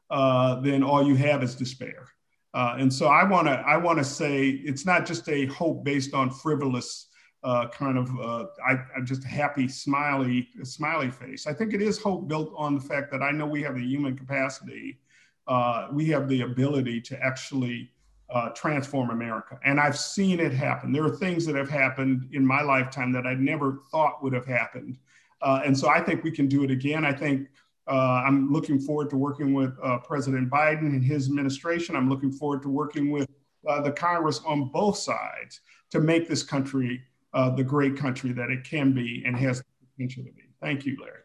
then 0.10 0.84
all 0.84 1.06
you 1.06 1.16
have 1.16 1.44
is 1.44 1.56
despair. 1.56 2.08
Uh, 2.56 2.78
and 2.80 2.92
so 2.92 3.08
I 3.08 3.26
want 3.26 3.48
to 3.48 3.54
I 3.54 3.76
want 3.76 4.00
to 4.00 4.06
say 4.06 4.48
it's 4.48 4.86
not 4.86 5.06
just 5.06 5.28
a 5.28 5.46
hope 5.48 5.84
based 5.84 6.14
on 6.14 6.32
frivolous 6.32 7.08
uh, 7.44 7.68
kind 7.68 7.98
of 7.98 8.10
uh, 8.18 8.46
I, 8.66 8.78
am 8.96 9.06
just 9.06 9.26
a 9.26 9.28
happy 9.28 9.68
smiley 9.68 10.48
smiley 10.64 11.12
face. 11.12 11.48
I 11.48 11.54
think 11.54 11.74
it 11.74 11.82
is 11.82 12.02
hope 12.02 12.30
built 12.30 12.54
on 12.56 12.76
the 12.76 12.82
fact 12.82 13.12
that 13.12 13.22
I 13.22 13.32
know 13.32 13.46
we 13.46 13.62
have 13.64 13.76
the 13.76 13.86
human 13.86 14.18
capacity, 14.18 15.00
uh, 15.48 15.90
we 15.92 16.08
have 16.08 16.30
the 16.30 16.42
ability 16.42 17.02
to 17.02 17.22
actually 17.22 17.92
uh, 18.30 18.50
transform 18.50 19.12
America, 19.12 19.60
and 19.64 19.80
I've 19.80 19.98
seen 19.98 20.40
it 20.40 20.52
happen. 20.52 20.92
There 20.92 21.04
are 21.04 21.16
things 21.16 21.46
that 21.46 21.56
have 21.56 21.70
happened 21.70 22.30
in 22.34 22.46
my 22.46 22.62
lifetime 22.62 23.12
that 23.14 23.26
I 23.26 23.36
never 23.36 23.80
thought 23.92 24.24
would 24.24 24.34
have 24.34 24.46
happened, 24.46 24.98
uh, 25.42 25.62
and 25.66 25.78
so 25.78 25.90
I 25.90 26.02
think 26.02 26.24
we 26.24 26.32
can 26.32 26.48
do 26.48 26.64
it 26.64 26.72
again. 26.72 27.06
I 27.06 27.14
think 27.14 27.48
uh, 27.88 28.24
I'm 28.26 28.52
looking 28.52 28.80
forward 28.80 29.10
to 29.12 29.18
working 29.18 29.54
with 29.54 29.78
uh, 29.84 30.00
President 30.00 30.50
Biden 30.50 30.88
and 30.88 31.04
his 31.04 31.28
administration. 31.28 31.96
I'm 31.96 32.10
looking 32.10 32.32
forward 32.32 32.64
to 32.64 32.70
working 32.70 33.12
with 33.12 33.28
uh, 33.68 33.82
the 33.82 33.92
Congress 33.92 34.42
on 34.46 34.70
both 34.70 34.98
sides 34.98 35.62
to 35.92 36.00
make 36.00 36.28
this 36.28 36.44
country 36.44 37.02
uh, 37.34 37.50
the 37.50 37.64
great 37.64 37.98
country 37.98 38.32
that 38.32 38.50
it 38.50 38.64
can 38.64 38.94
be 38.94 39.22
and 39.26 39.36
has 39.36 39.60
the 39.60 39.66
potential 39.94 40.24
to 40.24 40.32
be. 40.32 40.44
Thank 40.62 40.86
you, 40.86 40.98
Larry. 41.02 41.25